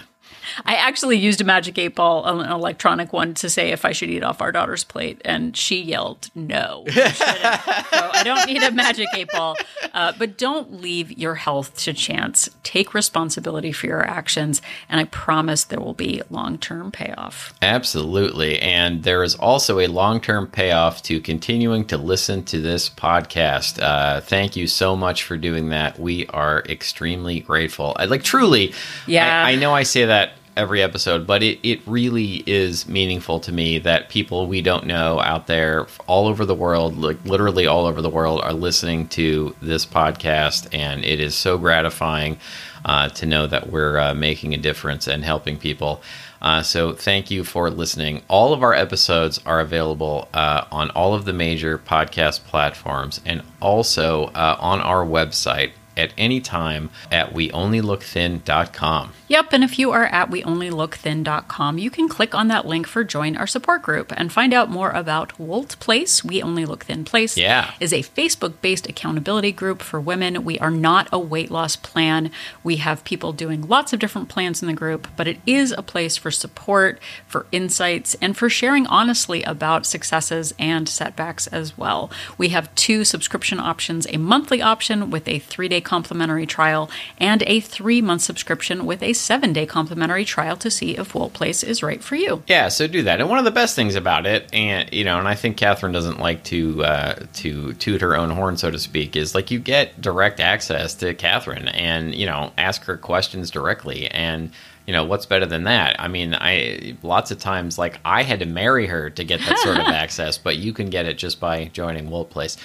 I 0.64 0.74
actually 0.76 1.18
used 1.18 1.40
a 1.40 1.44
magic 1.44 1.78
eight 1.78 1.94
ball, 1.94 2.24
an 2.24 2.50
electronic 2.50 3.12
one, 3.12 3.34
to 3.34 3.48
say 3.48 3.70
if 3.70 3.84
I 3.84 3.92
should 3.92 4.10
eat 4.10 4.22
off 4.22 4.40
our 4.40 4.52
daughter's 4.52 4.84
plate, 4.84 5.20
and 5.24 5.56
she 5.56 5.80
yelled 5.80 6.30
no. 6.34 6.84
so 6.90 7.02
I 7.02 8.22
don't 8.24 8.46
need 8.46 8.62
a 8.62 8.70
magic 8.70 9.08
eight 9.14 9.28
ball, 9.32 9.56
uh, 9.92 10.12
but 10.18 10.38
don't 10.38 10.80
leave 10.80 11.12
your 11.12 11.34
health 11.36 11.76
to 11.78 11.92
chance. 11.92 12.48
Take 12.62 12.94
responsibility 12.94 13.72
for 13.72 13.86
your 13.86 14.04
actions, 14.04 14.60
and 14.88 15.00
I 15.00 15.04
promise 15.04 15.64
there 15.64 15.80
will 15.80 15.94
be 15.94 16.22
long 16.30 16.58
term 16.58 16.90
payoff. 16.90 17.54
Absolutely. 17.62 18.58
And 18.60 19.02
there 19.02 19.22
is 19.22 19.34
also 19.34 19.78
a 19.80 19.86
long 19.86 20.20
term 20.20 20.46
payoff 20.46 21.02
to 21.04 21.20
continuing 21.20 21.84
to 21.86 21.96
listen 21.96 22.44
to 22.44 22.60
this 22.60 22.88
podcast. 22.90 23.82
Uh, 23.82 24.20
thank 24.20 24.56
you 24.56 24.66
so 24.66 24.96
much 24.96 25.22
for 25.22 25.36
doing 25.36 25.70
that. 25.70 25.98
We 25.98 26.26
are 26.28 26.62
extremely 26.68 27.40
grateful. 27.40 27.96
I, 27.98 28.04
like, 28.06 28.22
truly, 28.22 28.72
Yeah. 29.06 29.44
I, 29.44 29.52
I 29.52 29.54
know 29.56 29.74
I 29.74 29.82
say 29.82 30.04
that 30.06 30.32
every 30.56 30.82
episode, 30.82 31.26
but 31.26 31.42
it, 31.42 31.58
it 31.62 31.80
really 31.86 32.42
is 32.46 32.88
meaningful 32.88 33.40
to 33.40 33.52
me 33.52 33.78
that 33.78 34.08
people 34.08 34.46
we 34.46 34.62
don't 34.62 34.86
know 34.86 35.20
out 35.20 35.46
there 35.46 35.86
all 36.06 36.26
over 36.26 36.44
the 36.44 36.54
world, 36.54 36.96
like 36.96 37.24
literally 37.24 37.66
all 37.66 37.86
over 37.86 38.00
the 38.00 38.10
world, 38.10 38.40
are 38.42 38.52
listening 38.52 39.08
to 39.08 39.54
this 39.60 39.84
podcast. 39.84 40.68
And 40.72 41.04
it 41.04 41.20
is 41.20 41.34
so 41.34 41.58
gratifying 41.58 42.38
uh, 42.84 43.08
to 43.10 43.26
know 43.26 43.46
that 43.46 43.70
we're 43.70 43.98
uh, 43.98 44.14
making 44.14 44.54
a 44.54 44.58
difference 44.58 45.06
and 45.08 45.24
helping 45.24 45.58
people. 45.58 46.02
Uh, 46.42 46.62
so 46.62 46.92
thank 46.92 47.30
you 47.30 47.42
for 47.42 47.70
listening. 47.70 48.22
All 48.28 48.52
of 48.52 48.62
our 48.62 48.74
episodes 48.74 49.40
are 49.46 49.60
available 49.60 50.28
uh, 50.34 50.66
on 50.70 50.90
all 50.90 51.14
of 51.14 51.24
the 51.24 51.32
major 51.32 51.78
podcast 51.78 52.44
platforms 52.44 53.20
and 53.24 53.42
also 53.62 54.26
uh, 54.26 54.56
on 54.60 54.80
our 54.80 55.06
website 55.06 55.72
at 55.96 56.12
any 56.18 56.40
time 56.40 56.90
at 57.10 57.32
weonlylookthin.com. 57.34 59.12
Yep, 59.28 59.52
and 59.52 59.64
if 59.64 59.78
you 59.78 59.90
are 59.90 60.04
at 60.06 60.30
weonlylookthin.com, 60.30 61.78
you 61.78 61.90
can 61.90 62.08
click 62.08 62.34
on 62.34 62.48
that 62.48 62.66
link 62.66 62.86
for 62.86 63.04
join 63.04 63.36
our 63.36 63.46
support 63.46 63.82
group 63.82 64.12
and 64.16 64.32
find 64.32 64.52
out 64.52 64.70
more 64.70 64.90
about 64.90 65.38
Wolt 65.38 65.78
Place. 65.80 66.22
We 66.24 66.42
Only 66.42 66.64
Look 66.66 66.84
Thin 66.84 67.04
Place 67.04 67.36
Yeah. 67.36 67.70
is 67.80 67.92
a 67.92 68.02
Facebook-based 68.02 68.88
accountability 68.88 69.52
group 69.52 69.82
for 69.82 70.00
women. 70.00 70.44
We 70.44 70.58
are 70.58 70.70
not 70.70 71.08
a 71.12 71.18
weight 71.18 71.50
loss 71.50 71.76
plan. 71.76 72.30
We 72.62 72.76
have 72.76 73.04
people 73.04 73.32
doing 73.32 73.66
lots 73.66 73.92
of 73.92 73.98
different 73.98 74.28
plans 74.28 74.60
in 74.62 74.68
the 74.68 74.74
group, 74.74 75.08
but 75.16 75.26
it 75.26 75.38
is 75.46 75.72
a 75.72 75.82
place 75.82 76.16
for 76.16 76.30
support, 76.30 76.98
for 77.26 77.46
insights, 77.50 78.14
and 78.20 78.36
for 78.36 78.50
sharing 78.50 78.86
honestly 78.86 79.42
about 79.44 79.86
successes 79.86 80.52
and 80.58 80.88
setbacks 80.88 81.46
as 81.48 81.78
well. 81.78 82.10
We 82.36 82.50
have 82.50 82.74
two 82.74 83.04
subscription 83.04 83.58
options, 83.58 84.06
a 84.10 84.18
monthly 84.18 84.60
option 84.60 85.10
with 85.10 85.26
a 85.28 85.40
3-day 85.40 85.80
complimentary 85.84 86.46
trial 86.46 86.90
and 87.18 87.42
a 87.42 87.60
3-month 87.60 88.22
subscription 88.22 88.86
with 88.86 89.02
a 89.02 89.10
7-day 89.10 89.66
complimentary 89.66 90.24
trial 90.24 90.56
to 90.56 90.70
see 90.70 90.96
if 90.96 91.14
Wolt 91.14 91.32
Place 91.32 91.62
is 91.62 91.82
right 91.82 92.02
for 92.02 92.16
you. 92.16 92.42
Yeah, 92.46 92.68
so 92.68 92.86
do 92.86 93.02
that. 93.02 93.20
And 93.20 93.28
one 93.28 93.38
of 93.38 93.44
the 93.44 93.50
best 93.50 93.76
things 93.76 93.94
about 93.94 94.26
it, 94.26 94.48
and 94.52 94.92
you 94.92 95.04
know, 95.04 95.18
and 95.18 95.28
I 95.28 95.34
think 95.34 95.56
Catherine 95.56 95.92
doesn't 95.92 96.18
like 96.18 96.42
to 96.44 96.84
uh, 96.84 97.26
to 97.34 97.74
toot 97.74 98.00
her 98.00 98.16
own 98.16 98.30
horn, 98.30 98.56
so 98.56 98.70
to 98.70 98.78
speak, 98.78 99.16
is 99.16 99.34
like 99.34 99.50
you 99.50 99.58
get 99.58 100.00
direct 100.00 100.40
access 100.40 100.94
to 100.96 101.14
Catherine, 101.14 101.68
and 101.68 102.14
you 102.14 102.26
know, 102.26 102.52
ask 102.58 102.84
her 102.84 102.96
questions 102.96 103.50
directly, 103.50 104.08
and 104.08 104.50
you 104.86 104.92
know, 104.92 105.04
what's 105.04 105.26
better 105.26 105.46
than 105.46 105.64
that? 105.64 105.96
I 105.98 106.08
mean, 106.08 106.34
I 106.34 106.96
lots 107.02 107.30
of 107.30 107.38
times 107.38 107.78
like 107.78 107.98
I 108.04 108.22
had 108.22 108.40
to 108.40 108.46
marry 108.46 108.86
her 108.86 109.10
to 109.10 109.24
get 109.24 109.40
that 109.40 109.58
sort 109.58 109.78
of 109.78 109.86
access, 109.88 110.36
but 110.36 110.56
you 110.56 110.72
can 110.72 110.90
get 110.90 111.06
it 111.06 111.16
just 111.16 111.40
by 111.40 111.66
joining 111.66 112.10
Wolt 112.10 112.30
Place. 112.30 112.56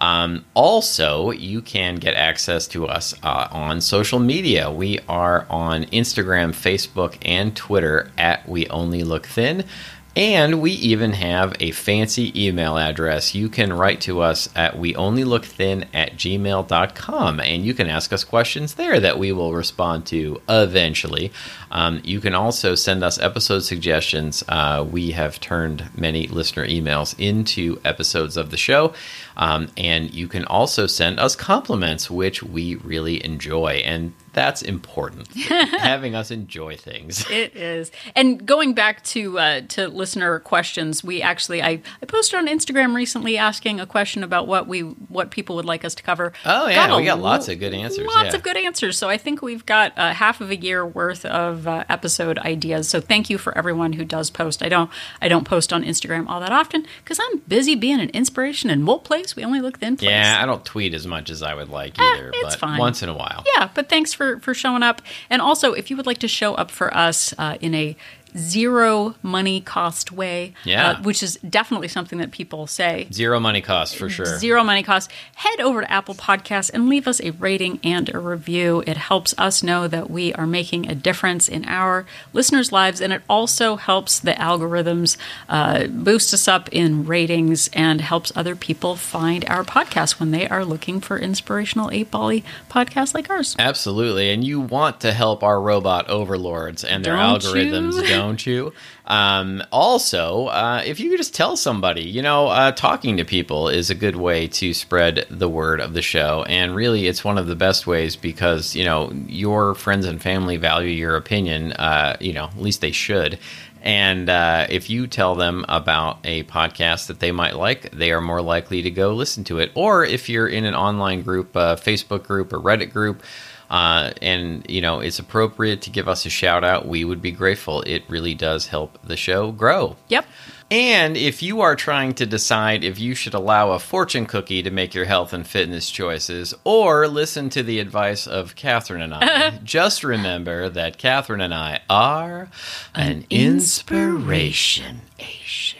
Um, 0.00 0.44
also, 0.54 1.30
you 1.30 1.60
can 1.60 1.96
get 1.96 2.14
access 2.14 2.66
to 2.68 2.86
us 2.86 3.14
uh, 3.22 3.48
on 3.50 3.80
social 3.80 4.18
media. 4.18 4.70
We 4.70 4.98
are 5.08 5.46
on 5.50 5.84
Instagram, 5.86 6.50
Facebook, 6.50 7.16
and 7.22 7.54
Twitter 7.54 8.10
at 8.16 8.48
We 8.48 8.66
Only 8.68 9.04
Look 9.04 9.26
Thin. 9.26 9.64
And 10.16 10.60
we 10.60 10.72
even 10.72 11.12
have 11.12 11.54
a 11.60 11.70
fancy 11.70 12.46
email 12.46 12.76
address. 12.76 13.32
You 13.32 13.48
can 13.48 13.72
write 13.72 14.00
to 14.02 14.20
us 14.20 14.48
at 14.56 14.74
weonlylookthin 14.74 15.86
at 15.94 16.16
gmail.com 16.16 17.40
and 17.40 17.64
you 17.64 17.74
can 17.74 17.88
ask 17.88 18.12
us 18.12 18.24
questions 18.24 18.74
there 18.74 18.98
that 18.98 19.20
we 19.20 19.30
will 19.30 19.54
respond 19.54 20.06
to 20.06 20.42
eventually. 20.48 21.30
Um, 21.70 22.00
you 22.02 22.20
can 22.20 22.34
also 22.34 22.74
send 22.74 23.04
us 23.04 23.20
episode 23.20 23.60
suggestions. 23.60 24.42
Uh, 24.48 24.84
we 24.90 25.12
have 25.12 25.38
turned 25.38 25.88
many 25.96 26.26
listener 26.26 26.66
emails 26.66 27.14
into 27.16 27.80
episodes 27.84 28.36
of 28.36 28.50
the 28.50 28.56
show. 28.56 28.92
Um, 29.40 29.68
and 29.76 30.12
you 30.12 30.28
can 30.28 30.44
also 30.44 30.86
send 30.86 31.18
us 31.18 31.34
compliments, 31.34 32.10
which 32.10 32.42
we 32.42 32.76
really 32.76 33.24
enjoy. 33.24 33.80
And 33.84 34.12
that's 34.32 34.62
important, 34.62 35.26
having 35.36 36.14
us 36.14 36.30
enjoy 36.30 36.76
things. 36.76 37.28
It 37.40 37.56
is. 37.56 37.90
And 38.14 38.44
going 38.44 38.74
back 38.74 39.02
to 39.04 39.38
uh, 39.38 39.60
to 39.68 39.88
listener 39.88 40.40
questions, 40.40 41.02
we 41.02 41.22
actually 41.22 41.62
I, 41.62 41.80
I 42.02 42.06
posted 42.06 42.38
on 42.38 42.48
Instagram 42.48 42.94
recently 42.94 43.38
asking 43.38 43.80
a 43.80 43.86
question 43.86 44.22
about 44.22 44.46
what 44.46 44.66
we 44.68 44.80
what 44.80 45.30
people 45.30 45.56
would 45.56 45.64
like 45.64 45.84
us 45.84 45.94
to 45.94 46.02
cover. 46.02 46.32
Oh, 46.44 46.66
yeah, 46.66 46.88
Got 46.88 46.98
we 46.98 47.04
got 47.06 47.18
lo- 47.18 47.24
lots 47.24 47.48
of 47.48 47.58
good 47.58 47.72
answers, 47.72 48.06
Lots 48.06 48.30
yeah. 48.30 48.36
of 48.36 48.42
good 48.42 48.56
answers. 48.58 48.98
So 48.98 49.08
I 49.08 49.16
think 49.16 49.42
we've 49.42 49.64
got 49.64 49.96
uh, 49.96 50.12
half 50.12 50.40
of 50.40 50.50
a 50.50 50.56
year 50.56 50.84
worth 50.84 51.24
of 51.24 51.66
uh, 51.66 51.84
episode 51.88 52.38
ideas. 52.38 52.88
So 52.88 53.00
thank 53.00 53.30
you 53.30 53.38
for 53.38 53.56
everyone 53.56 53.94
who 53.94 54.04
does 54.04 54.28
post. 54.28 54.62
I 54.62 54.68
don't 54.68 54.90
I 55.22 55.28
don't 55.28 55.44
post 55.44 55.72
on 55.72 55.82
Instagram 55.82 56.28
all 56.28 56.40
that 56.40 56.52
often 56.52 56.84
because 57.02 57.18
I'm 57.20 57.38
busy 57.48 57.74
being 57.74 58.00
an 58.00 58.10
inspiration 58.10 58.68
and 58.70 58.80
in 58.80 58.86
Wolt 58.86 59.04
We 59.36 59.44
only 59.44 59.60
look 59.60 59.78
thin 59.78 59.96
place. 59.96 60.10
Yeah, 60.10 60.38
I 60.42 60.46
don't 60.46 60.64
tweet 60.64 60.94
as 60.94 61.06
much 61.06 61.30
as 61.30 61.42
I 61.42 61.54
would 61.54 61.68
like 61.68 61.98
Eh, 61.98 62.02
either, 62.02 62.30
it's 62.34 62.54
but 62.56 62.58
fine. 62.60 62.78
once 62.78 63.02
in 63.02 63.08
a 63.08 63.14
while. 63.14 63.44
Yeah, 63.56 63.68
but 63.74 63.88
thanks 63.88 64.12
for 64.12 64.38
for 64.40 64.54
showing 64.54 64.82
up. 64.82 65.02
And 65.28 65.40
also, 65.42 65.72
if 65.72 65.90
you 65.90 65.96
would 65.96 66.06
like 66.06 66.18
to 66.18 66.28
show 66.28 66.54
up 66.54 66.70
for 66.70 66.94
us 66.96 67.34
uh, 67.38 67.56
in 67.60 67.74
a 67.74 67.96
zero 68.36 69.14
money 69.22 69.60
cost 69.60 70.12
way, 70.12 70.54
Yeah. 70.64 70.90
uh, 70.90 71.02
which 71.02 71.22
is 71.22 71.38
definitely 71.48 71.88
something 71.88 72.18
that 72.18 72.30
people 72.30 72.66
say. 72.66 73.06
Zero 73.12 73.40
money 73.40 73.60
cost 73.60 73.96
for 73.96 74.08
sure. 74.08 74.38
Zero 74.38 74.62
money 74.64 74.82
cost. 74.82 75.10
Head 75.36 75.60
over 75.60 75.80
to 75.82 75.90
Apple 75.90 76.14
Podcasts 76.14 76.70
and 76.72 76.88
leave 76.88 77.06
us 77.08 77.20
a 77.20 77.30
rating 77.32 77.80
and 77.82 78.12
a 78.14 78.18
review. 78.18 78.82
It 78.86 78.96
helps 78.96 79.34
us 79.38 79.62
know 79.62 79.88
that 79.88 80.10
we 80.10 80.32
are 80.34 80.46
making 80.46 80.88
a 80.88 80.94
difference 80.94 81.48
in 81.48 81.64
our 81.66 82.06
listeners' 82.32 82.72
lives, 82.72 83.00
and 83.00 83.12
it 83.12 83.22
also 83.28 83.76
helps 83.76 84.18
the 84.20 84.32
algorithms 84.32 85.16
uh, 85.48 85.86
boost 85.86 86.32
us 86.34 86.48
up 86.48 86.68
in 86.72 87.04
ratings 87.04 87.68
and 87.72 88.00
helps 88.00 88.32
other 88.36 88.54
people 88.56 88.96
find 88.96 89.44
our 89.48 89.64
podcast 89.64 90.20
when 90.20 90.30
they 90.30 90.48
are 90.48 90.64
looking 90.64 91.00
for 91.00 91.18
inspirational 91.18 91.90
eight 91.92 92.10
bally 92.10 92.44
podcasts 92.70 93.14
like 93.14 93.28
ours. 93.30 93.56
Absolutely. 93.58 94.30
And 94.30 94.44
you 94.44 94.60
want 94.60 95.00
to 95.00 95.12
help 95.12 95.42
our 95.42 95.60
robot 95.60 96.08
overlords 96.08 96.84
and 96.84 97.04
their 97.04 97.16
Don't 97.16 97.40
algorithms? 97.42 97.94
Don't 98.20 98.46
you? 98.46 98.72
Um, 99.06 99.62
also, 99.72 100.46
uh, 100.46 100.82
if 100.84 101.00
you 101.00 101.10
could 101.10 101.18
just 101.18 101.34
tell 101.34 101.56
somebody, 101.56 102.02
you 102.02 102.22
know, 102.22 102.46
uh, 102.46 102.72
talking 102.72 103.16
to 103.16 103.24
people 103.24 103.68
is 103.68 103.90
a 103.90 103.94
good 103.94 104.16
way 104.16 104.46
to 104.48 104.72
spread 104.72 105.26
the 105.30 105.48
word 105.48 105.80
of 105.80 105.94
the 105.94 106.02
show. 106.02 106.44
And 106.48 106.74
really, 106.74 107.06
it's 107.06 107.24
one 107.24 107.38
of 107.38 107.46
the 107.46 107.56
best 107.56 107.86
ways 107.86 108.16
because, 108.16 108.76
you 108.76 108.84
know, 108.84 109.12
your 109.26 109.74
friends 109.74 110.06
and 110.06 110.20
family 110.20 110.56
value 110.56 110.90
your 110.90 111.16
opinion. 111.16 111.72
Uh, 111.72 112.16
you 112.20 112.32
know, 112.32 112.44
at 112.44 112.58
least 112.58 112.80
they 112.80 112.92
should. 112.92 113.38
And 113.82 114.28
uh, 114.28 114.66
if 114.68 114.90
you 114.90 115.06
tell 115.06 115.34
them 115.34 115.64
about 115.68 116.18
a 116.24 116.44
podcast 116.44 117.06
that 117.06 117.20
they 117.20 117.32
might 117.32 117.56
like, 117.56 117.90
they 117.92 118.12
are 118.12 118.20
more 118.20 118.42
likely 118.42 118.82
to 118.82 118.90
go 118.90 119.14
listen 119.14 119.44
to 119.44 119.58
it. 119.58 119.72
Or 119.74 120.04
if 120.04 120.28
you're 120.28 120.48
in 120.48 120.64
an 120.66 120.74
online 120.74 121.22
group, 121.22 121.56
uh, 121.56 121.76
Facebook 121.76 122.24
group, 122.24 122.52
or 122.52 122.58
Reddit 122.58 122.92
group, 122.92 123.22
uh, 123.70 124.12
and 124.20 124.68
you 124.68 124.80
know 124.80 125.00
it's 125.00 125.18
appropriate 125.18 125.82
to 125.82 125.90
give 125.90 126.08
us 126.08 126.26
a 126.26 126.30
shout 126.30 126.64
out, 126.64 126.86
we 126.86 127.04
would 127.04 127.22
be 127.22 127.30
grateful. 127.30 127.82
It 127.82 128.02
really 128.08 128.34
does 128.34 128.66
help 128.66 128.98
the 129.04 129.16
show 129.16 129.52
grow. 129.52 129.96
Yep. 130.08 130.26
And 130.72 131.16
if 131.16 131.42
you 131.42 131.62
are 131.62 131.74
trying 131.74 132.14
to 132.14 132.26
decide 132.26 132.84
if 132.84 133.00
you 133.00 133.16
should 133.16 133.34
allow 133.34 133.72
a 133.72 133.80
fortune 133.80 134.24
cookie 134.24 134.62
to 134.62 134.70
make 134.70 134.94
your 134.94 135.04
health 135.04 135.32
and 135.32 135.44
fitness 135.44 135.90
choices, 135.90 136.54
or 136.62 137.08
listen 137.08 137.50
to 137.50 137.64
the 137.64 137.80
advice 137.80 138.28
of 138.28 138.54
Catherine 138.54 139.02
and 139.02 139.12
I, 139.12 139.50
just 139.64 140.04
remember 140.04 140.68
that 140.68 140.96
Catherine 140.96 141.40
and 141.40 141.52
I 141.52 141.80
are 141.90 142.50
an, 142.94 143.26
inspiration. 143.30 145.00
Asian, 145.18 145.79